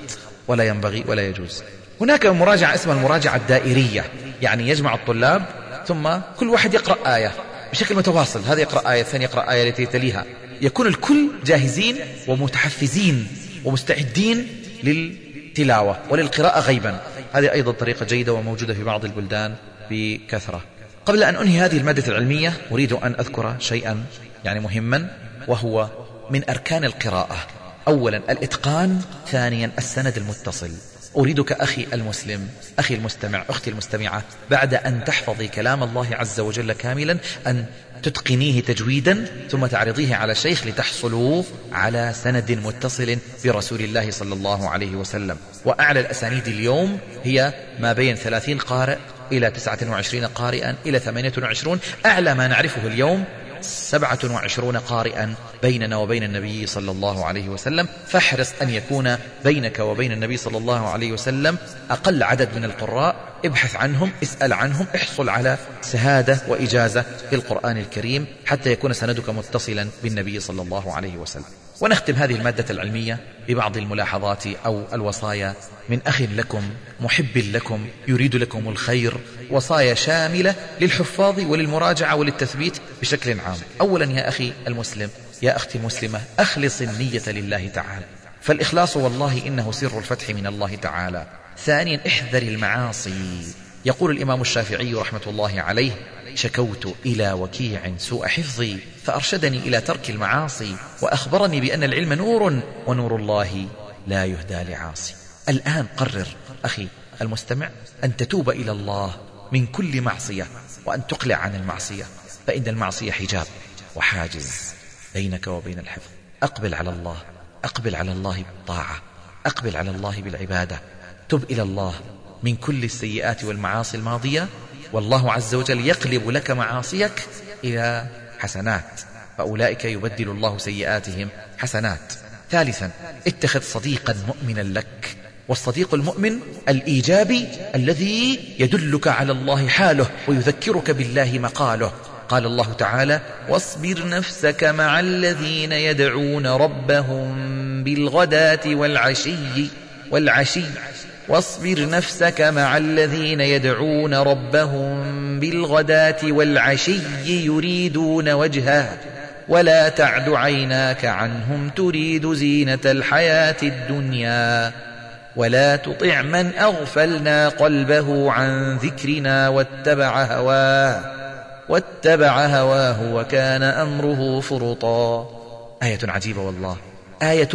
[0.48, 1.62] ولا ينبغي ولا يجوز.
[2.00, 4.04] هناك مراجعة اسمها المراجعة الدائرية
[4.42, 5.42] يعني يجمع الطلاب
[5.86, 7.32] ثم كل واحد يقرأ آية
[7.72, 8.42] بشكل متواصل.
[8.44, 10.24] هذا يقرأ آية الثاني يقرأ آية التي تليها.
[10.62, 11.96] يكون الكل جاهزين
[12.28, 13.26] ومتحفزين
[13.64, 14.46] ومستعدين
[14.82, 17.00] للتلاوة وللقراءة غيبا.
[17.32, 19.54] هذه أيضا طريقة جيدة وموجودة في بعض البلدان
[19.90, 20.64] بكثرة.
[21.06, 24.04] قبل أن أنهي هذه المادة العلمية أريد أن أذكر شيئا
[24.44, 25.10] يعني مهما
[25.48, 25.88] وهو
[26.30, 27.36] من أركان القراءة.
[27.88, 29.00] أولا الإتقان.
[29.26, 30.70] ثانيا السند المتصل.
[31.16, 32.48] أريدك أخي المسلم
[32.78, 37.66] أخي المستمع أختي المستمعة بعد أن تحفظي كلام الله عز وجل كاملا أن
[38.02, 41.42] تتقنيه تجويدا ثم تعرضيه على شيخ لتحصلوا
[41.72, 45.36] على سند متصل برسول الله صلى الله عليه وسلم.
[45.64, 48.96] وأعلى الأسانيد اليوم هي ما بين ثلاثين قارئ
[49.32, 51.78] إلى تسعة وعشرين قارئا إلى ثمانية وعشرون.
[52.06, 53.24] أعلى ما نعرفه اليوم
[53.62, 60.12] سبعة وعشرون قارئا بيننا وبين النبي صلى الله عليه وسلم فاحرص أن يكون بينك وبين
[60.12, 61.58] النبي صلى الله عليه وسلم
[61.90, 65.58] أقل عدد من القراء ابحث عنهم اسأل عنهم احصل على
[65.92, 71.44] شهادة وإجازة في القرآن الكريم حتى يكون سندك متصلا بالنبي صلى الله عليه وسلم.
[71.80, 73.18] ونختم هذه المادة العلمية
[73.48, 75.54] ببعض الملاحظات أو الوصايا.
[75.88, 76.62] من أخ لكم
[77.00, 79.14] محب لكم يريد لكم الخير
[79.50, 83.56] وصايا شاملة للحفاظ وللمراجعة وللتثبيت بشكل عام.
[83.80, 85.10] أولا يا أخي المسلم
[85.42, 88.04] يا أختي المسلمة أخلص النية لله تعالى.
[88.40, 91.26] فالإخلاص والله إنه سر الفتح من الله تعالى.
[91.58, 93.42] ثانيا احذر المعاصي.
[93.84, 95.92] يقول الإمام الشافعي رحمة الله عليه
[96.38, 103.68] شكوت إلى وكيع سوء حفظي فأرشدني إلى ترك المعاصي وأخبرني بأن العلم نور ونور الله
[104.06, 105.14] لا يهدى لعاصي.
[105.48, 106.26] الآن قرر
[106.64, 106.88] أخي
[107.20, 107.70] المستمع
[108.04, 109.16] أن تتوب إلى الله
[109.52, 110.46] من كل معصية
[110.86, 112.04] وأن تقلع عن المعصية
[112.46, 113.46] فإن المعصية حجاب
[113.96, 114.74] وحاجز
[115.14, 116.10] بينك وبين الحفظ.
[116.42, 117.16] أقبل على الله
[117.64, 119.02] أقبل على الله بالطاعة
[119.46, 120.80] أقبل على الله بالعبادة.
[121.28, 121.94] تب إلى الله
[122.42, 124.48] من كل السيئات والمعاصي الماضية
[124.92, 127.26] والله عز وجل يقلب لك معاصيك
[127.64, 128.06] إلى
[128.38, 129.00] حسنات
[129.38, 131.28] فأولئك يبدل الله سيئاتهم
[131.58, 132.12] حسنات.
[132.50, 132.90] ثالثا
[133.26, 135.16] اتخذ صديقا مؤمنا لك
[135.48, 136.38] والصديق المؤمن
[136.68, 141.92] الإيجابي الذي يدلك على الله حاله ويذكرك بالله مقاله.
[142.28, 147.34] قال الله تعالى واصبر نفسك مع الذين يدعون ربهم
[147.84, 149.68] بالغداة والعشي
[150.10, 150.62] والعشي
[151.28, 158.98] واصبر نفسك مع الذين يدعون ربهم بالغداة والعشي يريدون وجهه.
[159.48, 164.72] ولا تعد عيناك عنهم تريد زينة الحياة الدنيا.
[165.36, 171.02] ولا تطع من أغفلنا قلبه عن ذكرنا واتبع هواه.
[171.68, 175.28] واتبع هواه وكان أمره فرطا.
[175.82, 176.76] آية عجيبة والله.
[177.22, 177.48] آية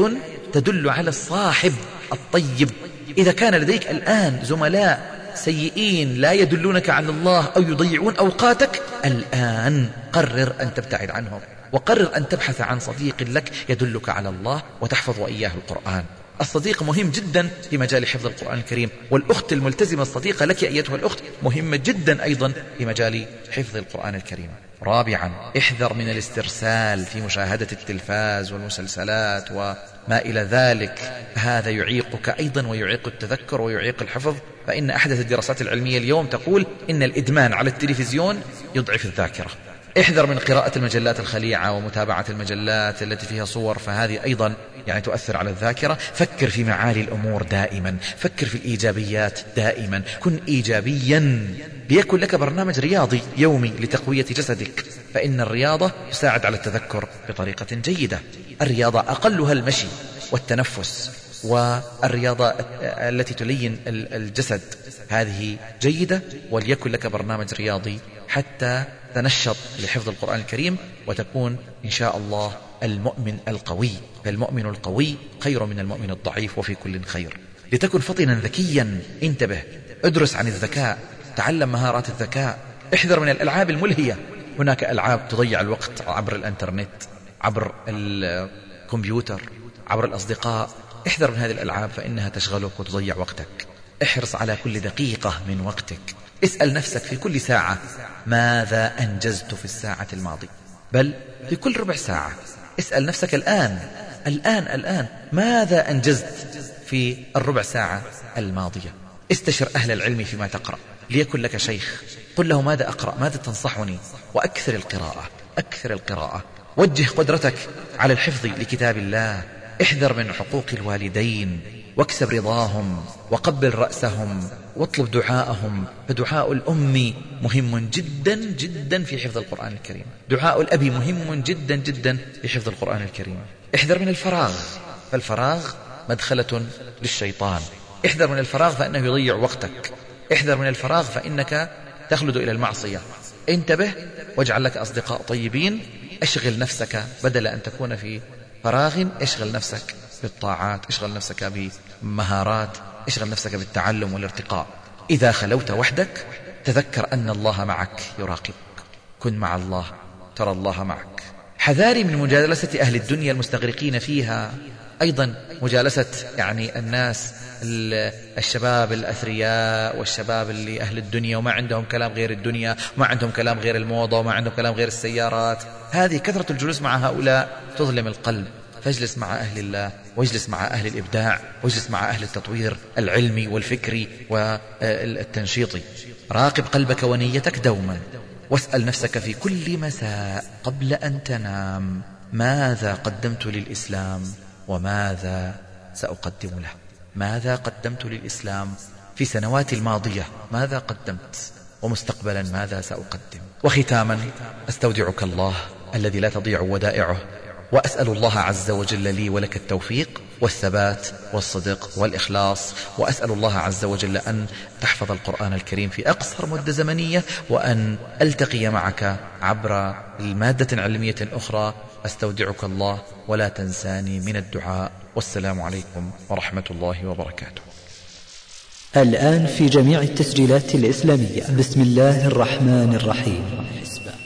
[0.53, 1.73] تدل على الصاحب
[2.13, 2.69] الطيب.
[3.17, 10.53] إذا كان لديك الآن زملاء سيئين لا يدلونك على الله أو يضيعون أوقاتك الآن قرر
[10.61, 11.39] أن تبتعد عنهم
[11.71, 16.03] وقرر أن تبحث عن صديق لك يدلك على الله وتحفظ وإياه القرآن.
[16.41, 21.77] الصديق مهم جدا في مجال حفظ القرآن الكريم والأخت الملتزمة الصديقة لك أيتها الأخت مهمة
[21.77, 24.49] جدا أيضا في مجال حفظ القرآن الكريم.
[24.83, 29.77] رابعا احذر من الاسترسال في مشاهدة التلفاز والمسلسلات وما
[30.09, 30.99] إلى ذلك.
[31.35, 34.35] هذا يعيقك أيضا ويعيق التذكر ويعيق الحفظ.
[34.67, 38.41] فإن أحدث الدراسات العلمية اليوم تقول إن الإدمان على التلفزيون
[38.75, 39.51] يضعف الذاكرة.
[39.99, 44.53] احذر من قراءة المجلات الخليعة ومتابعة المجلات التي فيها صور فهذه أيضا
[44.87, 45.93] يعني تؤثر على الذاكرة.
[45.93, 50.01] فكر في معالي الأمور دائما فكر في الإيجابيات دائما.
[50.19, 51.47] كن إيجابيا.
[51.89, 54.85] ليكن لك برنامج رياضي يومي لتقوية جسدك.
[55.13, 58.19] فإن الرياضة تساعد على التذكر بطريقة جيدة.
[58.61, 59.87] الرياضة أقلها المشي
[60.31, 61.11] والتنفس
[61.43, 64.61] والرياضة التي تلين الجسد.
[65.09, 66.21] هذه جيدة
[66.51, 68.83] وليكن لك برنامج رياضي حتى
[69.15, 70.77] تنشط لحفظ القرآن الكريم
[71.07, 73.91] وتكون إن شاء الله المؤمن القوي
[74.25, 77.37] فالمؤمن القوي خير من المؤمن الضعيف وفي كل خير.
[77.71, 79.63] لتكن فطنا ذكيا انتبه
[80.05, 80.99] ادرس عن الذكاء
[81.35, 82.59] تعلم مهارات الذكاء
[82.93, 84.17] احذر من الألعاب الملهية.
[84.59, 86.89] هناك ألعاب تضيع الوقت عبر الإنترنت
[87.41, 89.41] عبر الكمبيوتر
[89.87, 90.69] عبر الأصدقاء.
[91.07, 93.67] احذر من هذه الألعاب فإنها تشغلك وتضيع وقتك.
[94.03, 96.15] احرص على كل دقيقة من وقتك.
[96.43, 97.77] اسأل نفسك في كل ساعة
[98.25, 100.47] ماذا أنجزت في الساعة الماضية؟
[100.91, 101.13] بل
[101.49, 102.31] في كل ربع ساعة.
[102.79, 103.79] اسأل نفسك الآن
[104.27, 106.25] الآن الآن ماذا أنجزت
[106.85, 108.01] في الربع ساعة
[108.37, 108.93] الماضية؟
[109.31, 110.77] استشر أهل العلم فيما تقرأ.
[111.09, 112.03] ليكن لك شيخ
[112.35, 113.97] قل له ماذا أقرأ؟ ماذا تنصحني؟
[114.33, 116.43] وأكثر القراءة أكثر القراءة.
[116.77, 117.55] وجه قدرتك
[117.99, 119.43] على الحفظ لكتاب الله.
[119.81, 121.61] احذر من حقوق الوالدين
[121.97, 124.49] واكسب رضاهم وقبل رأسهم.
[124.75, 125.85] واطلب دعاءهم.
[126.07, 130.05] فدعاء الأم مهم جدا جدا في حفظ القرآن الكريم.
[130.29, 133.39] دعاء الأب مهم جدا جدا في حفظ القرآن الكريم.
[133.75, 134.53] احذر من الفراغ.
[135.11, 135.71] فالفراغ
[136.09, 136.65] مدخلة
[137.01, 137.61] للشيطان.
[138.05, 139.93] احذر من الفراغ فإنه يضيع وقتك.
[140.33, 141.71] احذر من الفراغ فإنك
[142.09, 143.01] تخلد إلى المعصية.
[143.49, 143.91] انتبه
[144.37, 145.79] واجعل لك أصدقاء طيبين.
[146.23, 148.21] أشغل نفسك بدل أن تكون في
[148.63, 149.05] فراغ.
[149.21, 150.85] اشغل نفسك بالطاعات.
[150.85, 151.69] اشغل نفسك
[152.01, 152.77] بمهارات.
[153.07, 154.67] اشغل نفسك بالتعلم والارتقاء.
[155.09, 156.25] إذا خلوت وحدك
[156.63, 158.53] تذكر أن الله معك يراقبك.
[159.19, 159.85] كن مع الله
[160.35, 161.23] ترى الله معك.
[161.57, 164.51] حذاري من مجالسة أهل الدنيا المستغرقين فيها.
[165.01, 166.05] أيضا مجالسة
[166.37, 173.31] يعني الناس الشباب الأثرياء والشباب اللي أهل الدنيا وما عندهم كلام غير الدنيا وما عندهم
[173.31, 175.63] كلام غير الموضة وما عندهم كلام غير السيارات.
[175.91, 178.47] هذه كثرة الجلوس مع هؤلاء تظلم القلب.
[178.85, 185.81] فاجلس مع أهل الله واجلس مع أهل الإبداع واجلس مع أهل التطوير العلمي والفكري والتنشيطي.
[186.31, 187.99] راقب قلبك ونيتك دوما.
[188.49, 192.01] واسأل نفسك في كل مساء قبل أن تنام
[192.33, 194.21] ماذا قدمت للإسلام؟
[194.67, 195.55] وماذا
[195.93, 196.69] سأقدم له؟
[197.15, 198.73] ماذا قدمت للإسلام
[199.15, 201.51] في سنواتي الماضية؟ ماذا قدمت؟
[201.81, 204.19] ومستقبلا ماذا سأقدم؟ وختاما
[204.69, 205.55] أستودعك الله
[205.95, 207.17] الذي لا تضيع ودائعه
[207.73, 212.73] وأسأل الله عز وجل لي ولك التوفيق والثبات والصدق والإخلاص.
[212.97, 214.45] وأسأل الله عز وجل أن
[214.81, 221.73] تحفظ القرآن الكريم في أقصر مدة زمنية وأن ألتقي معك عبر المادة علمية أخرى
[222.05, 224.91] أستودعك الله ولا تنساني من الدعاء.
[225.15, 227.61] والسلام عليكم ورحمة الله وبركاته.
[228.97, 231.43] الآن في جميع التسجيلات الإسلامية.
[231.59, 233.67] بسم الله الرحمن الرحيم.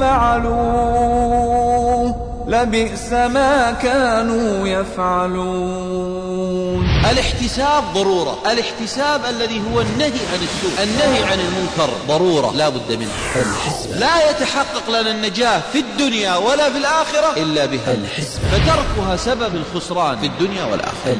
[0.00, 1.00] فعلوه.
[2.50, 6.20] لبئس ما كانوا يفعلون.
[7.10, 8.38] الاحتساب ضرورة.
[8.52, 10.82] الاحتساب الذي هو النهي عن السوء.
[10.82, 12.52] النهي عن المنكر ضرورة.
[12.54, 13.08] لا بد منه.
[13.98, 17.42] لا يتحقق لنا النجاة في الدنيا ولا في الآخرة.
[17.42, 17.96] إلا بها.
[18.52, 21.16] فتركها سبب الخسران في الدنيا والآخرة.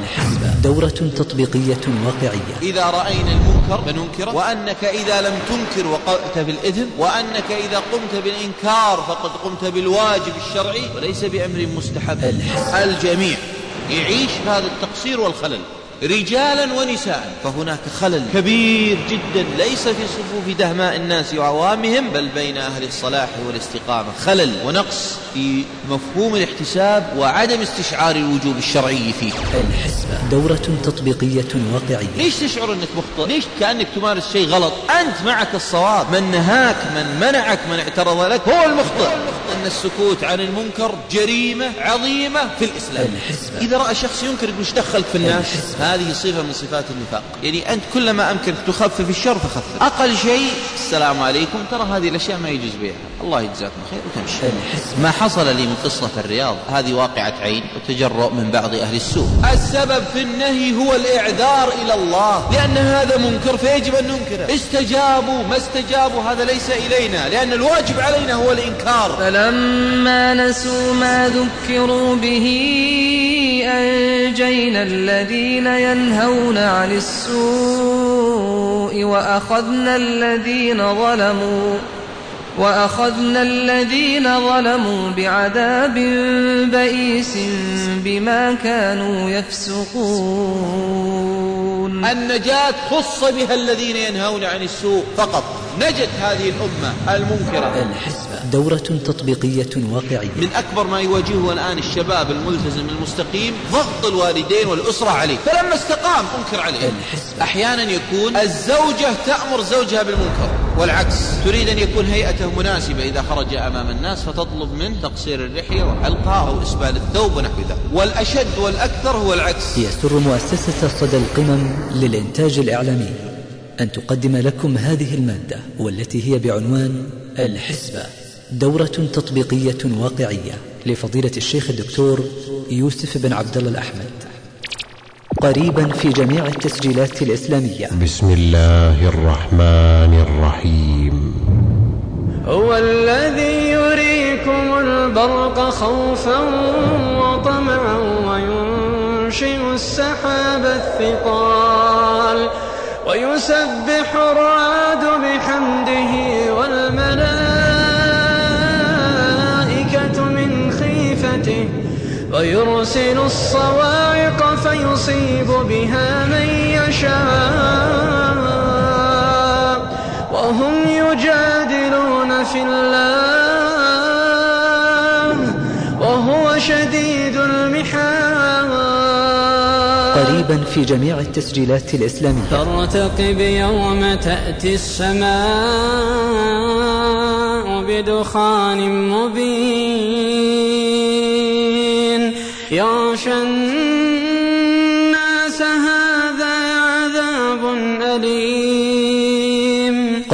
[0.62, 2.56] دورة تطبيقية واقعية.
[2.62, 4.34] إذا رأينا المنكر فننكره.
[4.34, 6.86] وأنك إذا لم تنكر وقعت في الإثم.
[6.98, 10.82] وأنك إذا قمت بالإنكار فقد قمت بالواجب الشرعي.
[10.96, 12.40] وليس بأمر مستحب.
[12.84, 13.36] الجميع
[13.90, 15.60] يعيش هذا التقصير والخلل.
[16.02, 17.32] رجالا ونساء.
[17.44, 24.08] فهناك خلل كبير جدا ليس في صفوف دهماء الناس وعوامهم بل بين أهل الصلاح والاستقامة.
[24.24, 29.32] خلل ونقص في مفهوم الاحتساب وعدم استشعار الوجوب الشرعي فيه.
[29.70, 32.08] الحسبة دورة تطبيقية واقعية.
[32.16, 36.12] ليش تشعر أنك مخطئ؟ ليش كأنك تمارس شيء غلط؟ أنت معك الصواب.
[36.12, 39.10] من نهاك من منعك من اعترض لك هو المخطئ.
[39.56, 43.08] أن السكوت عن المنكر جريمة عظيمة في الإسلام.
[43.14, 45.89] الحسبة إذا رأى شخص ينكر وش دخلك في الناس؟ الحسبة.
[45.94, 47.22] هذه صفة من صفات النفاق.
[47.42, 49.82] يعني أنت كلما أمكنك تخفف الشر فخفف.
[49.82, 52.94] أقل شيء السلام عليكم ترى هذه الأشياء ما يجوز بها
[53.24, 54.46] الله يجزاكم خير وتمشي.
[55.02, 59.28] ما حصل لي من قصة في الرياض هذه واقعة عين وتجرؤ من بعض أهل السوء.
[59.52, 62.50] السبب في النهي هو الإعذار إلى الله.
[62.52, 64.54] لأن هذا منكر فيجب أن ننكره.
[64.54, 67.28] استجابوا ما استجابوا هذا ليس إلينا.
[67.28, 69.16] لأن الواجب علينا هو الإنكار.
[69.18, 72.46] فلما نسوا ما ذكروا به
[73.64, 81.78] أنجينا الذين ينهون عن السوء وأخذنا الذين ظلموا.
[82.58, 85.94] وأخذنا الذين ظلموا بعذاب
[86.70, 87.38] بئيس
[88.04, 90.90] بما كانوا يفسقون.
[92.04, 95.44] النجاة خص بها الذين ينهون عن السوء فقط.
[95.80, 97.82] نجت هذه الأمة المنكرة.
[97.82, 100.30] الحسبة دورة تطبيقية واقعية.
[100.36, 105.36] من أكبر ما يواجهه الآن الشباب الملتزم المستقيم ضغط الوالدين والأسرة عليه.
[105.36, 106.78] فلما استقام أنكر عليه.
[106.78, 107.42] الحسبة.
[107.42, 110.50] أحيانا يكون الزوجة تأمر زوجها بالمنكر.
[110.80, 116.48] والعكس تريد أن يكون هيئته مناسبة إذا خرج أمام الناس فتطلب منه تقصير اللحية وحلقها
[116.48, 117.78] أو إسبال الثوب ونحو ذلك.
[117.92, 119.78] والأشد والأكثر هو العكس.
[119.78, 123.10] يسر مؤسسة صدى القمم للإنتاج الإعلامي.
[123.80, 127.06] أن تقدم لكم هذه المادة والتي هي بعنوان
[127.38, 128.02] الحسبة.
[128.52, 130.54] دورة تطبيقية واقعية
[130.86, 132.24] لفضيلة الشيخ الدكتور
[132.70, 134.29] يوسف بن عبد الله الأحمد.
[135.38, 137.88] قريبا في جميع التسجيلات الإسلامية.
[138.02, 141.34] بسم الله الرحمن الرحيم.
[142.46, 146.38] هو الذي يريكم البرق خوفا
[147.18, 152.48] وطمعا وينشئ السحاب الثقال
[153.06, 156.12] ويسبح الرعد بحمده
[156.54, 157.44] والملائكة
[160.24, 161.68] من خيفته
[162.32, 163.89] ويرسل الصواعق
[164.70, 166.48] فيصيب بها من
[166.78, 167.90] يشاء.
[170.32, 173.00] وهم يجادلون في الله
[176.00, 178.70] وهو شديد المحال.
[180.14, 182.42] قريبا في جميع التسجيلات الإسلامية.
[182.50, 185.30] فارتقب يوم تأتي السماء
[187.88, 190.10] بدخان مبين.
[192.70, 193.40] يغشى